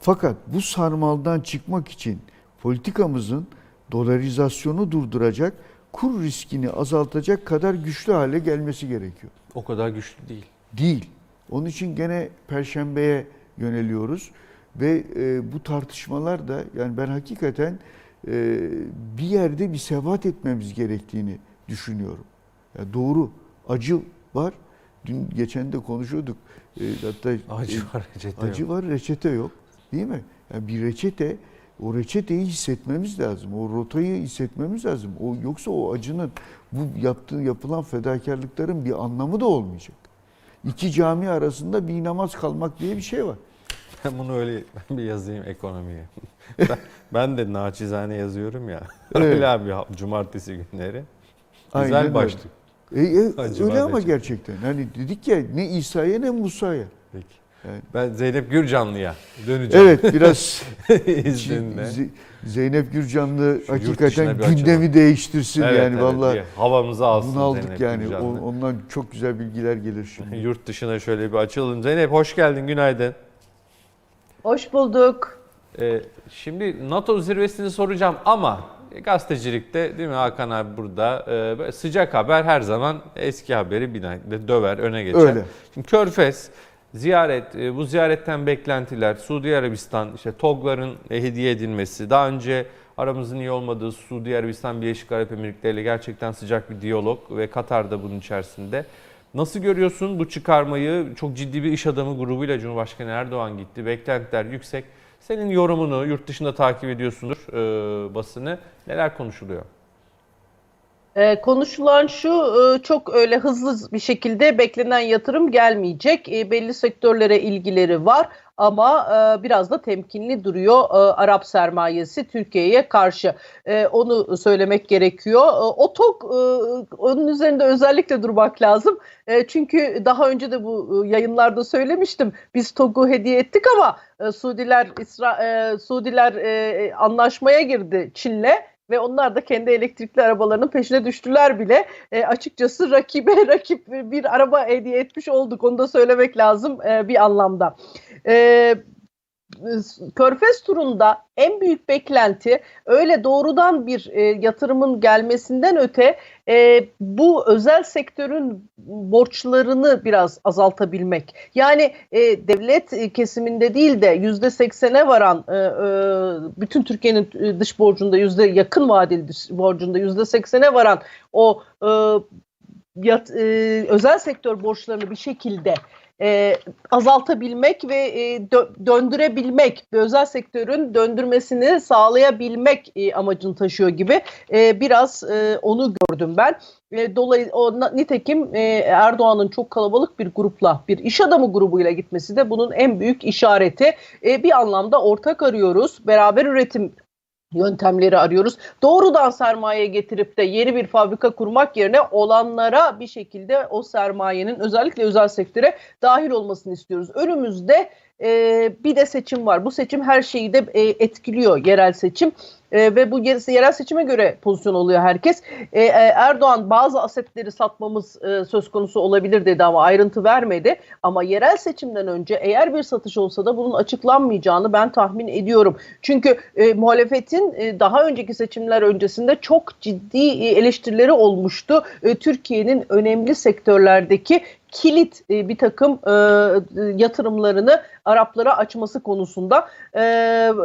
[0.00, 2.18] Fakat bu sarmaldan çıkmak için
[2.62, 3.46] politikamızın
[3.92, 5.54] dolarizasyonu durduracak,
[5.92, 9.32] kur riskini azaltacak kadar güçlü hale gelmesi gerekiyor.
[9.54, 10.44] O kadar güçlü değil.
[10.72, 11.10] Değil.
[11.50, 13.26] Onun için gene perşembeye
[13.58, 14.30] yöneliyoruz
[14.76, 17.78] ve e, bu tartışmalar da yani ben hakikaten
[18.28, 18.60] e,
[19.18, 21.38] bir yerde bir sebat etmemiz gerektiğini
[21.68, 22.24] düşünüyorum.
[22.78, 23.30] Ya doğru
[23.68, 23.98] acı
[24.34, 24.54] var.
[25.06, 26.36] Dün geçen de konuşuyorduk.
[26.80, 28.70] E, hatta Acı e, var reçete acı yok.
[28.70, 29.50] var reçete yok.
[29.92, 30.20] Değil mi?
[30.54, 31.36] Yani bir reçete
[31.82, 33.54] o reçeteyi hissetmemiz lazım.
[33.54, 35.10] O rotayı hissetmemiz lazım.
[35.20, 36.30] O yoksa o acının
[36.72, 39.96] bu yaptığı yapılan fedakarlıkların bir anlamı da olmayacak.
[40.68, 43.36] İki cami arasında bir namaz kalmak diye bir şey var.
[44.04, 46.04] Ben bunu öyle ben bir yazayım ekonomiye.
[46.58, 46.78] ben,
[47.12, 48.80] ben de naçizane yazıyorum ya.
[49.14, 51.02] Öyle abi cumartesi günleri.
[51.72, 52.14] Aynen Güzel öyle.
[52.14, 52.52] başlık.
[52.94, 54.56] E, e, öyle ama gerçekten.
[54.56, 56.84] Hani dedik ya ne İsa'ya ne Musa'ya.
[57.12, 57.43] Peki.
[57.70, 57.82] Evet.
[57.94, 59.14] Ben Zeynep Gürcanlı'ya
[59.46, 59.86] döneceğim.
[59.88, 60.62] Evet biraz
[61.06, 61.86] İzninle.
[62.44, 64.56] Zeynep Gürcanlı Şu hakikaten bir açalım.
[64.56, 66.34] gündemi değiştirsin Evet, yani evet, vallahi.
[66.36, 68.02] bir havamızı alsın Bunu aldık Zeynep yani.
[68.04, 68.40] Gürcanlı.
[68.40, 70.36] O- Ondan çok güzel bilgiler gelir şimdi.
[70.42, 71.82] Yurt dışına şöyle bir açalım.
[71.82, 73.14] Zeynep hoş geldin, günaydın.
[74.42, 75.38] Hoş bulduk.
[75.80, 76.00] Ee,
[76.30, 78.60] şimdi NATO zirvesini soracağım ama
[79.04, 81.26] gazetecilikte değil mi Hakan abi burada
[81.68, 84.02] e, sıcak haber her zaman eski haberi bir
[84.48, 85.20] döver öne geçer.
[85.20, 85.42] Öyle.
[85.74, 86.50] Şimdi Körfez
[86.94, 92.66] ziyaret e, bu ziyaretten beklentiler Suudi Arabistan işte TOG'ların e, hediye edilmesi daha önce
[92.96, 97.90] aramızın iyi olmadığı Suudi Arabistan Birleşik Arap Emirlikleri ile gerçekten sıcak bir diyalog ve Katar
[97.90, 98.84] da bunun içerisinde.
[99.34, 101.14] Nasıl görüyorsun bu çıkarmayı?
[101.16, 103.86] Çok ciddi bir iş adamı grubuyla Cumhurbaşkanı Erdoğan gitti.
[103.86, 104.84] Beklentiler yüksek.
[105.20, 108.58] Senin yorumunu yurt dışında takip ediyorsundur e, basını.
[108.86, 109.62] Neler konuşuluyor?
[111.16, 116.28] Ee, konuşulan şu, e, çok öyle hızlı bir şekilde beklenen yatırım gelmeyecek.
[116.28, 119.08] E, belli sektörlere ilgileri var ama
[119.38, 123.34] e, biraz da temkinli duruyor e, Arap sermayesi Türkiye'ye karşı.
[123.66, 125.42] E, onu söylemek gerekiyor.
[125.46, 126.36] E, o TOG, e,
[126.96, 128.98] onun üzerinde özellikle durmak lazım.
[129.26, 132.32] E, çünkü daha önce de bu e, yayınlarda söylemiştim.
[132.54, 138.73] Biz TOG'u hediye ettik ama e, Suudiler, İsra, e, Suudiler e, anlaşmaya girdi Çin'le.
[138.90, 141.84] Ve onlar da kendi elektrikli arabalarının peşine düştüler bile.
[142.12, 145.64] E, açıkçası rakibe rakip bir araba hediye etmiş olduk.
[145.64, 147.76] Onu da söylemek lazım e, bir anlamda.
[148.26, 148.74] E,
[150.14, 156.18] Körfez turunda en büyük beklenti öyle doğrudan bir e, yatırımın gelmesinden öte
[156.48, 161.34] e, bu özel sektörün borçlarını biraz azaltabilmek.
[161.54, 165.60] Yani e, devlet kesiminde değil de yüzde seksene varan e, e,
[166.60, 171.00] bütün Türkiye'nin dış borcunda yüzde yakın vadeli dış borcunda yüzde seksene varan
[171.32, 171.88] o e,
[172.96, 173.44] yat, e,
[173.88, 175.74] özel sektör borçlarını bir şekilde
[176.20, 176.56] e,
[176.90, 184.22] azaltabilmek ve e, dö- döndürebilmek özel sektörün döndürmesini sağlayabilmek e, amacını taşıyor gibi
[184.52, 186.58] e, biraz e, onu gördüm ben.
[186.92, 192.36] E, dolayı o nitekim e, Erdoğan'ın çok kalabalık bir grupla, bir iş adamı grubuyla gitmesi
[192.36, 193.96] de bunun en büyük işareti.
[194.24, 196.92] E, bir anlamda ortak arıyoruz, beraber üretim
[197.54, 198.56] yöntemleri arıyoruz.
[198.82, 205.02] Doğrudan sermaye getirip de yeni bir fabrika kurmak yerine olanlara bir şekilde o sermayenin özellikle
[205.02, 207.10] özel sektöre dahil olmasını istiyoruz.
[207.14, 207.90] Önümüzde
[208.22, 209.64] e, bir de seçim var.
[209.64, 212.32] Bu seçim her şeyi de e, etkiliyor yerel seçim.
[212.74, 215.42] E, ve bu ye- yerel seçime göre pozisyon oluyor herkes.
[215.72, 220.76] E, e, Erdoğan bazı asetleri satmamız e, söz konusu olabilir dedi ama ayrıntı vermedi.
[221.02, 225.76] Ama yerel seçimden önce eğer bir satış olsa da bunun açıklanmayacağını ben tahmin ediyorum.
[226.02, 231.82] Çünkü e, muhalefetin e, daha önceki seçimler öncesinde çok ciddi e, eleştirileri olmuştu.
[232.02, 234.42] E, Türkiye'nin önemli sektörlerdeki
[234.74, 236.12] kilit e, bir takım e,
[236.96, 240.00] yatırımlarını Araplara açması konusunda e,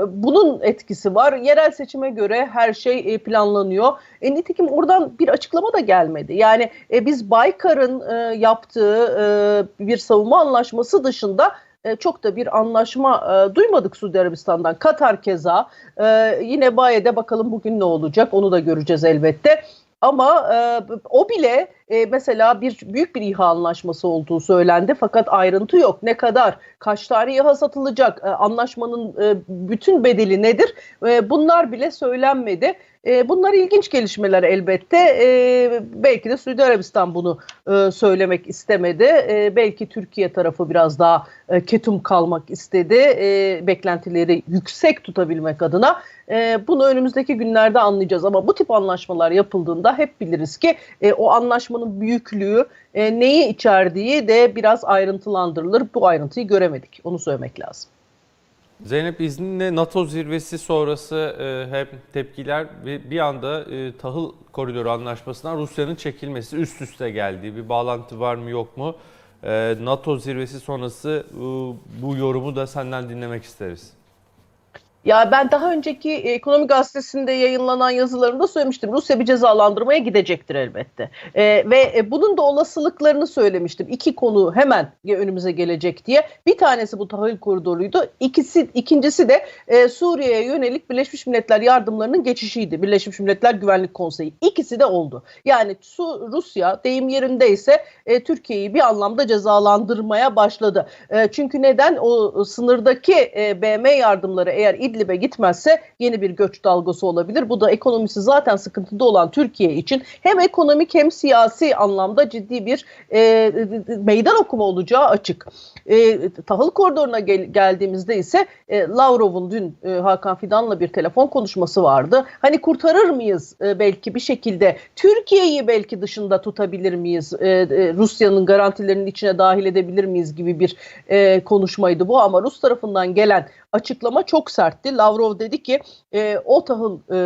[0.08, 1.34] bunun etkisi var.
[1.34, 3.94] Yerel seçime göre her şey e, planlanıyor.
[4.22, 6.34] E, nitekim oradan bir açıklama da gelmedi.
[6.34, 11.52] Yani e, biz Baykar'ın e, yaptığı e, bir savunma anlaşması dışında
[11.84, 13.16] e, çok da bir anlaşma
[13.52, 14.76] e, duymadık Suudi Arabistan'dan.
[14.76, 15.70] Katar keza.
[15.98, 19.64] E, yine Baye'de bakalım bugün ne olacak onu da göreceğiz elbette.
[20.02, 25.78] Ama e, o bile e, mesela bir büyük bir İHA anlaşması olduğu söylendi fakat ayrıntı
[25.78, 26.04] yok.
[26.04, 30.76] Ne kadar, kaç tane İHA satılacak, e, anlaşmanın e, bütün bedeli nedir?
[31.08, 32.76] E, bunlar bile söylenmedi.
[33.08, 34.98] E, bunlar ilginç gelişmeler elbette.
[34.98, 37.38] E, belki de Suudi Arabistan bunu
[37.72, 39.04] e, söylemek istemedi.
[39.04, 42.96] E, belki Türkiye tarafı biraz daha e, ketum kalmak istedi.
[42.96, 46.02] E, beklentileri yüksek tutabilmek adına.
[46.30, 48.26] E, bunu önümüzdeki günlerde anlayacağız.
[48.26, 54.28] Ama bu tip anlaşmalar yapıldığında hep biliriz ki e, o anlaşmanın büyüklüğü, e, neyi içerdiği
[54.28, 55.84] de biraz ayrıntılandırılır.
[55.94, 57.02] Bu ayrıntıyı göremedik.
[57.04, 57.90] Onu söylemek lazım.
[58.86, 65.58] Zeynep izninle NATO zirvesi sonrası e, hep tepkiler ve bir anda e, tahıl koridoru anlaşmasından
[65.58, 68.96] Rusya'nın çekilmesi üst üste geldiği bir bağlantı var mı yok mu?
[69.44, 71.40] E, NATO zirvesi sonrası e,
[72.02, 73.99] bu yorumu da senden dinlemek isteriz.
[75.06, 78.92] Ya ben daha önceki e, Ekonomi Gazetesi'nde yayınlanan yazılarımda söylemiştim.
[78.92, 81.10] Rusya bir cezalandırmaya gidecektir elbette.
[81.36, 83.88] E, ve e, bunun da olasılıklarını söylemiştim.
[83.90, 86.28] İki konu hemen önümüze gelecek diye.
[86.46, 88.06] Bir tanesi bu tahıl koridoruydu.
[88.20, 92.82] İkisi, ikincisi de e, Suriye'ye yönelik Birleşmiş Milletler yardımlarının geçişiydi.
[92.82, 94.34] Birleşmiş Milletler Güvenlik Konseyi.
[94.42, 95.24] İkisi de oldu.
[95.46, 100.88] Yani Su, Rusya deyim yerindeyse e, Türkiye'yi bir anlamda cezalandırmaya başladı.
[101.10, 101.98] E, çünkü neden?
[102.02, 107.50] O sınırdaki e, BM yardımları eğer İdlib'e gitmezse yeni bir göç dalgası olabilir.
[107.50, 112.86] Bu da ekonomisi zaten sıkıntıda olan Türkiye için hem ekonomik hem siyasi anlamda ciddi bir
[113.14, 113.52] e,
[114.04, 115.48] meydan okuma olacağı açık.
[115.86, 121.84] E, tahıl koridoruna gel, geldiğimizde ise e, Lavrov'un dün e, Hakan Fidan'la bir telefon konuşması
[121.84, 122.26] vardı.
[122.42, 127.34] Hani kurtarır mıyız e, belki bir şekilde Türkiye'yi belki dışında tutabilir miyiz?
[127.40, 130.76] E, e, Rusya'nın garantilerinin içine dahil edebilir miyiz gibi bir
[131.08, 134.98] e, konuşmaydı bu ama Rus tarafından gelen açıklama çok sertti.
[134.98, 135.80] Lavrov dedi ki
[136.14, 137.18] e, o tahıl e,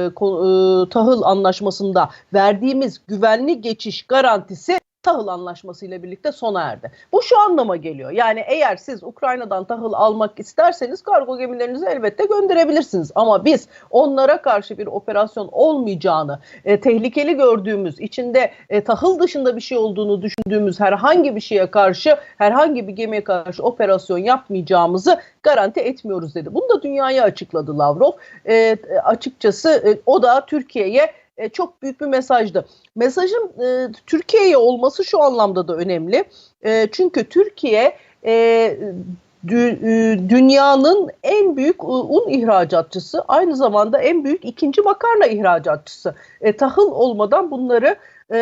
[0.85, 6.91] e, tahıl anlaşmasında verdiğimiz güvenli geçiş garantisi tahıl anlaşması ile birlikte sona erdi.
[7.11, 8.11] Bu şu anlama geliyor.
[8.11, 13.11] Yani eğer siz Ukrayna'dan tahıl almak isterseniz kargo gemilerinizi elbette gönderebilirsiniz.
[13.15, 19.61] Ama biz onlara karşı bir operasyon olmayacağını, e, tehlikeli gördüğümüz, içinde e, tahıl dışında bir
[19.61, 26.35] şey olduğunu düşündüğümüz herhangi bir şeye karşı, herhangi bir gemiye karşı operasyon yapmayacağımızı garanti etmiyoruz
[26.35, 26.53] dedi.
[26.53, 28.11] Bunu da dünyaya açıkladı Lavrov.
[28.47, 32.65] E, açıkçası e, o da Türkiye'ye e, çok büyük bir mesajdı.
[32.95, 36.23] Mesajın e, Türkiye'ye olması şu anlamda da önemli.
[36.65, 38.33] E, çünkü Türkiye e,
[39.51, 46.15] e, dünyanın en büyük un ihracatçısı, aynı zamanda en büyük ikinci makarna ihracatçısı.
[46.41, 47.95] E, tahıl olmadan bunları
[48.31, 48.37] e,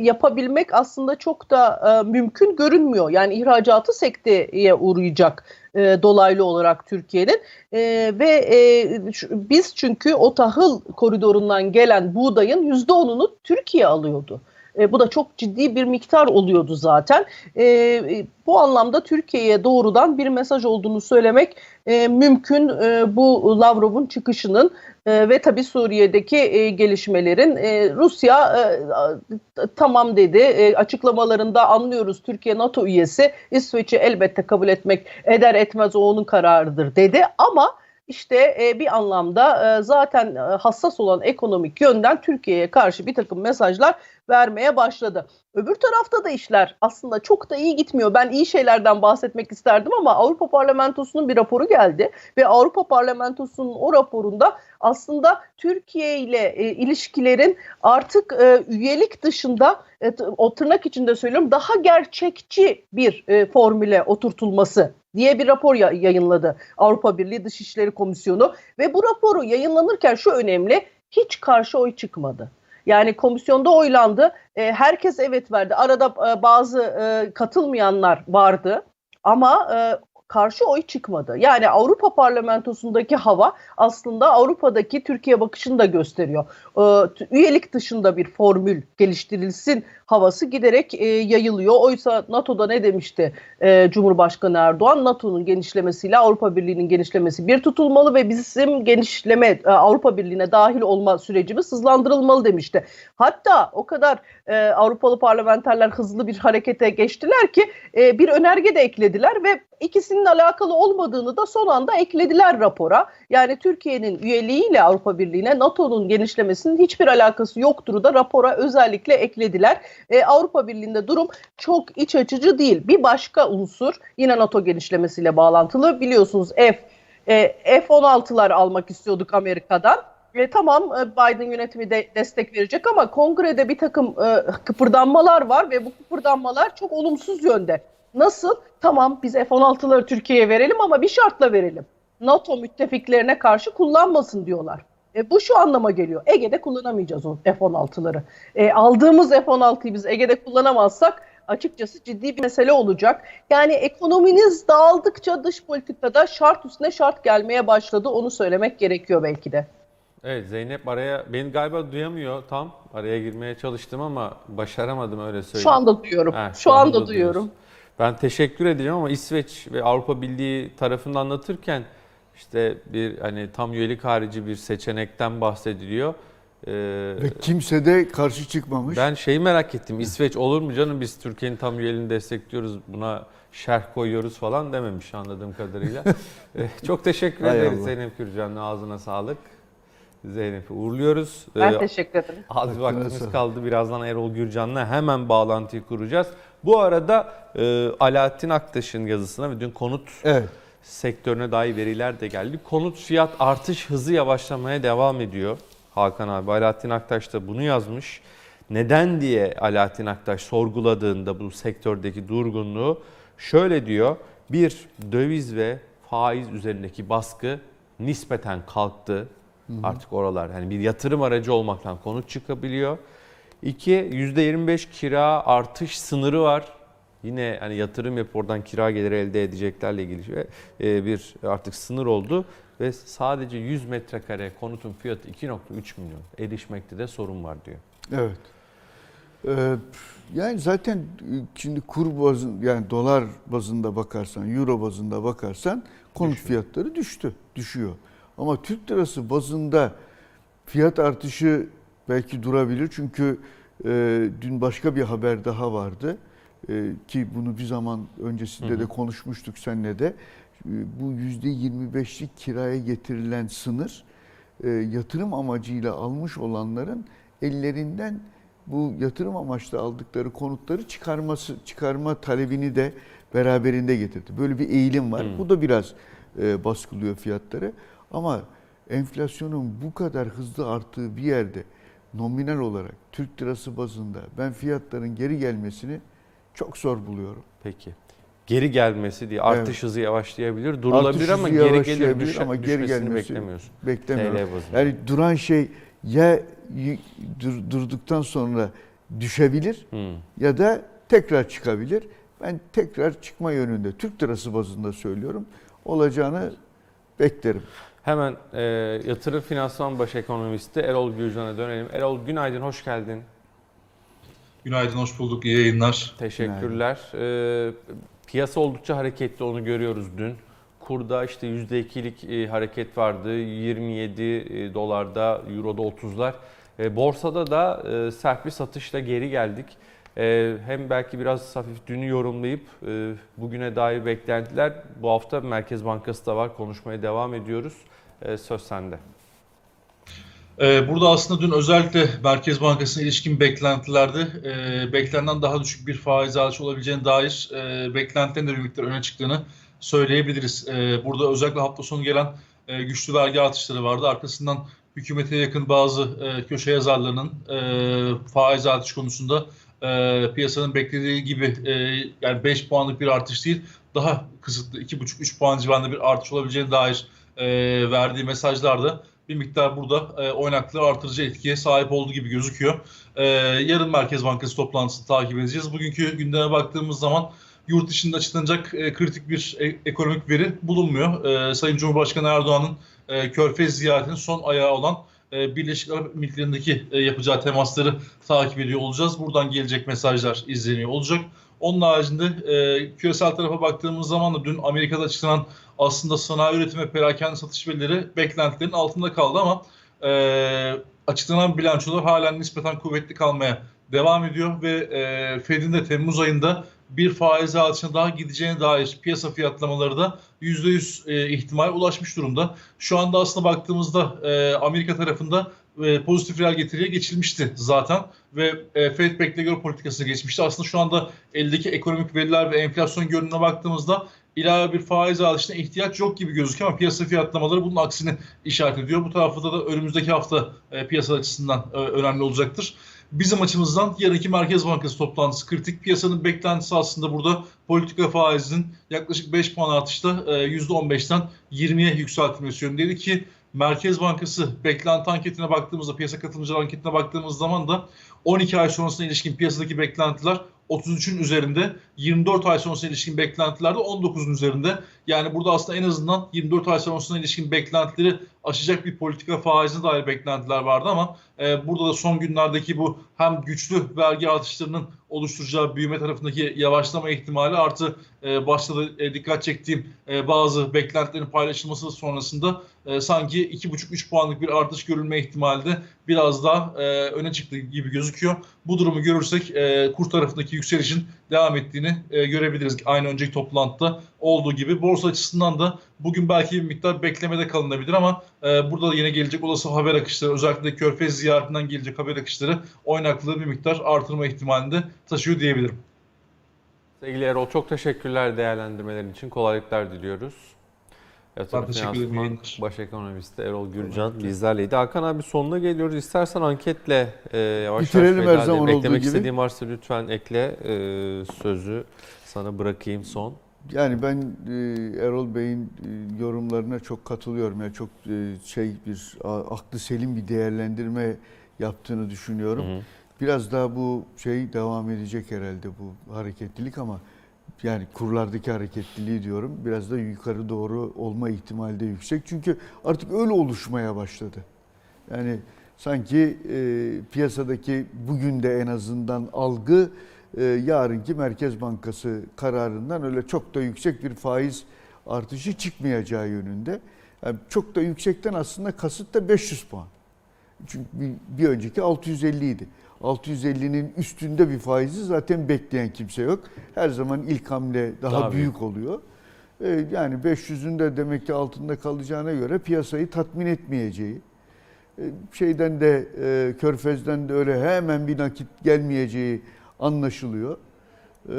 [0.00, 3.10] yapabilmek aslında çok da e, mümkün görünmüyor.
[3.10, 5.44] Yani ihracatı sekteye uğrayacak
[5.74, 7.40] e, dolaylı olarak Türkiye'nin
[7.72, 8.90] e, ve e,
[9.30, 14.40] biz çünkü o tahıl koridorundan gelen buğdayın yüzde onunu Türkiye alıyordu.
[14.78, 17.24] E, bu da çok ciddi bir miktar oluyordu zaten.
[17.56, 21.56] E, bu anlamda Türkiye'ye doğrudan bir mesaj olduğunu söylemek
[21.86, 24.70] e, mümkün e, bu Lavrov'un çıkışının
[25.06, 27.56] e, ve tabii Suriye'deki e, gelişmelerin.
[27.56, 35.06] E, Rusya e, tamam dedi e, açıklamalarında anlıyoruz Türkiye NATO üyesi İsveç'i elbette kabul etmek
[35.24, 37.74] eder etmez o onun kararıdır dedi ama
[38.08, 43.40] işte e, bir anlamda e, zaten e, hassas olan ekonomik yönden Türkiye'ye karşı bir takım
[43.40, 43.94] mesajlar
[44.28, 45.26] vermeye başladı.
[45.54, 48.14] Öbür tarafta da işler aslında çok da iyi gitmiyor.
[48.14, 53.92] Ben iyi şeylerden bahsetmek isterdim ama Avrupa Parlamentosu'nun bir raporu geldi ve Avrupa Parlamentosu'nun o
[53.92, 61.50] raporunda aslında Türkiye ile e, ilişkilerin artık e, üyelik dışında e, o tırnak içinde söylüyorum
[61.50, 68.94] daha gerçekçi bir e, formüle oturtulması diye bir rapor yayınladı Avrupa Birliği Dışişleri Komisyonu ve
[68.94, 72.50] bu raporu yayınlanırken şu önemli hiç karşı oy çıkmadı.
[72.86, 74.34] Yani komisyonda oylandı.
[74.56, 75.74] E, herkes evet verdi.
[75.74, 78.84] Arada e, bazı e, katılmayanlar vardı.
[79.24, 79.76] Ama e,
[80.28, 81.36] karşı oy çıkmadı.
[81.38, 86.44] Yani Avrupa Parlamentosu'ndaki hava aslında Avrupa'daki Türkiye bakışını da gösteriyor.
[86.78, 91.74] Ee, üyelik dışında bir formül geliştirilsin havası giderek e, yayılıyor.
[91.80, 95.04] Oysa NATO'da ne demişti e, Cumhurbaşkanı Erdoğan?
[95.04, 101.18] NATO'nun genişlemesiyle Avrupa Birliği'nin genişlemesi bir tutulmalı ve bizim genişleme e, Avrupa Birliği'ne dahil olma
[101.18, 102.84] sürecimiz hızlandırılmalı demişti.
[103.16, 104.18] Hatta o kadar
[104.74, 111.36] Avrupalı parlamenterler hızlı bir harekete geçtiler ki bir önerge de eklediler ve ikisinin alakalı olmadığını
[111.36, 113.06] da son anda eklediler rapora.
[113.30, 119.80] Yani Türkiye'nin üyeliğiyle Avrupa Birliği'ne NATO'nun genişlemesinin hiçbir alakası yoktur da rapora özellikle eklediler.
[120.10, 122.88] E, Avrupa Birliği'nde durum çok iç açıcı değil.
[122.88, 126.78] Bir başka unsur yine NATO genişlemesiyle bağlantılı biliyorsunuz F
[127.28, 129.98] e, F-16'lar almak istiyorduk Amerika'dan.
[130.34, 135.70] E, tamam e, Biden yönetimi de destek verecek ama kongrede bir takım e, kıpırdanmalar var
[135.70, 137.80] ve bu kıpırdanmalar çok olumsuz yönde.
[138.18, 138.54] Nasıl?
[138.80, 141.86] Tamam biz F-16'ları Türkiye'ye verelim ama bir şartla verelim.
[142.20, 144.80] NATO müttefiklerine karşı kullanmasın diyorlar.
[145.14, 146.22] E, bu şu anlama geliyor.
[146.26, 148.22] Ege'de kullanamayacağız o F-16'ları.
[148.54, 153.22] E, aldığımız F-16'yı biz Ege'de kullanamazsak açıkçası ciddi bir mesele olacak.
[153.50, 158.08] Yani ekonominiz dağıldıkça dış politikada şart üstüne şart gelmeye başladı.
[158.08, 159.66] Onu söylemek gerekiyor belki de.
[160.24, 162.70] Evet Zeynep araya beni galiba duyamıyor tam.
[162.94, 165.62] Araya girmeye çalıştım ama başaramadım öyle söyleyeyim.
[165.62, 166.34] Şu anda duyuyorum.
[166.34, 167.08] Ha, şu, anda, duyuyoruz.
[167.08, 167.50] duyuyorum.
[167.98, 171.82] Ben teşekkür ediyorum ama İsveç ve Avrupa Birliği tarafında anlatırken
[172.36, 176.14] işte bir hani tam üyelik harici bir seçenekten bahsediliyor.
[176.66, 176.72] Ee,
[177.22, 178.96] Ve kimse de karşı çıkmamış.
[178.96, 180.00] ben şeyi merak ettim.
[180.00, 185.52] İsveç olur mu canım biz Türkiye'nin tam üyeliğini destekliyoruz buna şerh koyuyoruz falan dememiş anladığım
[185.52, 186.04] kadarıyla.
[186.58, 187.84] Ee, Çok teşekkür Hay ederiz Allah.
[187.84, 189.38] Zeynep Gürcan'ın ağzına sağlık.
[190.24, 191.46] Zeynep'i uğurluyoruz.
[191.56, 192.42] Ben Ee, teşekkür ederim.
[192.50, 193.64] Az vaktimiz kaldı.
[193.64, 196.26] Birazdan Erol Gürcan'la hemen bağlantıyı kuracağız.
[196.64, 200.48] Bu arada e, Alaaddin Aktaş'ın yazısına ve dün konut Evet.
[200.82, 202.60] sektörüne dair veriler de geldi.
[202.64, 205.58] Konut fiyat artış hızı yavaşlamaya devam ediyor.
[205.94, 208.20] Hakan abi Alaaddin Aktaş da bunu yazmış.
[208.70, 213.02] Neden diye Alaaddin Aktaş sorguladığında bu sektördeki durgunluğu
[213.38, 214.16] şöyle diyor.
[214.50, 215.78] Bir, döviz ve
[216.10, 217.60] faiz üzerindeki baskı
[218.00, 219.28] nispeten kalktı.
[219.82, 222.98] Artık oralar hani bir yatırım aracı olmaktan konut çıkabiliyor.
[223.62, 226.72] İki, %25 kira artış sınırı var.
[227.22, 230.44] Yine hani yatırım yapıp oradan kira geliri elde edeceklerle ilgili şey,
[230.80, 232.44] e, bir artık sınır oldu.
[232.80, 236.20] Ve sadece 100 metrekare konutun fiyatı 2.3 milyon.
[236.38, 237.76] Erişmekte de sorun var diyor.
[238.12, 238.38] Evet.
[239.46, 239.76] Ee,
[240.34, 241.04] yani zaten e,
[241.54, 247.92] şimdi kur bazın yani dolar bazında bakarsan, euro bazında bakarsan konut fiyatları düştü, düşüyor.
[248.38, 249.92] Ama Türk lirası bazında
[250.66, 251.66] fiyat artışı
[252.08, 253.38] belki durabilir çünkü
[253.84, 256.18] e, dün başka bir haber daha vardı
[256.68, 260.06] E, ki bunu bir zaman öncesinde de konuşmuştuk seninle de.
[260.06, 260.14] E,
[261.00, 264.04] bu yüzde 25'lik kiraya getirilen sınır
[264.64, 267.04] e, yatırım amacıyla almış olanların
[267.42, 268.20] ellerinden
[268.66, 272.92] bu yatırım amaçlı aldıkları konutları çıkarması çıkarma talebini de
[273.34, 274.32] beraberinde getirdi.
[274.38, 275.26] Böyle bir eğilim var.
[275.38, 275.94] Bu da biraz
[276.42, 277.72] e, baskılıyor fiyatları.
[278.10, 278.40] Ama
[278.90, 281.64] enflasyonun bu kadar hızlı arttığı bir yerde
[282.14, 286.00] nominal olarak Türk lirası bazında ben fiyatların geri gelmesini
[286.54, 287.42] çok zor buluyorum.
[287.62, 287.90] Peki.
[288.46, 289.82] Geri gelmesi diye artış Evet.
[289.82, 293.70] hızı yavaşlayabilir, durulabilir Artış ama geri gelir düş, ama geri düşmesini gelmesi beklemiyorsun.
[293.82, 294.48] Beklemiyorum.
[294.74, 295.68] Yani duran şey
[296.04, 296.40] ya
[297.40, 298.70] dur- durduktan sonra
[299.20, 300.14] düşebilir Hmm.
[300.40, 302.02] ya da tekrar çıkabilir.
[302.40, 305.46] Ben tekrar çıkma yönünde Türk lirası bazında söylüyorum
[305.84, 306.52] olacağını
[307.20, 307.62] beklerim.
[308.02, 308.62] Hemen e,
[309.06, 311.88] yatırım finansman baş ekonomisti Erol Gürcan'a dönelim.
[311.92, 313.22] Erol günaydın, hoş geldin.
[314.64, 315.44] Günaydın, hoş bulduk.
[315.44, 316.14] İyi yayınlar.
[316.18, 316.98] Teşekkürler.
[317.14, 317.72] E,
[318.26, 320.34] piyasa oldukça hareketli, onu görüyoruz dün.
[320.80, 323.34] Kurda işte %2'lik e, hareket vardı.
[323.34, 326.32] 27 e, dolarda, Euro'da 30'lar.
[326.78, 329.66] E, borsada da e, sert bir satışla geri geldik.
[330.18, 334.72] E, hem belki biraz hafif dünü yorumlayıp e, bugüne dair beklentiler.
[335.02, 336.56] Bu hafta Merkez Bankası da var.
[336.56, 337.74] Konuşmaya devam ediyoruz.
[338.22, 338.98] E, söz sende.
[340.60, 344.20] Ee, burada aslında dün özellikle Merkez Bankası'na ilişkin beklentilerde
[344.90, 349.42] e, daha düşük bir faiz artışı olabileceğine dair e, beklentilerin de bir miktar öne çıktığını
[349.80, 350.66] söyleyebiliriz.
[351.04, 352.26] Burada özellikle hafta sonu gelen
[352.68, 354.08] e, güçlü vergi artışları vardı.
[354.08, 354.66] Arkasından
[354.96, 356.08] hükümete yakın bazı
[356.48, 357.32] köşe yazarlarının
[358.34, 359.46] faiz artış konusunda
[359.82, 361.72] e, piyasanın beklediği gibi e,
[362.22, 363.62] yani 5 puanlık bir artış değil
[363.94, 367.06] daha kısıtlı 2,5-3 puan civarında bir artış olabileceğine dair
[367.36, 367.46] e,
[367.90, 372.80] verdiği mesajlarda bir miktar burada e, oynaklığı artırıcı etkiye sahip olduğu gibi gözüküyor.
[373.16, 373.24] E,
[373.66, 375.72] yarın Merkez Bankası toplantısını takip edeceğiz.
[375.72, 377.30] Bugünkü gündeme baktığımız zaman
[377.68, 381.24] yurt dışında açıklanacak e, kritik bir e- ekonomik veri bulunmuyor.
[381.24, 382.76] E, Sayın Cumhurbaşkanı Erdoğan'ın
[383.08, 384.96] e, Körfez ziyaretinin son ayağı olan
[385.32, 387.94] e, Birleşik Arap Emirlikleri'ndeki e, yapacağı temasları
[388.28, 389.18] takip ediyor olacağız.
[389.18, 391.20] Buradan gelecek mesajlar izleniyor olacak.
[391.60, 395.46] Onun haricinde e, küresel tarafa baktığımız zaman da dün Amerika'da açıklanan
[395.78, 399.62] aslında sanayi üretim ve perakende satış verileri beklentilerin altında kaldı ama
[400.02, 400.10] e,
[401.06, 407.14] açıklanan bilançolar halen nispeten kuvvetli kalmaya devam ediyor ve e, Fed'in de Temmuz ayında bir
[407.14, 412.54] faiz artışına daha gideceğine dair piyasa fiyatlamaları da %100 e, ihtimal ulaşmış durumda.
[412.78, 415.52] Şu anda aslında baktığımızda e, Amerika tarafında
[415.82, 418.02] e, pozitif reel getiriye geçilmişti zaten
[418.32, 420.42] ve Fed bekleniyor politikasına geçmişti.
[420.42, 424.06] Aslında şu anda eldeki ekonomik veriler ve enflasyon görünümüne baktığımızda
[424.36, 429.04] ilave bir faiz artışına ihtiyaç yok gibi gözüküyor ama piyasa fiyatlamaları bunun aksini işaret ediyor.
[429.04, 430.52] Bu tarafta da önümüzdeki hafta
[430.88, 432.74] piyasa açısından önemli olacaktır.
[433.12, 435.82] Bizim açımızdan yarınki Merkez Bankası toplantısı kritik.
[435.82, 442.96] Piyasanın beklentisi aslında burada politika faizinin yaklaşık 5 puan artışta e, %15'ten 20'ye yükseltilmesi yönündeydi
[442.96, 447.88] ki Merkez Bankası beklenti anketine baktığımızda, piyasa katılımcılar anketine baktığımız zaman da
[448.24, 450.40] 12 ay sonrasına ilişkin piyasadaki beklentiler
[450.70, 454.78] 33'ün üzerinde, 24 ay sonrasına ilişkin beklentiler de 19'un üzerinde.
[455.06, 460.06] Yani burada aslında en azından 24 ay sonrasına ilişkin beklentileri aşacak bir politika faizine dair
[460.06, 465.98] beklentiler vardı ama e, burada da son günlerdeki bu hem güçlü vergi artışlarının oluşturacağı büyüme
[465.98, 472.62] tarafındaki yavaşlama ihtimali artı e, başta da e, dikkat çektiğim e, bazı beklentilerin paylaşılması sonrasında
[472.86, 475.78] e, sanki 2,5-3 puanlık bir artış görülme ihtimali de
[476.08, 478.36] biraz daha e, öne çıktı gibi gözüküyor.
[478.66, 482.76] Bu durumu görürsek e, kur tarafındaki yükselişin devam ettiğini e, görebiliriz.
[482.84, 484.82] Aynı önceki toplantıda olduğu gibi.
[484.82, 489.44] Borsa açısından da bugün belki bir miktar beklemede kalınabilir ama e, burada da yine gelecek
[489.44, 494.82] olası haber akışları özellikle Körfez ziyaretinden gelecek haber akışları oynaklığı bir miktar artırma ihtimalini de
[495.06, 495.78] taşıyor diyebilirim.
[497.00, 499.28] Sevgili Erol çok teşekkürler değerlendirmelerin için.
[499.30, 500.34] Kolaylıklar diliyoruz.
[501.36, 502.38] Yatırım Ben teşekkür ederim.
[502.60, 504.76] Baş Ekonomisti Erol Gürcan bizlerleydi.
[504.76, 505.94] Hakan abi sonuna geliyoruz.
[505.94, 509.06] İstersen anketle e, yavaş Bitirelim yavaş her zaman Eklemek gibi.
[509.06, 510.56] istediğin varsa lütfen ekle.
[510.64, 510.72] E,
[511.42, 511.84] sözü
[512.24, 513.34] sana bırakayım son.
[513.72, 514.16] Yani ben
[514.48, 514.52] e,
[515.06, 517.60] Erol Bey'in e, yorumlarına çok katılıyorum.
[517.60, 521.16] Yani çok e, şey bir a- aklı selim bir değerlendirme
[521.58, 522.66] yaptığını düşünüyorum.
[522.66, 522.82] Hı hı.
[523.20, 527.00] Biraz daha bu şey devam edecek herhalde bu hareketlilik ama
[527.62, 532.22] yani kurlardaki hareketliliği diyorum biraz da yukarı doğru olma ihtimali de yüksek.
[532.26, 534.44] Çünkü artık öyle oluşmaya başladı.
[535.10, 535.38] Yani
[535.76, 536.56] sanki e,
[537.12, 539.90] piyasadaki bugün de en azından algı
[540.36, 544.64] e, yarınki Merkez Bankası kararından öyle çok da yüksek bir faiz
[545.06, 546.80] artışı çıkmayacağı yönünde.
[547.24, 549.86] Yani çok da yüksekten aslında kasıt da 500 puan.
[550.66, 552.68] Çünkü bir, bir önceki 650 idi.
[553.02, 556.40] 650'nin üstünde bir faizi zaten bekleyen kimse yok.
[556.74, 558.62] Her zaman ilk hamle daha, Daha büyük.
[558.62, 559.00] oluyor.
[559.60, 564.20] E, yani 500'ün de demek ki altında kalacağına göre piyasayı tatmin etmeyeceği,
[564.98, 565.02] e,
[565.32, 569.42] şeyden de e, Körfez'den de öyle hemen bir nakit gelmeyeceği
[569.80, 570.56] anlaşılıyor.
[571.28, 571.34] E,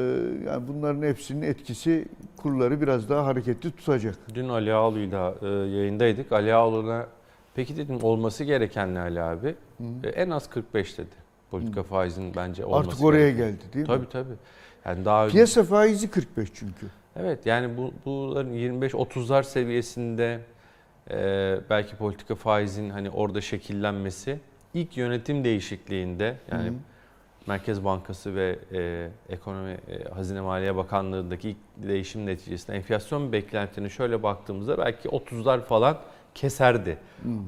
[0.45, 2.05] yani bunların hepsinin etkisi
[2.37, 4.15] kurları biraz daha hareketli tutacak.
[4.33, 6.31] Dün Ali Ağaoğlu'yla e, yayındaydık.
[6.31, 7.07] Ali Ağaoğlu'na
[7.55, 9.55] peki dedim olması gereken ne Ali abi?
[10.03, 11.29] E, en az 45 dedi.
[11.51, 13.51] Politika faizinin bence olması Artık oraya gereken.
[13.51, 13.95] geldi değil mi?
[13.95, 14.33] Tabii tabii.
[14.85, 16.87] Yani daha Piyasa faizi 45 çünkü.
[17.15, 20.39] Evet yani bu bunların 25-30'lar seviyesinde
[21.11, 24.39] e, belki politika faizin hani orada şekillenmesi
[24.73, 26.73] ilk yönetim değişikliğinde yani Hı hı.
[27.49, 34.23] Merkez Bankası ve e, Ekonomi e, Hazine Maliye Bakanlığı'ndaki ilk değişim neticesinde enflasyon beklentilerine şöyle
[34.23, 35.97] baktığımızda belki 30'lar falan
[36.35, 36.97] keserdi.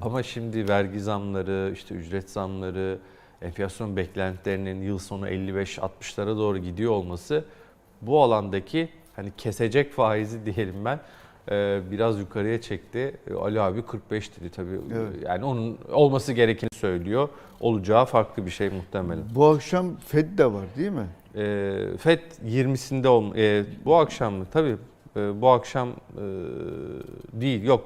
[0.02, 3.00] Ama şimdi vergi zamları, işte ücret zamları,
[3.42, 7.46] enflasyon beklentilerinin yıl sonu 55-60'lara doğru gidiyor olması
[8.02, 11.00] bu alandaki hani kesecek faizi diyelim ben
[11.92, 13.18] biraz yukarıya çekti.
[13.32, 14.80] E, Ali abi 45 dedi tabii.
[14.94, 15.14] Evet.
[15.26, 17.30] Yani onun olması gerekeni söylüyor.
[17.60, 19.24] Olacağı farklı bir şey muhtemelen.
[19.36, 21.08] Bu akşam Fed de var değil mi?
[21.36, 24.46] E, FED 20'sinde ol, e, bu akşam mı?
[24.52, 24.76] Tabii
[25.18, 25.94] e, bu akşam e,
[27.34, 27.84] değil yok.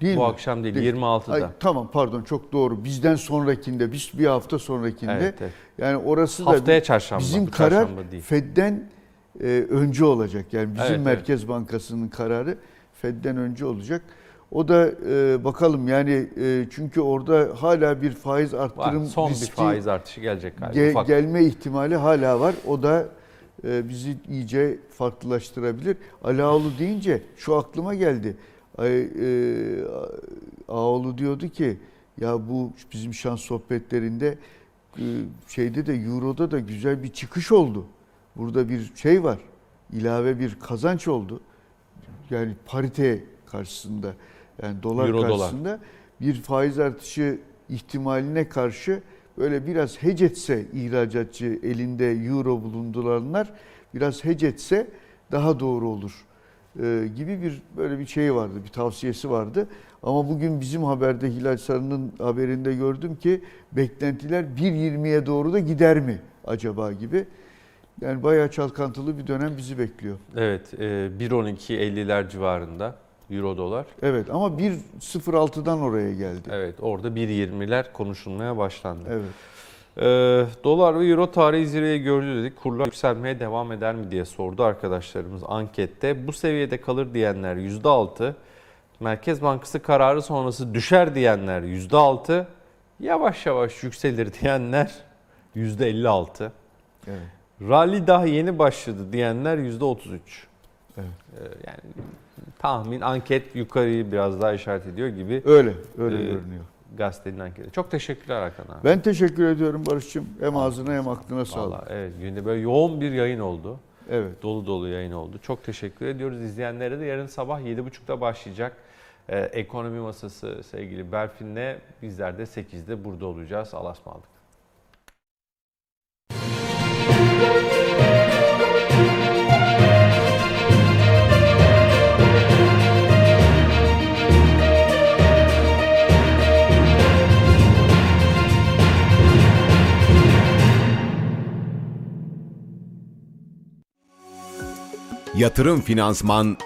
[0.00, 0.26] Değil bu mi?
[0.26, 0.94] akşam değil, Değil.
[0.94, 1.32] 26'da.
[1.32, 2.84] Ay, tamam pardon çok doğru.
[2.84, 5.12] Bizden sonrakinde, biz bir hafta sonrakinde.
[5.12, 5.52] Evet, evet.
[5.78, 7.20] Yani orası da Haftaya çarşamba.
[7.20, 8.22] bizim karar çarşamba değil.
[8.22, 8.90] Fed'den
[9.40, 10.46] e, önce olacak.
[10.52, 11.04] Yani bizim Evet, evet.
[11.06, 12.58] Merkez Bankası'nın kararı
[13.06, 14.02] Fed'den önce olacak.
[14.52, 19.34] O da e, bakalım yani e, çünkü orada hala bir faiz Var, arttırım son bir
[19.34, 20.78] riski faiz artışı gelecek galiba.
[20.78, 21.06] ge- ufak.
[21.06, 22.54] gelme ihtimali hala var.
[22.66, 23.08] O da
[23.64, 25.96] e, bizi iyice farklılaştırabilir.
[26.24, 28.36] Ali Ağaoğlu deyince şu aklıma geldi.
[28.78, 29.08] Ay, e,
[30.68, 31.76] Ağaoğlu diyordu ki
[32.20, 34.38] ya bu bizim şans sohbetlerinde
[34.98, 35.04] e,
[35.48, 37.84] şeyde de Euro'da da güzel bir çıkış oldu.
[38.36, 39.38] Burada bir şey var.
[39.92, 41.40] ilave bir kazanç oldu.
[42.30, 44.14] Yani parite karşısında
[44.62, 45.30] yani dolar Euro, dolar.
[45.30, 45.78] karşısında
[46.20, 47.38] bir faiz artışı
[47.68, 49.02] ihtimaline karşı
[49.38, 53.52] böyle biraz hece etse ihracatçı elinde euro bulunduranlar
[53.94, 54.86] biraz hece etse
[55.32, 56.24] daha doğru olur
[56.82, 59.68] e, gibi bir böyle bir şey vardı, bir tavsiyesi vardı.
[60.02, 63.42] Ama bugün bizim haberde Hilal Sarı'nın haberinde gördüm ki
[63.72, 67.26] beklentiler 1.20'ye doğru da gider mi acaba gibi.
[68.00, 70.16] Yani bayağı çalkantılı bir dönem bizi bekliyor.
[70.36, 70.84] Evet, e,
[71.18, 72.94] 1.12.50'ler civarında
[73.30, 73.86] euro dolar.
[74.02, 76.48] Evet ama 1.06'dan oraya geldi.
[76.50, 79.08] Evet, orada 1.20'ler konuşulmaya başlandı.
[79.10, 79.30] Evet.
[79.98, 82.56] Ee, dolar ve euro tarihi zirveyi gördü dedik.
[82.56, 86.26] Kurlar yükselmeye devam eder mi diye sordu arkadaşlarımız ankette.
[86.26, 88.32] Bu seviyede kalır diyenler %6.
[89.00, 92.46] Merkez Bankası kararı sonrası düşer diyenler %6.
[93.00, 94.94] Yavaş yavaş yükselir diyenler
[95.56, 96.50] %56.
[97.08, 97.35] Evet.
[97.62, 100.18] Rally daha yeni başladı diyenler %33.
[100.98, 101.08] Evet.
[101.32, 101.78] Ee, yani
[102.58, 106.64] tahmin, anket yukarıyı biraz daha işaret ediyor gibi Öyle, öyle Ee, görünüyor.
[106.96, 107.70] gazetenin anketi.
[107.72, 108.84] Çok teşekkürler Hakan abi.
[108.84, 110.26] Ben teşekkür ediyorum Barış'cığım.
[110.40, 111.72] Hem ağzına hem aklına sağlık.
[111.72, 113.80] Vallahi evet günde böyle yoğun bir yayın oldu.
[114.10, 114.42] Evet.
[114.42, 115.38] Dolu dolu yayın oldu.
[115.42, 117.04] Çok teşekkür ediyoruz izleyenlere de.
[117.04, 118.76] Yarın sabah 7.30'da başlayacak
[119.28, 123.74] e, ekonomi masası sevgili Berfin'le bizler de 8'de burada olacağız.
[123.74, 123.94] Allah'a
[145.36, 146.54] Yatırım Finansman